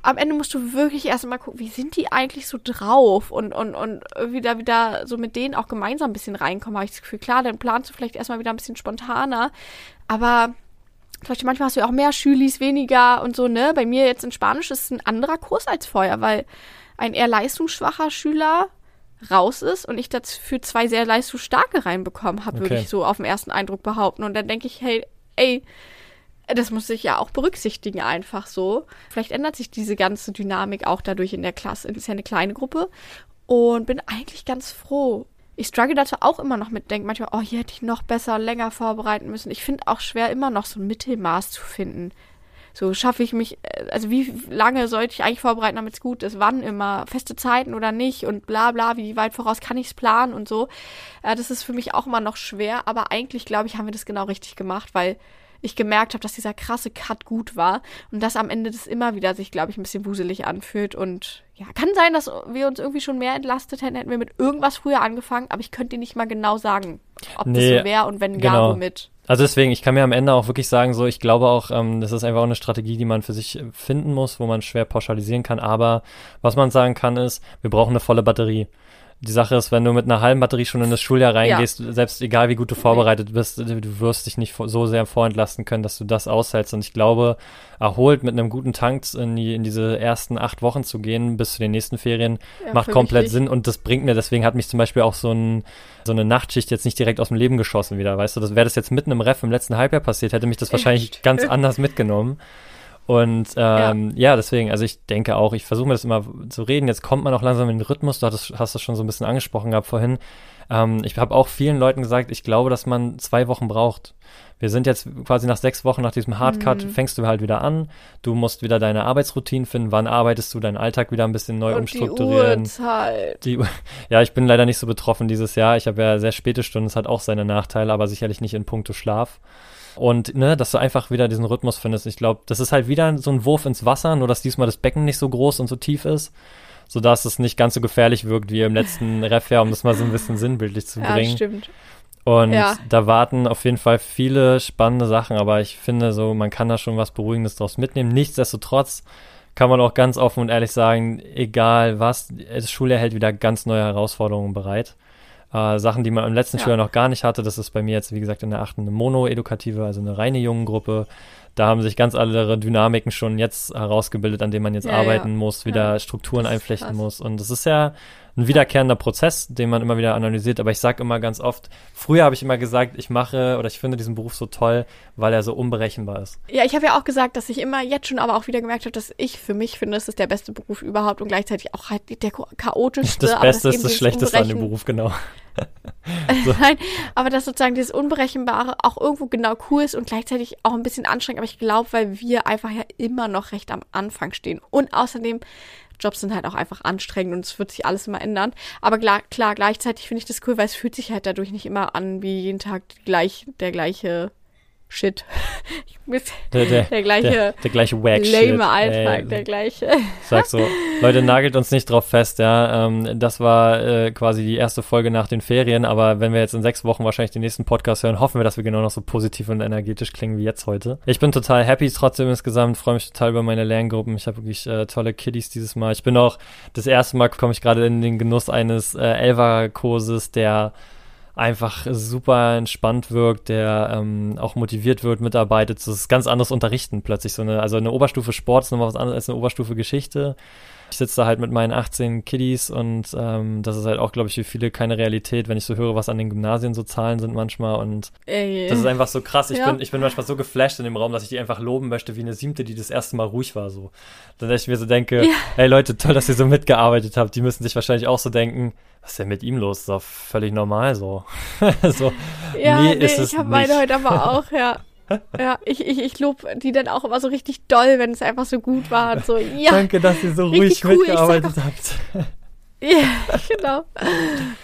am 0.02 0.18
Ende 0.18 0.36
musst 0.36 0.54
du 0.54 0.74
wirklich 0.74 1.06
erst 1.06 1.26
mal 1.26 1.38
gucken, 1.38 1.60
wie 1.60 1.70
sind 1.70 1.96
die 1.96 2.12
eigentlich 2.12 2.48
so 2.48 2.58
drauf 2.62 3.32
und, 3.32 3.54
und, 3.54 3.76
und 3.76 4.04
wieder, 4.28 4.58
wieder 4.58 5.06
so 5.08 5.18
mit 5.18 5.36
denen 5.36 5.56
auch 5.56 5.68
gemeinsam 5.68 6.10
ein 6.10 6.14
bisschen 6.14 6.36
reinkommen, 6.36 6.78
habe 6.78 6.86
ich 6.86 6.92
das 6.92 7.02
Gefühl. 7.02 7.20
Klar, 7.20 7.44
dann 7.44 7.60
planst 7.60 7.90
du 7.90 7.94
vielleicht 7.94 8.16
erstmal 8.16 8.40
wieder 8.40 8.50
ein 8.52 8.58
bisschen 8.58 8.76
spontaner, 8.76 9.52
aber 10.08 10.54
zum 11.20 11.28
Beispiel 11.30 11.46
manchmal 11.46 11.68
hast 11.68 11.76
du 11.76 11.82
ja 11.82 11.86
auch 11.86 11.92
mehr 11.92 12.14
Schülis, 12.14 12.60
weniger 12.60 13.22
und 13.22 13.36
so, 13.36 13.48
ne? 13.48 13.74
Bei 13.76 13.86
mir 13.86 14.08
jetzt 14.08 14.24
in 14.24 14.32
Spanisch 14.32 14.72
ist 14.72 14.86
es 14.86 14.92
ein 14.92 15.06
anderer 15.06 15.38
Kurs 15.38 15.68
als 15.68 15.86
vorher, 15.86 16.20
weil 16.20 16.46
ein 16.98 17.14
eher 17.14 17.28
leistungsschwacher 17.28 18.10
Schüler 18.10 18.70
raus 19.30 19.62
ist 19.62 19.86
und 19.86 20.00
ich 20.00 20.10
dafür 20.10 20.64
zwei 20.64 20.88
sehr 20.88 21.06
leistungsstarke 21.06 21.86
reinbekommen 21.86 22.46
habe, 22.46 22.58
okay. 22.58 22.70
würde 22.70 22.82
ich 22.82 22.90
so 22.90 23.06
auf 23.06 23.18
den 23.18 23.26
ersten 23.26 23.52
Eindruck 23.52 23.84
behaupten. 23.84 24.24
Und 24.24 24.34
dann 24.34 24.48
denke 24.48 24.66
ich, 24.66 24.82
hey, 24.82 25.06
ey, 25.42 25.64
das 26.48 26.72
muss 26.72 26.90
ich 26.90 27.04
ja 27.04 27.18
auch 27.18 27.32
berücksichtigen, 27.32 28.02
einfach 28.02 28.48
so. 28.48 28.86
Vielleicht 29.10 29.32
ändert 29.32 29.56
sich 29.56 29.72
diese 29.72 29.96
ganze 29.96 30.32
Dynamik 30.32 30.86
auch 30.86 31.02
dadurch 31.02 31.34
in 31.34 31.42
der 31.42 31.54
Klasse. 31.54 31.90
Es 31.90 31.98
ist 31.98 32.08
ja 32.08 32.12
eine 32.12 32.24
kleine 32.24 32.54
Gruppe 32.54 32.90
und 33.46 33.86
bin 33.86 34.02
eigentlich 34.06 34.46
ganz 34.46 34.72
froh. 34.72 35.26
Ich 35.56 35.68
struggle 35.68 35.96
dazu 35.96 36.18
auch 36.20 36.40
immer 36.40 36.58
noch 36.58 36.70
mit, 36.70 36.90
denke 36.92 37.08
manchmal, 37.08 37.30
oh, 37.32 37.42
hier 37.42 37.60
hätte 37.60 37.74
ich 37.74 37.82
noch 37.82 38.04
besser, 38.04 38.40
länger 38.40 38.72
vorbereiten 38.72 39.30
müssen. 39.30 39.52
Ich 39.52 39.64
finde 39.64 39.88
auch 39.88 40.00
schwer, 40.00 40.30
immer 40.30 40.50
noch 40.50 40.66
so 40.66 40.80
ein 40.80 40.88
Mittelmaß 40.88 41.52
zu 41.52 41.62
finden. 41.62 42.12
So 42.74 42.94
schaffe 42.94 43.24
ich 43.24 43.34
mich, 43.34 43.58
äh, 43.64 43.90
also 43.92 44.10
wie 44.10 44.34
lange 44.50 44.88
sollte 44.88 45.14
ich 45.14 45.24
eigentlich 45.24 45.42
vorbereiten, 45.42 45.76
damit 45.76 45.94
es 45.94 46.00
gut 46.02 46.24
ist? 46.24 46.40
Wann 46.40 46.64
immer? 46.64 47.06
Feste 47.08 47.36
Zeiten 47.36 47.74
oder 47.74 47.92
nicht? 47.92 48.26
Und 48.26 48.46
bla 48.46 48.72
bla, 48.72 48.98
wie 48.98 49.16
weit 49.16 49.34
voraus 49.34 49.60
kann 49.60 49.78
ich 49.78 49.88
es 49.88 49.94
planen 49.94 50.34
und 50.34 50.48
so. 50.48 50.68
Äh, 51.24 51.36
das 51.36 51.52
ist 51.52 51.64
für 51.64 51.74
mich 51.74 51.94
auch 51.94 52.08
immer 52.08 52.22
noch 52.22 52.38
schwer, 52.38 52.88
aber 52.88 53.12
eigentlich 53.12 53.46
glaube 53.46 53.68
ich, 53.68 53.78
haben 53.78 53.86
wir 53.86 53.92
das 53.92 54.06
genau 54.06 54.26
richtig 54.26 54.56
gemacht, 54.56 54.90
weil 54.94 55.18
ich 55.62 55.76
gemerkt 55.76 56.14
habe, 56.14 56.22
dass 56.22 56.34
dieser 56.34 56.54
krasse 56.54 56.90
Cut 56.90 57.26
gut 57.26 57.56
war 57.56 57.82
und 58.12 58.22
dass 58.22 58.36
am 58.36 58.50
Ende 58.50 58.72
das 58.72 58.88
immer 58.88 59.16
wieder 59.16 59.36
sich, 59.36 59.52
glaube 59.52 59.72
ich, 59.72 59.78
ein 59.78 59.84
bisschen 59.84 60.06
wuselig 60.06 60.46
anfühlt. 60.46 60.96
Und 60.96 61.44
ja, 61.56 61.68
kann 61.76 61.90
sein, 61.94 62.14
dass 62.14 62.28
wir 62.48 62.68
uns 62.68 62.80
irgendwie 62.80 63.02
schon 63.02 63.20
mehr 63.20 63.36
entlastet 63.36 63.82
hätten, 63.82 63.96
hätten 63.96 64.10
wir 64.10 64.18
mit 64.18 64.32
irgendwas 64.40 64.78
früher 64.78 65.02
angefangen, 65.02 65.48
aber 65.50 65.62
ich 65.62 65.72
könnte 65.72 65.96
dir 65.96 66.00
nicht 66.00 66.16
mal 66.16 66.28
genau 66.28 66.58
sagen, 66.58 67.00
ob 67.38 67.46
nee, 67.46 67.70
das 67.70 67.80
so 67.80 67.86
wäre 67.86 68.06
und 68.08 68.20
wenn 68.20 68.40
genau. 68.40 68.70
ja, 68.70 68.74
womit. 68.74 69.12
Also 69.32 69.46
deswegen, 69.46 69.72
ich 69.72 69.82
kann 69.82 69.94
mir 69.94 70.04
am 70.04 70.12
Ende 70.12 70.34
auch 70.34 70.48
wirklich 70.48 70.68
sagen, 70.68 70.94
so, 70.94 71.06
ich 71.06 71.22
glaube 71.22 71.48
auch, 71.48 71.72
ähm, 71.72 72.02
das 72.02 72.12
ist 72.12 72.26
einfach 72.26 72.42
auch 72.42 72.44
eine 72.44 72.56
Strategie, 72.56 72.98
die 72.98 73.06
man 73.06 73.22
für 73.22 73.32
sich 73.32 73.64
finden 73.72 74.14
muss, 74.14 74.42
wo 74.42 74.46
man 74.46 74.62
schwer 74.62 74.84
pauschalisieren 74.84 75.42
kann. 75.42 75.58
Aber 75.58 76.04
was 76.42 76.58
man 76.58 76.70
sagen 76.70 76.96
kann, 76.96 77.16
ist, 77.16 77.42
wir 77.62 77.70
brauchen 77.70 77.92
eine 77.92 78.02
volle 78.02 78.24
Batterie. 78.24 78.68
Die 79.24 79.32
Sache 79.32 79.56
ist, 79.56 79.72
wenn 79.72 79.84
du 79.86 79.94
mit 79.94 80.06
einer 80.06 80.20
halben 80.20 80.40
Batterie 80.40 80.66
schon 80.66 80.82
in 80.82 80.90
das 80.90 81.00
Schuljahr 81.00 81.36
reingehst, 81.36 81.80
ja. 81.80 81.92
selbst 81.92 82.24
egal 82.24 82.50
wie 82.50 82.56
gut 82.56 82.72
du 82.72 82.76
vorbereitet 82.76 83.34
bist, 83.34 83.60
du 83.60 84.00
wirst 84.00 84.26
dich 84.26 84.40
nicht 84.40 84.56
so 84.58 84.88
sehr 84.88 85.06
vorentlasten 85.06 85.64
können, 85.64 85.84
dass 85.84 86.00
du 86.00 86.06
das 86.06 86.28
aushältst. 86.28 86.74
Und 86.74 86.80
ich 86.80 86.92
glaube, 86.92 87.38
erholt 87.80 88.24
mit 88.24 88.34
einem 88.34 88.50
guten 88.50 88.74
Tank 88.74 89.06
in, 89.14 89.36
die, 89.36 89.54
in 89.54 89.64
diese 89.64 90.00
ersten 90.00 90.40
acht 90.40 90.64
Wochen 90.64 90.84
zu 90.84 90.98
gehen, 90.98 91.38
bis 91.38 91.54
zu 91.54 91.60
den 91.60 91.70
nächsten 91.70 92.00
Ferien, 92.00 92.40
ja, 92.66 92.74
macht 92.74 92.90
komplett 92.90 93.26
wichtig. 93.26 93.34
Sinn. 93.34 93.48
Und 93.48 93.68
das 93.68 93.78
bringt 93.78 94.06
mir, 94.06 94.16
deswegen 94.16 94.44
hat 94.44 94.56
mich 94.56 94.68
zum 94.68 94.80
Beispiel 94.80 95.04
auch 95.04 95.14
so, 95.14 95.32
ein, 95.32 95.66
so 96.04 96.14
eine 96.14 96.26
Nachtschicht 96.26 96.72
jetzt 96.72 96.86
nicht 96.86 96.98
direkt 96.98 97.20
aus 97.20 97.28
dem 97.28 97.38
Leben 97.38 97.58
geschossen 97.58 98.00
wieder, 98.00 98.18
weißt 98.18 98.38
du? 98.38 98.40
Das 98.40 98.56
wäre 98.56 98.64
das 98.64 98.74
jetzt 98.74 98.90
mitten 98.90 99.12
im 99.12 99.22
Ref 99.22 99.44
im 99.44 99.52
letzten 99.52 99.78
Halbjahr 99.78 100.02
passiert, 100.02 100.34
hätte 100.34 100.48
mich 100.48 100.58
das 100.58 100.72
wahrscheinlich 100.72 101.22
ganz 101.22 101.44
anders 101.46 101.78
mitgenommen. 101.78 102.40
Und 103.12 103.50
ähm, 103.58 104.12
ja. 104.12 104.30
ja. 104.30 104.36
deswegen, 104.38 104.72
also 104.72 104.86
ich 104.86 105.06
denke 105.06 105.36
auch, 105.36 105.52
ich 105.52 105.66
versuche 105.66 105.86
mir 105.86 105.96
das 105.96 106.06
immer 106.06 106.24
zu 106.48 106.64
reden. 106.64 106.88
Jetzt 106.88 107.04
kommt 107.04 107.26
man 107.26 107.34
auch 107.34 107.42
langsam 107.42 107.70
in 107.70 107.78
den 107.78 107.86
Rhythmus. 107.86 108.20
Du 108.20 108.28
hattest, 108.28 108.54
hast 108.58 108.74
das 108.74 108.82
schon 108.82 108.96
so 108.96 109.04
ein 109.04 109.06
bisschen 109.06 109.26
angesprochen 109.26 109.72
gehabt 109.72 109.88
vorhin. 109.88 110.18
Ähm, 110.70 111.02
ich 111.04 111.18
habe 111.18 111.36
auch 111.36 111.50
vielen 111.50 111.78
Leuten 111.78 112.04
gesagt, 112.04 112.32
ich 112.32 112.42
glaube, 112.42 112.70
dass 112.70 112.86
man 112.86 113.20
zwei 113.20 113.50
Wochen 113.50 113.68
braucht. 113.68 114.16
Wir 114.60 114.70
sind 114.70 114.88
jetzt 114.88 115.10
quasi 115.26 115.46
nach 115.46 115.58
sechs 115.58 115.84
Wochen 115.84 116.02
nach 116.02 116.14
diesem 116.14 116.40
Hardcut, 116.40 116.86
mhm. 116.86 116.90
fängst 116.92 117.18
du 117.18 117.28
halt 117.28 117.42
wieder 117.42 117.62
an. 117.62 117.90
Du 118.22 118.34
musst 118.34 118.64
wieder 118.64 118.80
deine 118.80 119.04
Arbeitsroutine 119.04 119.66
finden. 119.66 119.92
Wann 119.92 120.08
arbeitest 120.08 120.54
du 120.54 120.62
deinen 120.62 120.78
Alltag 120.78 121.12
wieder 121.12 121.26
ein 121.26 121.34
bisschen 121.34 121.60
neu 121.60 121.74
Und 121.74 121.82
umstrukturieren? 121.82 122.64
Die 122.64 122.70
Uhrzeit. 122.70 123.44
Die, 123.44 123.60
ja, 124.10 124.22
ich 124.22 124.32
bin 124.32 124.48
leider 124.48 124.66
nicht 124.66 124.78
so 124.78 124.88
betroffen 124.88 125.28
dieses 125.28 125.56
Jahr. 125.56 125.76
Ich 125.76 125.86
habe 125.86 126.02
ja 126.02 126.18
sehr 126.18 126.32
späte 126.32 126.64
Stunden. 126.64 126.88
Es 126.88 126.96
hat 126.96 127.08
auch 127.08 127.20
seine 127.20 127.44
Nachteile, 127.44 127.92
aber 127.92 128.08
sicherlich 128.08 128.40
nicht 128.40 128.54
in 128.54 128.64
puncto 128.64 128.94
Schlaf. 128.94 129.42
Und 129.96 130.36
ne, 130.36 130.58
dass 130.58 130.72
du 130.72 130.78
einfach 130.78 131.12
wieder 131.12 131.28
diesen 131.28 131.46
Rhythmus 131.46 131.78
findest. 131.78 132.06
Ich 132.06 132.16
glaube, 132.16 132.42
das 132.46 132.60
ist 132.60 132.72
halt 132.72 132.88
wieder 132.88 133.18
so 133.18 133.32
ein 133.32 133.46
Wurf 133.46 133.66
ins 133.66 133.86
Wasser, 133.86 134.16
nur 134.16 134.28
dass 134.28 134.42
diesmal 134.42 134.68
das 134.68 134.78
Becken 134.78 135.06
nicht 135.06 135.18
so 135.18 135.28
groß 135.28 135.60
und 135.60 135.68
so 135.68 135.76
tief 135.76 136.06
ist, 136.06 136.34
sodass 136.88 137.26
es 137.26 137.40
nicht 137.40 137.58
ganz 137.58 137.74
so 137.74 137.82
gefährlich 137.82 138.26
wirkt 138.26 138.52
wie 138.52 138.62
im 138.62 138.74
letzten 138.74 139.24
Ref-Jahr, 139.24 139.64
um 139.64 139.70
das 139.70 139.84
mal 139.84 139.94
so 139.94 140.04
ein 140.04 140.12
bisschen 140.12 140.38
sinnbildlich 140.38 140.88
zu 140.88 141.02
bringen. 141.02 141.32
Ja, 141.32 141.36
stimmt. 141.36 141.70
Und 142.24 142.54
ja. 142.54 142.78
da 142.88 143.08
warten 143.08 143.48
auf 143.48 143.66
jeden 143.66 143.78
Fall 143.78 143.98
viele 143.98 144.60
spannende 144.60 145.08
Sachen, 145.08 145.38
aber 145.38 145.60
ich 145.60 145.78
finde 145.78 146.14
so, 146.14 146.34
man 146.34 146.52
kann 146.52 146.70
da 146.70 146.78
schon 146.78 146.98
was 146.98 147.12
Beruhigendes 147.12 147.56
draus 147.56 147.78
mitnehmen. 147.78 148.10
Nichtsdestotrotz 148.10 149.04
kann 149.56 149.70
man 149.70 149.82
auch 149.82 149.94
ganz 149.94 150.18
offen 150.18 150.42
und 150.42 150.50
ehrlich 150.50 150.72
sagen, 150.72 151.20
egal 151.20 152.00
was, 152.00 152.30
das 152.54 152.70
Schuljahr 152.70 153.00
hält 153.00 153.16
wieder 153.16 153.34
ganz 153.34 153.66
neue 153.66 153.84
Herausforderungen 153.84 154.54
bereit. 154.54 154.96
Äh, 155.54 155.80
Sachen, 155.80 156.04
die 156.04 156.12
man 156.12 156.26
im 156.26 156.34
letzten 156.34 156.58
ja. 156.58 156.64
Schuljahr 156.64 156.78
noch 156.78 156.92
gar 156.92 157.10
nicht 157.10 157.24
hatte. 157.24 157.44
Das 157.44 157.58
ist 157.58 157.72
bei 157.72 157.82
mir 157.82 157.94
jetzt, 157.94 158.14
wie 158.14 158.20
gesagt, 158.20 158.44
in 158.44 158.52
der 158.52 158.62
achten 158.62 158.82
eine 158.82 158.92
Mono-edukative, 158.92 159.86
also 159.86 160.00
eine 160.00 160.18
reine 160.18 160.40
Jungengruppe. 160.40 161.08
Da 161.56 161.68
haben 161.68 161.82
sich 161.82 161.98
ganz 161.98 162.16
andere 162.16 162.58
Dynamiken 162.58 163.12
schon 163.12 163.38
jetzt 163.38 163.74
herausgebildet, 163.74 164.42
an 164.42 164.52
denen 164.52 164.64
man 164.64 164.74
jetzt 164.74 164.88
ja, 164.88 164.94
arbeiten 164.94 165.32
ja. 165.32 165.36
muss, 165.36 165.66
wieder 165.66 166.00
Strukturen 166.00 166.46
einflechten 166.46 166.90
krass. 166.90 166.98
muss. 166.98 167.22
Und 167.22 167.40
das 167.40 167.50
ist 167.50 167.66
ja 167.66 167.94
ein 168.38 168.48
wiederkehrender 168.48 168.96
Prozess, 168.96 169.48
den 169.48 169.70
man 169.70 169.82
immer 169.82 169.98
wieder 169.98 170.16
analysiert. 170.16 170.60
Aber 170.60 170.72
ich 170.72 170.80
sage 170.80 171.04
immer 171.04 171.20
ganz 171.20 171.40
oft, 171.40 171.70
früher 171.94 172.24
habe 172.24 172.36
ich 172.36 172.44
immer 172.44 172.58
gesagt, 172.58 172.94
ich 172.98 173.10
mache 173.10 173.58
oder 173.58 173.68
ich 173.68 173.80
finde 173.80 173.98
diesen 173.98 174.16
Beruf 174.16 174.36
so 174.36 174.46
toll, 174.46 174.86
weil 175.16 175.34
er 175.34 175.44
so 175.44 175.54
unberechenbar 175.54 176.22
ist. 176.22 176.40
Ja, 176.50 176.64
ich 176.64 176.76
habe 176.76 176.86
ja 176.86 176.98
auch 176.98 177.04
gesagt, 177.04 177.36
dass 177.38 177.50
ich 177.50 177.60
immer 177.60 177.82
jetzt 177.82 178.08
schon 178.08 178.20
aber 178.20 178.36
auch 178.36 178.48
wieder 178.48 178.62
gemerkt 178.62 178.86
habe, 178.86 178.92
dass 178.92 179.14
ich 179.18 179.38
für 179.38 179.54
mich 179.54 179.78
finde, 179.78 179.98
es 179.98 180.08
ist 180.08 180.20
der 180.20 180.28
beste 180.28 180.52
Beruf 180.52 180.82
überhaupt 180.82 181.22
und 181.22 181.28
gleichzeitig 181.28 181.74
auch 181.74 181.90
halt 181.90 182.02
der 182.24 182.32
chaotischste. 182.32 183.28
Das 183.28 183.40
Beste 183.40 183.70
ist 183.70 183.84
das 183.84 183.96
Schlechteste 183.96 184.38
an 184.38 184.48
dem 184.48 184.60
Beruf, 184.60 184.86
genau. 184.86 185.12
so. 186.46 186.54
Nein, 186.60 186.78
aber 187.16 187.30
dass 187.30 187.46
sozusagen 187.46 187.76
dieses 187.76 187.92
Unberechenbare 187.92 188.76
auch 188.84 189.00
irgendwo 189.00 189.26
genau 189.26 189.56
cool 189.70 189.84
ist 189.84 189.96
und 189.96 190.08
gleichzeitig 190.08 190.56
auch 190.64 190.74
ein 190.74 190.84
bisschen 190.84 191.06
anstrengend. 191.06 191.40
Aber 191.40 191.46
ich 191.46 191.60
glaube, 191.60 191.90
weil 191.92 192.20
wir 192.20 192.48
einfach 192.48 192.72
ja 192.72 192.84
immer 192.98 193.28
noch 193.28 193.52
recht 193.52 193.72
am 193.72 193.82
Anfang 193.92 194.34
stehen. 194.34 194.62
Und 194.70 194.94
außerdem 194.94 195.40
Jobs 196.02 196.20
sind 196.20 196.34
halt 196.34 196.46
auch 196.46 196.54
einfach 196.54 196.82
anstrengend 196.84 197.34
und 197.36 197.46
es 197.46 197.60
wird 197.60 197.72
sich 197.72 197.86
alles 197.86 198.08
immer 198.08 198.22
ändern. 198.22 198.54
Aber 198.82 198.98
klar, 198.98 199.22
klar 199.30 199.56
gleichzeitig 199.56 200.08
finde 200.08 200.20
ich 200.20 200.26
das 200.26 200.40
cool, 200.48 200.58
weil 200.58 200.66
es 200.66 200.76
fühlt 200.76 200.96
sich 200.96 201.12
halt 201.12 201.26
dadurch 201.26 201.52
nicht 201.52 201.66
immer 201.66 201.96
an 201.96 202.22
wie 202.22 202.42
jeden 202.42 202.60
Tag 202.60 202.84
gleich, 203.06 203.46
der 203.60 203.72
gleiche 203.72 204.32
Shit. 204.92 205.24
Der, 206.52 206.66
der, 206.66 206.84
der 206.84 207.04
gleiche, 207.04 207.30
der, 207.30 207.54
der 207.54 207.72
gleiche 207.72 208.04
Wack 208.04 208.26
lame 208.26 208.68
Alltag, 208.68 209.30
der 209.30 209.44
gleiche. 209.44 209.88
Sag 210.24 210.46
so, 210.46 210.60
Leute, 211.00 211.22
nagelt 211.22 211.56
uns 211.56 211.72
nicht 211.72 211.90
drauf 211.90 212.06
fest, 212.06 212.40
ja. 212.40 212.88
Ähm, 212.88 213.18
das 213.18 213.40
war 213.40 213.82
äh, 213.82 214.12
quasi 214.12 214.44
die 214.44 214.58
erste 214.58 214.84
Folge 214.84 215.10
nach 215.10 215.30
den 215.30 215.40
Ferien, 215.40 215.86
aber 215.86 216.20
wenn 216.20 216.34
wir 216.34 216.42
jetzt 216.42 216.54
in 216.54 216.64
sechs 216.64 216.84
Wochen 216.84 217.06
wahrscheinlich 217.06 217.32
den 217.32 217.44
nächsten 217.44 217.64
Podcast 217.64 218.04
hören, 218.04 218.20
hoffen 218.20 218.40
wir, 218.40 218.44
dass 218.44 218.58
wir 218.58 218.64
genau 218.66 218.82
noch 218.82 218.92
so 218.92 219.00
positiv 219.00 219.48
und 219.48 219.62
energetisch 219.62 220.12
klingen 220.12 220.38
wie 220.38 220.44
jetzt 220.44 220.68
heute. 220.68 221.00
Ich 221.06 221.20
bin 221.20 221.32
total 221.32 221.64
happy 221.64 221.90
trotzdem 221.90 222.28
insgesamt, 222.28 222.78
freue 222.78 222.96
mich 222.96 223.08
total 223.08 223.30
über 223.30 223.44
meine 223.44 223.64
Lerngruppen. 223.64 224.18
Ich 224.18 224.28
habe 224.28 224.38
wirklich 224.38 224.68
äh, 224.68 224.88
tolle 224.88 225.14
Kiddies 225.14 225.50
dieses 225.50 225.78
Mal. 225.78 225.94
Ich 225.94 226.04
bin 226.04 226.18
auch, 226.18 226.40
das 226.74 226.88
erste 226.88 227.16
Mal 227.16 227.30
komme 227.30 227.54
ich 227.54 227.62
gerade 227.62 227.86
in 227.86 228.02
den 228.02 228.20
Genuss 228.20 228.50
eines 228.50 228.96
äh, 228.96 229.02
Elva-Kurses, 229.02 230.32
der 230.32 230.74
einfach 231.36 231.88
super 231.90 232.58
entspannt 232.58 233.12
wirkt, 233.12 233.50
der 233.50 233.92
ähm, 233.94 234.38
auch 234.38 234.56
motiviert 234.56 235.04
wird, 235.04 235.22
mitarbeitet. 235.22 235.80
Das 235.80 235.88
ist 235.88 236.08
ganz 236.08 236.28
anderes 236.28 236.52
Unterrichten 236.52 237.02
plötzlich. 237.02 237.34
So 237.34 237.42
eine, 237.42 237.62
also 237.62 237.78
eine 237.78 237.92
Oberstufe 237.92 238.34
Sport 238.34 238.66
ist 238.66 238.72
nochmal 238.72 238.88
was 238.88 238.96
anderes 238.96 239.16
als 239.16 239.30
eine 239.30 239.38
Oberstufe 239.38 239.76
Geschichte. 239.76 240.36
Ich 240.92 240.98
sitze 240.98 241.22
da 241.22 241.26
halt 241.26 241.40
mit 241.40 241.52
meinen 241.52 241.72
18 241.72 242.26
Kiddies 242.26 242.70
und 242.70 243.16
ähm, 243.18 243.64
das 243.64 243.78
ist 243.78 243.86
halt 243.86 243.98
auch, 243.98 244.12
glaube 244.12 244.28
ich, 244.28 244.36
für 244.36 244.44
viele 244.44 244.72
keine 244.72 244.98
Realität, 244.98 245.48
wenn 245.48 245.58
ich 245.58 245.64
so 245.64 245.76
höre, 245.76 245.96
was 245.96 246.10
an 246.10 246.18
den 246.18 246.30
Gymnasien 246.30 246.74
so 246.74 246.84
Zahlen 246.84 247.20
sind 247.20 247.34
manchmal 247.34 247.78
und 247.78 248.12
Ey. 248.26 248.68
das 248.68 248.80
ist 248.80 248.86
einfach 248.86 249.08
so 249.08 249.22
krass. 249.22 249.52
Ich, 249.52 249.60
ja. 249.60 249.72
bin, 249.72 249.82
ich 249.82 249.90
bin 249.90 250.02
manchmal 250.02 250.26
so 250.26 250.36
geflasht 250.36 250.80
in 250.80 250.84
dem 250.84 250.98
Raum, 250.98 251.14
dass 251.14 251.24
ich 251.24 251.30
die 251.30 251.40
einfach 251.40 251.60
loben 251.60 251.88
möchte, 251.88 252.18
wie 252.18 252.22
eine 252.22 252.34
siebte, 252.34 252.66
die 252.66 252.76
das 252.76 252.90
erste 252.90 253.16
Mal 253.16 253.26
ruhig 253.26 253.56
war. 253.56 253.70
So. 253.70 253.92
Dann 254.38 254.52
ich 254.52 254.68
mir 254.68 254.76
so 254.76 254.86
denke, 254.86 255.24
ja. 255.24 255.32
ey 255.56 255.68
Leute, 255.68 255.96
toll, 255.96 256.14
dass 256.14 256.28
ihr 256.28 256.36
so 256.36 256.46
mitgearbeitet 256.46 257.16
habt. 257.16 257.36
Die 257.36 257.42
müssen 257.42 257.64
sich 257.64 257.74
wahrscheinlich 257.74 258.08
auch 258.08 258.20
so 258.20 258.30
denken, 258.30 258.74
was 259.02 259.12
ist 259.12 259.20
denn 259.20 259.30
mit 259.30 259.44
ihm 259.44 259.58
los? 259.58 259.78
Das 259.78 259.82
ist 259.82 259.90
doch 259.90 260.02
völlig 260.02 260.54
normal 260.54 260.96
so. 260.96 261.24
so 261.84 262.12
ja, 262.60 262.82
nee, 262.82 262.96
nee 262.96 263.06
ich 263.06 263.38
habe 263.38 263.50
meine 263.50 263.80
heute 263.80 263.96
aber 263.96 264.32
auch, 264.32 264.52
ja. 264.52 264.80
Ja, 265.38 265.60
ich, 265.66 265.86
ich, 265.86 266.00
ich 266.00 266.20
lobe 266.20 266.56
die 266.56 266.72
dann 266.72 266.88
auch 266.88 267.04
immer 267.04 267.20
so 267.20 267.28
richtig 267.28 267.68
doll, 267.68 268.00
wenn 268.00 268.12
es 268.12 268.22
einfach 268.22 268.46
so 268.46 268.60
gut 268.60 268.92
war. 268.92 269.16
Und 269.16 269.26
so, 269.26 269.38
ja, 269.38 269.72
Danke, 269.72 270.00
dass 270.00 270.24
ihr 270.24 270.34
so 270.34 270.48
ruhig 270.48 270.84
cool. 270.86 270.98
mitgearbeitet 270.98 271.54
habt. 271.64 272.28
Ja, 272.84 273.38
genau. 273.48 273.84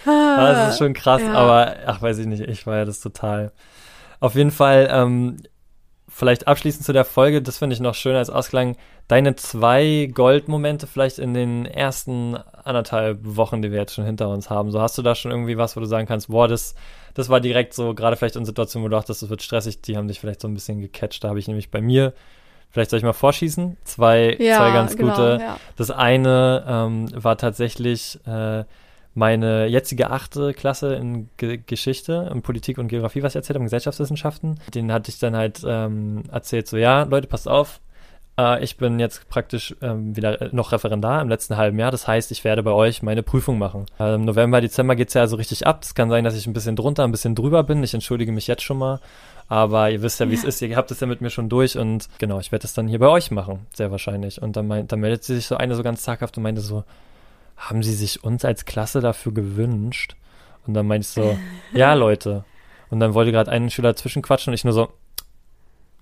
Ah, 0.04 0.52
das 0.52 0.72
ist 0.72 0.78
schon 0.78 0.92
krass, 0.92 1.22
ja. 1.22 1.34
aber 1.34 1.76
ach, 1.86 2.02
weiß 2.02 2.18
ich 2.18 2.26
nicht, 2.26 2.40
ich 2.42 2.66
war 2.66 2.78
ja 2.78 2.84
das 2.84 2.98
total. 2.98 3.52
Auf 4.18 4.34
jeden 4.34 4.50
Fall, 4.50 4.88
ähm, 4.90 5.36
vielleicht 6.18 6.48
abschließend 6.48 6.84
zu 6.84 6.92
der 6.92 7.04
Folge, 7.04 7.40
das 7.40 7.58
finde 7.58 7.74
ich 7.74 7.80
noch 7.80 7.94
schön 7.94 8.16
als 8.16 8.28
Ausklang, 8.28 8.76
deine 9.06 9.36
zwei 9.36 10.10
Goldmomente 10.12 10.88
vielleicht 10.88 11.20
in 11.20 11.32
den 11.32 11.64
ersten 11.64 12.34
anderthalb 12.64 13.20
Wochen, 13.22 13.62
die 13.62 13.70
wir 13.70 13.78
jetzt 13.78 13.94
schon 13.94 14.04
hinter 14.04 14.28
uns 14.28 14.50
haben. 14.50 14.72
So 14.72 14.80
hast 14.80 14.98
du 14.98 15.02
da 15.02 15.14
schon 15.14 15.30
irgendwie 15.30 15.56
was, 15.58 15.76
wo 15.76 15.80
du 15.80 15.86
sagen 15.86 16.08
kannst, 16.08 16.26
boah, 16.26 16.48
das, 16.48 16.74
das 17.14 17.28
war 17.28 17.40
direkt 17.40 17.72
so, 17.72 17.94
gerade 17.94 18.16
vielleicht 18.16 18.34
in 18.34 18.44
Situationen, 18.44 18.84
wo 18.84 18.88
du 18.88 18.96
dachtest, 18.96 19.22
das 19.22 19.30
wird 19.30 19.42
stressig, 19.42 19.80
die 19.80 19.96
haben 19.96 20.08
dich 20.08 20.18
vielleicht 20.18 20.40
so 20.40 20.48
ein 20.48 20.54
bisschen 20.54 20.80
gecatcht. 20.80 21.22
Da 21.22 21.28
habe 21.28 21.38
ich 21.38 21.46
nämlich 21.46 21.70
bei 21.70 21.80
mir, 21.80 22.12
vielleicht 22.68 22.90
soll 22.90 22.98
ich 22.98 23.04
mal 23.04 23.12
vorschießen, 23.12 23.76
zwei, 23.84 24.36
ja, 24.40 24.56
zwei 24.56 24.72
ganz 24.72 24.96
genau, 24.96 25.12
gute. 25.12 25.38
Ja. 25.40 25.56
Das 25.76 25.92
eine 25.92 26.64
ähm, 26.66 27.08
war 27.14 27.38
tatsächlich 27.38 28.18
äh, 28.26 28.64
meine 29.18 29.66
jetzige 29.66 30.10
achte 30.10 30.54
Klasse 30.54 30.94
in 30.94 31.28
Ge 31.36 31.58
Geschichte, 31.66 32.30
in 32.32 32.42
Politik 32.42 32.78
und 32.78 32.88
Geografie, 32.88 33.22
was 33.22 33.32
ich 33.32 33.36
erzählt 33.36 33.56
habe, 33.56 33.62
in 33.62 33.66
Gesellschaftswissenschaften. 33.66 34.60
Den 34.74 34.92
hatte 34.92 35.10
ich 35.10 35.18
dann 35.18 35.36
halt 35.36 35.62
ähm, 35.66 36.22
erzählt, 36.30 36.68
so 36.68 36.76
ja, 36.76 37.02
Leute, 37.02 37.26
passt 37.26 37.48
auf, 37.48 37.80
äh, 38.38 38.62
ich 38.62 38.76
bin 38.76 39.00
jetzt 39.00 39.28
praktisch 39.28 39.74
ähm, 39.82 40.16
wieder 40.16 40.48
noch 40.52 40.72
Referendar 40.72 41.20
im 41.20 41.28
letzten 41.28 41.56
halben 41.56 41.78
Jahr. 41.78 41.90
Das 41.90 42.06
heißt, 42.06 42.30
ich 42.30 42.44
werde 42.44 42.62
bei 42.62 42.70
euch 42.70 43.02
meine 43.02 43.22
Prüfung 43.22 43.58
machen. 43.58 43.86
Äh, 43.98 44.14
Im 44.14 44.24
November, 44.24 44.60
Dezember 44.60 44.94
geht's 44.96 45.14
ja 45.14 45.22
also 45.22 45.36
richtig 45.36 45.66
ab. 45.66 45.80
Es 45.82 45.94
kann 45.94 46.08
sein, 46.08 46.24
dass 46.24 46.36
ich 46.36 46.46
ein 46.46 46.52
bisschen 46.52 46.76
drunter, 46.76 47.04
ein 47.04 47.10
bisschen 47.10 47.34
drüber 47.34 47.64
bin. 47.64 47.82
Ich 47.82 47.94
entschuldige 47.94 48.32
mich 48.32 48.46
jetzt 48.46 48.62
schon 48.62 48.78
mal. 48.78 49.00
Aber 49.48 49.90
ihr 49.90 50.02
wisst 50.02 50.20
ja, 50.20 50.30
wie 50.30 50.34
es 50.34 50.44
ist. 50.44 50.62
Ihr 50.62 50.76
habt 50.76 50.90
es 50.90 51.00
ja 51.00 51.06
mit 51.06 51.22
mir 51.22 51.30
schon 51.30 51.48
durch 51.48 51.78
und 51.78 52.08
genau, 52.18 52.38
ich 52.38 52.52
werde 52.52 52.66
es 52.66 52.74
dann 52.74 52.86
hier 52.86 52.98
bei 52.98 53.08
euch 53.08 53.30
machen, 53.30 53.66
sehr 53.72 53.90
wahrscheinlich. 53.90 54.42
Und 54.42 54.56
dann, 54.56 54.66
meint, 54.66 54.92
dann 54.92 55.00
meldet 55.00 55.24
sie 55.24 55.34
sich 55.34 55.46
so 55.46 55.56
eine 55.56 55.74
so 55.74 55.82
ganz 55.82 56.02
zaghaft 56.02 56.36
und 56.36 56.42
meinte 56.42 56.60
so, 56.60 56.84
haben 57.58 57.82
sie 57.82 57.94
sich 57.94 58.24
uns 58.24 58.44
als 58.44 58.64
Klasse 58.64 59.00
dafür 59.00 59.32
gewünscht? 59.32 60.16
Und 60.66 60.74
dann 60.74 60.86
meinte 60.86 61.04
ich 61.06 61.08
so, 61.08 61.38
ja, 61.72 61.94
Leute. 61.94 62.44
Und 62.90 63.00
dann 63.00 63.14
wollte 63.14 63.32
gerade 63.32 63.50
ein 63.50 63.70
Schüler 63.70 63.96
zwischenquatschen 63.96 64.50
und 64.50 64.54
ich 64.54 64.64
nur 64.64 64.72
so, 64.72 64.88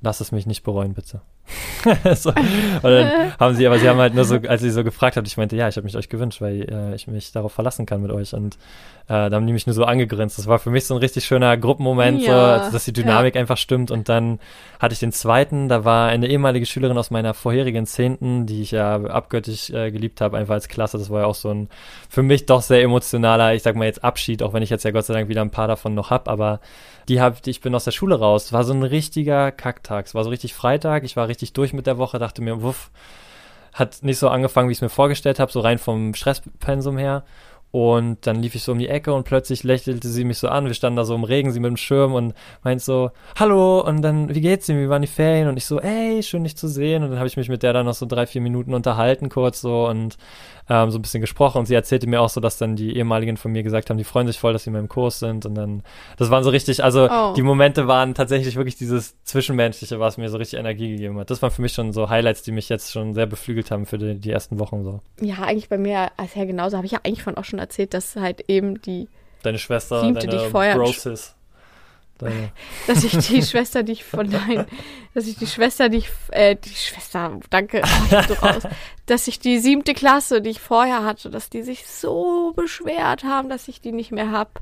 lass 0.00 0.20
es 0.20 0.32
mich 0.32 0.46
nicht 0.46 0.62
bereuen, 0.62 0.94
bitte. 0.94 1.22
so. 2.14 2.30
Und 2.30 2.82
dann 2.82 3.32
haben 3.38 3.54
sie, 3.54 3.66
aber 3.66 3.78
sie 3.78 3.88
haben 3.88 3.98
halt 3.98 4.14
nur 4.14 4.24
so, 4.24 4.36
als 4.36 4.62
sie 4.62 4.70
so 4.70 4.84
gefragt 4.84 5.16
hat, 5.16 5.26
ich 5.26 5.36
meinte, 5.36 5.56
ja, 5.56 5.68
ich 5.68 5.76
habe 5.76 5.84
mich 5.84 5.96
euch 5.96 6.08
gewünscht, 6.08 6.40
weil 6.40 6.62
äh, 6.62 6.94
ich 6.94 7.06
mich 7.06 7.32
darauf 7.32 7.52
verlassen 7.52 7.86
kann 7.86 8.02
mit 8.02 8.10
euch. 8.10 8.34
Und 8.34 8.56
äh, 9.08 9.30
da 9.30 9.32
haben 9.32 9.46
die 9.46 9.52
mich 9.52 9.66
nur 9.66 9.74
so 9.74 9.84
angegrinst. 9.84 10.38
Das 10.38 10.46
war 10.46 10.58
für 10.58 10.70
mich 10.70 10.86
so 10.86 10.94
ein 10.94 10.98
richtig 10.98 11.24
schöner 11.24 11.56
Gruppenmoment, 11.56 12.22
Ja, 12.22 12.64
so, 12.64 12.72
dass 12.72 12.84
die 12.84 12.92
Dynamik 12.92 13.36
einfach 13.36 13.56
stimmt. 13.56 13.90
Und 13.90 14.08
dann 14.08 14.40
hatte 14.80 14.94
ich 14.94 14.98
den 14.98 15.12
zweiten, 15.12 15.68
da 15.68 15.84
war 15.84 16.08
eine 16.08 16.26
ehemalige 16.26 16.66
Schülerin 16.66 16.98
aus 16.98 17.10
meiner 17.10 17.32
vorherigen 17.32 17.86
Zehnten, 17.86 18.46
die 18.46 18.62
ich 18.62 18.72
ja 18.72 18.96
abgöttisch 18.96 19.70
äh, 19.70 19.92
geliebt 19.92 20.20
habe, 20.20 20.36
einfach 20.38 20.54
als 20.54 20.68
Klasse. 20.68 20.98
Das 20.98 21.10
war 21.10 21.20
ja 21.20 21.26
auch 21.26 21.34
so 21.34 21.50
ein 21.50 21.68
für 22.08 22.22
mich 22.22 22.46
doch 22.46 22.62
sehr 22.62 22.82
emotionaler, 22.82 23.54
ich 23.54 23.62
sag 23.62 23.76
mal 23.76 23.84
jetzt 23.84 24.02
Abschied, 24.02 24.42
auch 24.42 24.52
wenn 24.52 24.62
ich 24.62 24.70
jetzt 24.70 24.84
ja 24.84 24.90
Gott 24.90 25.04
sei 25.04 25.14
Dank 25.14 25.28
wieder 25.28 25.42
ein 25.42 25.50
paar 25.50 25.68
davon 25.68 25.94
noch 25.94 26.10
hab, 26.10 26.28
aber 26.28 26.60
die 27.08 27.20
hab, 27.20 27.46
ich 27.46 27.60
bin 27.60 27.74
aus 27.74 27.84
der 27.84 27.92
Schule 27.92 28.18
raus. 28.18 28.46
Es 28.46 28.52
war 28.52 28.64
so 28.64 28.72
ein 28.72 28.82
richtiger 28.82 29.52
Kacktag. 29.52 30.06
Es 30.06 30.14
war 30.14 30.24
so 30.24 30.30
richtig 30.30 30.54
Freitag, 30.54 31.04
ich 31.04 31.16
war 31.16 31.28
richtig 31.28 31.35
durch 31.52 31.72
mit 31.72 31.86
der 31.86 31.98
Woche, 31.98 32.18
dachte 32.18 32.42
mir, 32.42 32.62
wuff, 32.62 32.90
hat 33.72 34.02
nicht 34.02 34.18
so 34.18 34.28
angefangen, 34.28 34.68
wie 34.68 34.72
ich 34.72 34.78
es 34.78 34.82
mir 34.82 34.88
vorgestellt 34.88 35.38
habe, 35.38 35.52
so 35.52 35.60
rein 35.60 35.78
vom 35.78 36.14
Stresspensum 36.14 36.96
her. 36.96 37.24
Und 37.72 38.26
dann 38.26 38.36
lief 38.42 38.54
ich 38.54 38.62
so 38.62 38.72
um 38.72 38.78
die 38.78 38.88
Ecke 38.88 39.12
und 39.12 39.24
plötzlich 39.24 39.62
lächelte 39.62 40.08
sie 40.08 40.24
mich 40.24 40.38
so 40.38 40.48
an. 40.48 40.64
Wir 40.66 40.72
standen 40.74 40.96
da 40.96 41.04
so 41.04 41.14
im 41.14 41.24
Regen, 41.24 41.50
sie 41.52 41.60
mit 41.60 41.68
dem 41.68 41.76
Schirm 41.76 42.14
und 42.14 42.32
meint 42.62 42.80
so, 42.80 43.10
hallo, 43.38 43.80
und 43.80 44.00
dann, 44.02 44.34
wie 44.34 44.40
geht's 44.40 44.66
dir? 44.66 44.76
Wie 44.78 44.88
waren 44.88 45.02
die 45.02 45.08
Ferien? 45.08 45.48
Und 45.48 45.56
ich 45.58 45.66
so, 45.66 45.80
ey, 45.80 46.22
schön 46.22 46.44
dich 46.44 46.56
zu 46.56 46.68
sehen. 46.68 47.02
Und 47.02 47.10
dann 47.10 47.18
habe 47.18 47.28
ich 47.28 47.36
mich 47.36 47.48
mit 47.50 47.62
der 47.62 47.72
dann 47.74 47.84
noch 47.86 47.94
so 47.94 48.06
drei, 48.06 48.26
vier 48.26 48.40
Minuten 48.40 48.72
unterhalten 48.72 49.28
kurz 49.28 49.60
so 49.60 49.86
und 49.88 50.16
ähm, 50.68 50.90
so 50.90 50.98
ein 50.98 51.02
bisschen 51.02 51.20
gesprochen. 51.20 51.58
Und 51.58 51.66
sie 51.66 51.74
erzählte 51.74 52.06
mir 52.06 52.20
auch 52.22 52.28
so, 52.30 52.40
dass 52.40 52.56
dann 52.56 52.76
die 52.76 52.96
ehemaligen 52.96 53.36
von 53.36 53.52
mir 53.52 53.62
gesagt 53.62 53.90
haben, 53.90 53.98
die 53.98 54.04
freuen 54.04 54.26
sich 54.26 54.38
voll, 54.38 54.52
dass 54.52 54.64
sie 54.64 54.70
in 54.70 54.74
meinem 54.74 54.88
Kurs 54.88 55.18
sind. 55.18 55.44
Und 55.44 55.54
dann, 55.54 55.82
das 56.16 56.30
waren 56.30 56.44
so 56.44 56.50
richtig, 56.50 56.82
also 56.82 57.08
Oh. 57.10 57.34
die 57.36 57.42
Momente 57.42 57.86
waren 57.86 58.14
tatsächlich 58.14 58.56
wirklich 58.56 58.76
dieses 58.76 59.22
Zwischenmenschliche, 59.24 60.00
was 60.00 60.16
mir 60.16 60.28
so 60.28 60.38
richtig 60.38 60.58
Energie 60.58 60.88
gegeben 60.90 61.18
hat. 61.18 61.30
Das 61.30 61.42
waren 61.42 61.50
für 61.50 61.62
mich 61.62 61.72
schon 61.72 61.92
so 61.92 62.08
Highlights, 62.08 62.42
die 62.42 62.52
mich 62.52 62.68
jetzt 62.68 62.90
schon 62.90 63.14
sehr 63.14 63.26
beflügelt 63.26 63.70
haben 63.70 63.86
für 63.86 63.98
die, 63.98 64.18
die 64.18 64.30
ersten 64.30 64.58
Wochen 64.58 64.82
so. 64.82 65.00
Ja, 65.20 65.36
eigentlich 65.42 65.68
bei 65.68 65.78
mir 65.78 66.10
als 66.16 66.34
ja 66.34 66.44
genauso. 66.44 66.76
Habe 66.76 66.86
ich 66.86 66.92
ja 66.92 67.00
eigentlich 67.04 67.22
von 67.22 67.36
auch 67.36 67.44
schon 67.44 67.55
erzählt, 67.58 67.94
dass 67.94 68.16
halt 68.16 68.42
eben 68.48 68.80
die, 68.82 69.08
Deine 69.42 69.58
Schwester, 69.58 70.00
Siebte, 70.00 70.26
deine 70.26 70.38
die 70.38 70.44
ich 70.44 70.50
vorher- 70.50 70.76
Brosis. 70.76 71.34
Deine, 72.18 72.50
dass 72.86 73.04
ich 73.04 73.16
die 73.28 73.42
Schwester, 73.42 73.82
die 73.82 73.92
ich 73.92 74.04
von 74.04 74.26
nein, 74.28 74.66
dass 75.14 75.26
ich 75.26 75.36
die 75.36 75.46
Schwester, 75.46 75.88
die 75.90 75.98
ich, 75.98 76.08
äh, 76.30 76.56
die 76.56 76.70
Schwester, 76.74 77.38
danke, 77.50 77.82
so 78.26 78.34
raus, 78.34 78.62
dass 79.06 79.28
ich 79.28 79.38
die 79.38 79.58
siebte 79.58 79.92
Klasse, 79.92 80.40
die 80.40 80.50
ich 80.50 80.60
vorher 80.60 81.04
hatte, 81.04 81.28
dass 81.30 81.50
die 81.50 81.62
sich 81.62 81.86
so 81.86 82.52
beschwert 82.56 83.22
haben, 83.24 83.48
dass 83.50 83.68
ich 83.68 83.80
die 83.82 83.92
nicht 83.92 84.12
mehr 84.12 84.30
hab. 84.30 84.60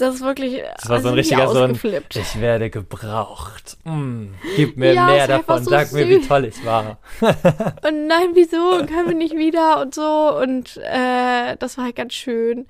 Das 0.00 0.16
ist 0.16 0.20
wirklich, 0.22 0.62
Das 0.76 0.88
war 0.88 1.00
so 1.00 1.08
ein 1.08 1.12
also 1.12 1.14
richtiger 1.14 1.48
so 1.48 1.62
ein, 1.62 1.78
ich 2.14 2.40
werde 2.40 2.70
gebraucht. 2.70 3.76
Mm, 3.84 4.28
gib 4.56 4.76
mir 4.76 4.94
Ja, 4.94 5.06
mehr 5.06 5.28
davon, 5.28 5.62
so 5.64 5.70
sag 5.70 5.92
mir, 5.92 6.08
wie 6.08 6.16
süß. 6.16 6.28
toll 6.28 6.44
ich 6.46 6.64
war. 6.64 6.98
Und 7.20 8.06
nein, 8.06 8.30
wieso? 8.34 8.84
Können 8.86 9.08
wir 9.08 9.14
nicht 9.14 9.36
wieder 9.36 9.80
und 9.80 9.94
so. 9.94 10.36
Und 10.40 10.76
äh, 10.78 11.56
das 11.58 11.76
war 11.76 11.84
halt 11.84 11.96
ganz 11.96 12.14
schön. 12.14 12.66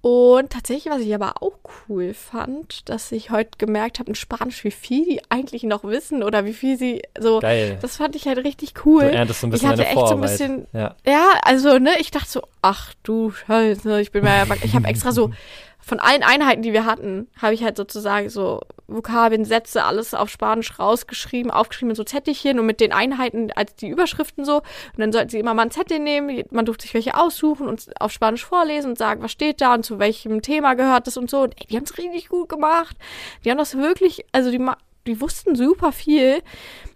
Und 0.00 0.50
tatsächlich, 0.50 0.92
was 0.92 1.00
ich 1.00 1.14
aber 1.14 1.42
auch 1.42 1.54
cool 1.88 2.12
fand, 2.12 2.86
dass 2.90 3.10
ich 3.10 3.30
heute 3.30 3.52
gemerkt 3.56 3.98
habe 4.00 4.10
in 4.10 4.14
Spanisch, 4.14 4.62
wie 4.62 4.70
viel 4.70 5.04
die 5.06 5.20
eigentlich 5.30 5.62
noch 5.62 5.82
wissen 5.84 6.22
oder 6.22 6.44
wie 6.44 6.52
viel 6.52 6.76
sie 6.76 7.00
so. 7.18 7.40
Geil. 7.40 7.78
Das 7.80 7.96
fand 7.96 8.14
ich 8.14 8.26
halt 8.26 8.36
richtig 8.44 8.74
Du 8.74 8.82
cool. 8.84 9.04
erntest 9.04 9.40
so 9.40 9.46
ein 9.46 9.50
bisschen 9.50 9.72
ich 9.72 9.72
hatte 9.72 9.86
echt 9.86 9.94
so 9.94 10.00
ein 10.00 10.06
Vorarbeit. 10.08 10.30
bisschen, 10.30 10.66
ja. 10.74 10.94
ja, 11.06 11.24
also 11.42 11.78
ne, 11.78 11.92
ich 12.00 12.10
dachte 12.10 12.28
so, 12.28 12.42
ach 12.60 12.92
du 13.02 13.30
Scheiße, 13.30 13.98
ich 14.02 14.12
bin 14.12 14.24
mir, 14.24 14.46
ich 14.62 14.74
habe 14.74 14.86
extra 14.88 15.10
so 15.12 15.30
von 15.84 16.00
allen 16.00 16.22
Einheiten, 16.22 16.62
die 16.62 16.72
wir 16.72 16.86
hatten, 16.86 17.28
habe 17.40 17.52
ich 17.52 17.62
halt 17.62 17.76
sozusagen 17.76 18.30
so 18.30 18.60
Vokabeln, 18.86 19.44
Sätze, 19.44 19.84
alles 19.84 20.14
auf 20.14 20.30
Spanisch 20.30 20.78
rausgeschrieben, 20.78 21.50
aufgeschrieben 21.50 21.90
in 21.90 21.96
so 21.96 22.04
Zettelchen 22.04 22.58
und 22.58 22.64
mit 22.64 22.80
den 22.80 22.92
Einheiten 22.92 23.50
als 23.52 23.74
die 23.74 23.88
Überschriften 23.88 24.46
so. 24.46 24.56
Und 24.56 24.98
dann 24.98 25.12
sollten 25.12 25.28
sie 25.28 25.38
immer 25.38 25.52
mal 25.52 25.62
einen 25.62 25.70
Zettel 25.70 25.98
nehmen, 25.98 26.42
man 26.50 26.64
durfte 26.64 26.82
sich 26.82 26.94
welche 26.94 27.18
aussuchen 27.18 27.68
und 27.68 27.90
auf 28.00 28.12
Spanisch 28.12 28.46
vorlesen 28.46 28.90
und 28.90 28.98
sagen, 28.98 29.22
was 29.22 29.32
steht 29.32 29.60
da 29.60 29.74
und 29.74 29.84
zu 29.84 29.98
welchem 29.98 30.40
Thema 30.40 30.72
gehört 30.72 31.06
das 31.06 31.18
und 31.18 31.28
so. 31.28 31.42
Und 31.42 31.54
ey, 31.60 31.66
die 31.66 31.76
haben 31.76 31.84
es 31.84 31.98
richtig 31.98 32.30
gut 32.30 32.48
gemacht. 32.48 32.96
Die 33.44 33.50
haben 33.50 33.58
das 33.58 33.76
wirklich, 33.76 34.24
also 34.32 34.50
die, 34.50 34.64
die 35.06 35.20
wussten 35.20 35.54
super 35.54 35.92
viel. 35.92 36.42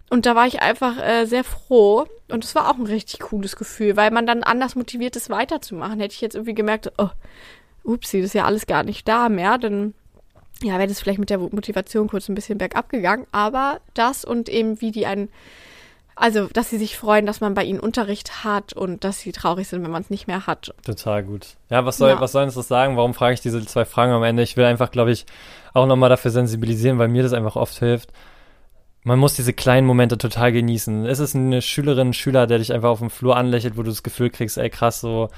Und 0.09 0.25
da 0.25 0.33
war 0.33 0.47
ich 0.47 0.63
einfach 0.63 0.97
äh, 0.97 1.25
sehr 1.25 1.43
froh. 1.43 2.07
Und 2.31 2.43
es 2.43 2.55
war 2.55 2.69
auch 2.69 2.77
ein 2.77 2.87
richtig 2.87 3.19
cooles 3.19 3.55
Gefühl, 3.55 3.95
weil 3.95 4.09
man 4.09 4.25
dann 4.25 4.41
anders 4.41 4.75
motiviert 4.75 5.15
ist, 5.15 5.29
weiterzumachen. 5.29 5.99
Hätte 5.99 6.15
ich 6.15 6.21
jetzt 6.21 6.33
irgendwie 6.33 6.55
gemerkt, 6.55 6.91
oh, 6.97 7.09
upsie, 7.83 8.21
das 8.21 8.27
ist 8.29 8.33
ja 8.33 8.45
alles 8.45 8.65
gar 8.67 8.83
nicht 8.83 9.07
da 9.07 9.29
mehr, 9.29 9.57
dann 9.57 9.93
ja, 10.61 10.77
wäre 10.77 10.87
das 10.87 10.99
vielleicht 10.99 11.19
mit 11.19 11.29
der 11.29 11.37
Motivation 11.39 12.07
kurz 12.09 12.27
ein 12.27 12.35
bisschen 12.35 12.57
bergab 12.57 12.89
gegangen. 12.89 13.25
Aber 13.31 13.79
das 13.93 14.25
und 14.25 14.49
eben 14.49 14.81
wie 14.81 14.91
die 14.91 15.05
einen, 15.05 15.29
also 16.15 16.47
dass 16.47 16.69
sie 16.69 16.77
sich 16.77 16.97
freuen, 16.97 17.25
dass 17.25 17.39
man 17.39 17.53
bei 17.53 17.63
ihnen 17.63 17.79
Unterricht 17.79 18.43
hat 18.43 18.73
und 18.73 19.05
dass 19.05 19.19
sie 19.21 19.31
traurig 19.31 19.69
sind, 19.69 19.83
wenn 19.83 19.91
man 19.91 20.01
es 20.01 20.09
nicht 20.09 20.27
mehr 20.27 20.47
hat. 20.47 20.73
Total 20.83 21.23
gut. 21.23 21.55
Ja, 21.69 21.85
was 21.85 21.97
soll, 21.97 22.09
Ja. 22.09 22.19
was 22.19 22.33
soll 22.33 22.43
uns 22.43 22.55
das 22.55 22.67
sagen? 22.67 22.97
Warum 22.97 23.13
frage 23.13 23.35
ich 23.35 23.41
diese 23.41 23.65
zwei 23.65 23.85
Fragen 23.85 24.11
am 24.11 24.23
Ende? 24.23 24.43
Ich 24.43 24.57
will 24.57 24.65
einfach, 24.65 24.91
glaube 24.91 25.11
ich, 25.11 25.25
auch 25.73 25.85
nochmal 25.85 26.09
dafür 26.09 26.31
sensibilisieren, 26.31 26.97
weil 26.99 27.07
mir 27.07 27.23
das 27.23 27.31
einfach 27.33 27.55
oft 27.55 27.79
hilft. 27.79 28.11
Man 29.03 29.17
muss 29.17 29.35
diese 29.35 29.53
kleinen 29.53 29.87
Momente 29.87 30.17
total 30.17 30.51
genießen. 30.51 31.05
Es 31.05 31.19
ist 31.19 31.33
eine 31.37 31.61
Schülerin, 31.61 32.09
ein 32.09 32.13
Schüler, 32.13 32.47
der 32.47 32.57
dich 32.57 32.73
einfach 32.73 32.89
auf 32.89 32.99
dem 32.99 33.09
Flur 33.09 33.37
anlächelt, 33.37 33.77
wo 33.77 33.83
du 33.83 33.89
das 33.91 34.03
Gefühl 34.03 34.29
kriegst, 34.29 34.57
ey 34.57 34.69
krass, 34.69 34.99
so, 34.99 35.29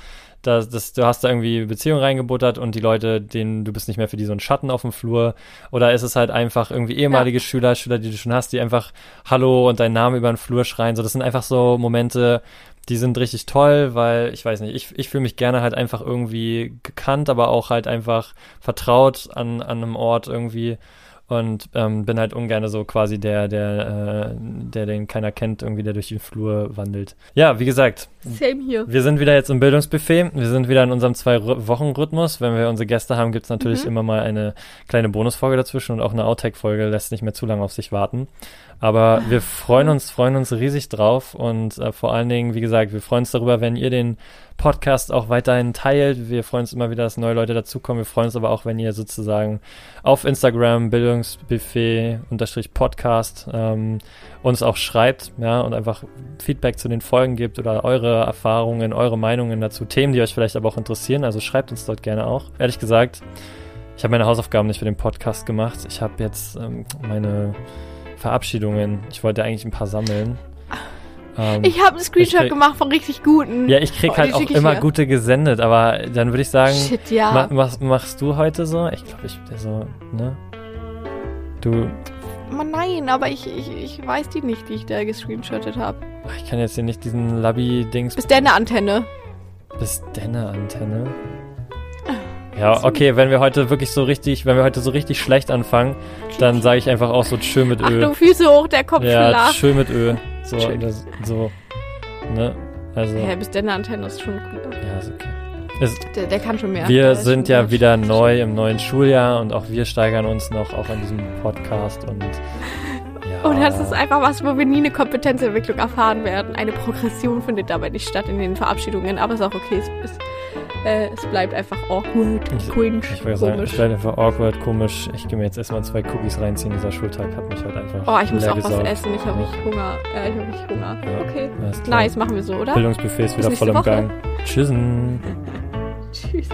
das, 0.41 0.69
das, 0.69 0.93
du 0.93 1.05
hast 1.05 1.23
da 1.23 1.29
irgendwie 1.29 1.65
Beziehung 1.65 1.99
reingebuttert 1.99 2.57
und 2.57 2.73
die 2.75 2.79
Leute, 2.79 3.21
denen 3.21 3.63
du 3.63 3.71
bist 3.71 3.87
nicht 3.87 3.97
mehr 3.97 4.07
für 4.07 4.17
die 4.17 4.25
so 4.25 4.31
ein 4.31 4.39
Schatten 4.39 4.71
auf 4.71 4.81
dem 4.81 4.91
Flur. 4.91 5.35
Oder 5.71 5.93
ist 5.93 6.01
es 6.01 6.15
halt 6.15 6.31
einfach 6.31 6.71
irgendwie 6.71 6.97
ehemalige 6.97 7.39
Schüler, 7.39 7.75
Schüler, 7.75 7.99
die 7.99 8.11
du 8.11 8.17
schon 8.17 8.33
hast, 8.33 8.51
die 8.53 8.59
einfach 8.59 8.91
Hallo 9.29 9.69
und 9.69 9.79
deinen 9.79 9.93
Namen 9.93 10.17
über 10.17 10.31
den 10.31 10.37
Flur 10.37 10.65
schreien. 10.65 10.95
So, 10.95 11.03
das 11.03 11.11
sind 11.11 11.21
einfach 11.21 11.43
so 11.43 11.77
Momente, 11.77 12.41
die 12.89 12.97
sind 12.97 13.17
richtig 13.17 13.45
toll, 13.45 13.93
weil 13.93 14.33
ich 14.33 14.43
weiß 14.43 14.61
nicht, 14.61 14.75
ich, 14.75 14.97
ich 14.97 15.09
fühle 15.09 15.21
mich 15.21 15.35
gerne 15.35 15.61
halt 15.61 15.75
einfach 15.75 16.01
irgendwie 16.01 16.77
gekannt, 16.83 17.29
aber 17.29 17.49
auch 17.49 17.69
halt 17.69 17.87
einfach 17.87 18.33
vertraut 18.59 19.29
an, 19.33 19.61
an 19.61 19.83
einem 19.83 19.95
Ort 19.95 20.27
irgendwie 20.27 20.77
und 21.32 21.69
ähm, 21.73 22.05
bin 22.05 22.19
halt 22.19 22.34
ungern 22.34 22.67
so 22.67 22.84
quasi 22.84 23.19
der, 23.19 23.47
der, 23.47 24.32
äh, 24.32 24.36
der 24.39 24.86
den 24.86 25.07
keiner 25.07 25.32
kennt, 25.32 25.61
irgendwie 25.63 25.84
der 25.84 25.93
durch 25.93 26.09
den 26.09 26.19
Flur 26.19 26.75
wandelt. 26.77 27.15
Ja, 27.34 27.59
wie 27.59 27.65
gesagt, 27.65 28.09
Same 28.23 28.61
hier. 28.65 28.86
wir 28.88 29.01
sind 29.01 29.19
wieder 29.19 29.34
jetzt 29.34 29.49
im 29.49 29.59
Bildungsbuffet. 29.59 30.32
Wir 30.34 30.47
sind 30.47 30.67
wieder 30.67 30.84
in 30.84 30.91
unserem 30.91 31.15
Zwei-Wochen-Rhythmus. 31.15 32.41
Wenn 32.41 32.55
wir 32.55 32.69
unsere 32.69 32.86
Gäste 32.86 33.17
haben, 33.17 33.32
gibt's 33.32 33.49
natürlich 33.49 33.84
Mhm. 33.84 33.88
immer 33.89 34.03
mal 34.03 34.19
eine 34.21 34.53
kleine 34.88 35.09
Bonusfolge 35.09 35.57
dazwischen 35.57 35.93
und 35.93 36.01
auch 36.01 36.13
eine 36.13 36.25
Outtake-Folge 36.25 36.88
lässt 36.88 37.11
nicht 37.11 37.21
mehr 37.23 37.34
zu 37.34 37.45
lange 37.45 37.63
auf 37.63 37.71
sich 37.71 37.91
warten. 37.91 38.27
Aber 38.79 39.21
wir 39.29 39.41
freuen 39.41 39.89
uns, 39.89 40.09
freuen 40.09 40.36
uns 40.36 40.51
riesig 40.51 40.89
drauf 40.89 41.36
und 41.36 41.77
äh, 41.77 41.91
vor 41.91 42.13
allen 42.13 42.29
Dingen, 42.29 42.55
wie 42.55 42.61
gesagt, 42.61 42.93
wir 42.93 43.01
freuen 43.01 43.21
uns 43.21 43.32
darüber, 43.32 43.61
wenn 43.61 43.75
ihr 43.75 43.91
den 43.91 44.17
Podcast 44.62 45.12
auch 45.12 45.28
weiterhin 45.28 45.74
teilt. 45.74 46.30
Wir 46.30 46.43
freuen 46.43 46.62
uns 46.62 46.72
immer 46.72 46.91
wieder, 46.91 47.01
dass 47.01 47.18
neue 47.18 47.34
Leute 47.34 47.55
dazukommen. 47.55 48.01
Wir 48.01 48.05
freuen 48.05 48.28
uns 48.28 48.36
aber 48.36 48.51
auch, 48.51 48.64
wenn 48.64 48.78
ihr 48.78 48.93
sozusagen 48.93 49.59
auf 50.03 50.24
Instagram 50.24 50.91
Bildungsbuffet-Podcast 50.91 53.49
ähm, 53.51 53.97
uns 54.43 54.62
auch 54.62 54.78
schreibt, 54.78 55.32
ja, 55.39 55.62
und 55.62 55.74
einfach 55.74 56.03
Feedback 56.39 56.78
zu 56.78 56.89
den 56.89 57.01
Folgen 57.01 57.36
gibt 57.36 57.57
oder 57.57 57.84
eure 57.84 58.22
Erfahrungen, 58.22 58.93
eure 58.93 59.18
Meinungen 59.18 59.59
dazu, 59.62 59.86
Themen, 59.86 60.14
die 60.14 60.22
euch 60.22 60.36
vielleicht 60.36 60.55
aber 60.55 60.70
auch 60.70 60.78
interessieren. 60.78 61.24
Also 61.24 61.39
schreibt 61.39 61.72
uns 61.72 61.88
dort 61.88 62.03
gerne 62.03 62.28
auch. 62.28 62.51
Ehrlich 62.59 62.78
gesagt, 62.78 63.24
ich 63.97 64.03
habe 64.03 64.12
meine 64.12 64.28
Hausaufgaben 64.28 64.68
nicht 64.68 64.78
für 64.78 64.86
den 64.86 64.95
Podcast 64.95 65.47
gemacht. 65.47 65.80
Ich 65.88 66.03
habe 66.03 66.14
jetzt 66.20 66.55
ähm, 66.57 66.86
meine 67.01 67.55
Verabschiedungen. 68.16 68.99
Ich 69.09 69.24
wollte 69.24 69.43
eigentlich 69.43 69.66
ein 69.66 69.72
paar 69.72 69.88
sammeln. 69.88 70.38
Ähm, 71.41 71.63
Ich 71.63 71.79
habe 71.79 71.95
einen 71.95 71.99
Screenshot 71.99 72.41
krieg- 72.41 72.49
gemacht 72.49 72.75
von 72.77 72.89
richtig 72.91 73.23
guten. 73.23 73.67
ja, 73.69 73.79
ich 73.79 73.97
krieg 73.97 74.11
Oh, 74.13 74.17
halt 74.17 74.33
auch 74.33 74.41
immer 74.41 74.75
dir. 74.75 74.81
gute 74.81 75.07
gesendet, 75.07 75.59
aber 75.59 75.99
dann 76.13 76.29
würde 76.29 76.41
ich 76.41 76.49
sagen, 76.49 76.73
Shit, 76.75 77.09
ja. 77.09 77.31
ma 77.31 77.47
was 77.49 77.79
machst 77.79 78.21
du 78.21 78.35
heute 78.35 78.65
so? 78.65 78.87
Ich 78.89 79.03
glaube, 79.05 79.25
ich 79.25 79.39
so, 79.57 79.85
ne? 80.11 80.35
Du, 81.61 81.87
Mann, 82.51 82.71
nein, 82.71 83.07
aber 83.09 83.29
ich, 83.29 83.47
ich, 83.47 83.71
ich 84.01 84.05
weiß 84.05 84.29
die 84.29 84.41
nicht, 84.41 84.67
die 84.67 84.73
ich 84.73 84.85
da 84.85 85.03
gescreenshottet 85.03 85.77
habe. 85.77 85.97
ich 86.37 86.49
kann 86.49 86.59
jetzt 86.59 86.75
hier 86.75 86.83
nicht 86.83 87.03
diesen 87.05 87.41
Labby-Dings 87.41 88.15
Bis 88.15 88.27
deine 88.27 88.53
Antenne. 88.53 89.05
bis 89.79 90.03
deine 90.13 90.49
Antenne. 90.49 91.05
Ja, 92.59 92.83
okay, 92.83 93.15
wenn 93.15 93.29
wir 93.29 93.39
heute 93.39 93.69
wirklich 93.69 93.91
so 93.91 94.03
richtig, 94.03 94.45
wenn 94.45 94.57
wir 94.57 94.63
heute 94.63 94.81
so 94.81 94.91
richtig 94.91 95.19
schlecht 95.21 95.49
anfangen, 95.49 95.95
dann 96.39 96.61
sage 96.61 96.77
ich 96.79 96.89
einfach 96.89 97.09
auch 97.09 97.23
so 97.23 97.37
tschö 97.37 97.63
mit 97.63 97.79
Ö. 97.81 97.85
Achtung, 97.85 98.13
Füße 98.13 98.45
hoch, 98.45 98.67
der 98.67 98.83
Kopf 98.83 99.03
ja, 99.03 99.49
tschö 99.53 99.73
mit 99.73 99.89
Ö. 99.89 100.15
So, 100.43 100.57
das, 100.77 101.05
so, 101.23 101.51
ne? 102.35 102.55
Also, 102.95 103.17
Ja, 103.17 103.35
bis 103.35 103.49
deine 103.49 103.71
Antenne 103.73 104.07
ist 104.07 104.21
schon 104.21 104.33
cool. 104.33 104.61
ja, 104.85 104.99
ist 104.99 105.11
okay. 105.13 105.27
Ist, 105.81 105.97
Der, 106.15 106.27
der 106.27 106.39
kann 106.39 106.59
schon 106.59 106.73
mehr. 106.73 106.87
Wir 106.87 107.01
Der 107.03 107.15
sind 107.15 107.47
ja 107.47 107.61
mehr. 107.63 107.71
wieder 107.71 107.97
neu 107.97 108.41
im 108.41 108.53
neuen 108.53 108.77
Schuljahr 108.79 109.39
und 109.41 109.51
auch 109.53 109.65
wir 109.69 109.85
steigern 109.85 110.25
uns 110.25 110.51
noch 110.51 110.73
auch 110.73 110.89
an 110.89 110.99
diesem 111.01 111.19
Podcast 111.41 112.03
und 112.07 112.21
ja, 112.23 113.49
Und 113.49 113.59
das 113.61 113.79
ist 113.79 113.93
einfach 113.93 114.21
was, 114.21 114.43
wo 114.43 114.57
wir 114.57 114.65
nie 114.65 114.77
eine 114.77 114.91
Kompetenzentwicklung 114.91 115.77
erfahren 115.79 116.23
werden. 116.23 116.55
Eine 116.55 116.71
Progression 116.71 117.41
findet 117.41 117.69
dabei 117.69 117.89
nicht 117.89 118.07
statt 118.07 118.25
in 118.29 118.37
den 118.39 118.55
Verabschiedungen, 118.55 119.17
aber 119.17 119.33
ist 119.35 119.41
auch 119.41 119.53
okay. 119.55 119.79
Es, 119.79 120.11
ist, 120.11 120.19
äh, 120.86 121.09
es 121.13 121.25
bleibt 121.27 121.53
einfach 121.53 121.77
awkward, 121.89 122.45
cringe, 122.69 123.01
Ich 123.13 123.23
wollte 123.25 123.38
sagen, 123.38 123.53
komisch. 123.55 123.71
es 123.71 123.75
bleibt 123.77 123.93
einfach 123.93 124.17
awkward, 124.17 124.59
komisch. 124.61 125.09
Ich 125.15 125.27
gehe 125.27 125.38
mir 125.38 125.45
jetzt 125.45 125.57
erstmal 125.57 125.84
zwei 125.84 125.99
Cookies 126.03 126.39
reinziehen. 126.39 126.73
Dieser 126.73 126.91
Schultag 126.91 127.36
hat 127.36 127.47
mich 127.49 127.63
halt 127.63 127.75
einfach. 127.77 128.01
Oh, 128.07 128.23
ich 128.23 128.32
muss 128.32 128.47
auch 128.47 128.57
was 128.57 128.63
gesaugt. 128.65 128.88
essen. 128.88 129.13
Ich 129.15 129.25
habe 129.25 129.39
richtig 129.41 129.65
Hunger. 129.65 129.93
Ja, 130.15 130.23
ich 130.25 130.36
habe 130.36 130.47
richtig 130.47 130.69
Hunger. 130.75 130.97
Ja, 131.05 131.21
Okay. 131.21 131.49
Nice, 131.88 132.15
machen 132.15 132.36
wir 132.36 132.43
so, 132.43 132.55
oder? 132.55 132.73
Bildungsbuffet 132.73 133.23
ist 133.25 133.38
wieder 133.38 133.51
voll 133.51 133.69
im 133.69 133.75
Woche. 133.75 133.84
Gang. 133.89 134.11
Tschüssen. 134.43 135.19
Tschüss. 136.11 136.49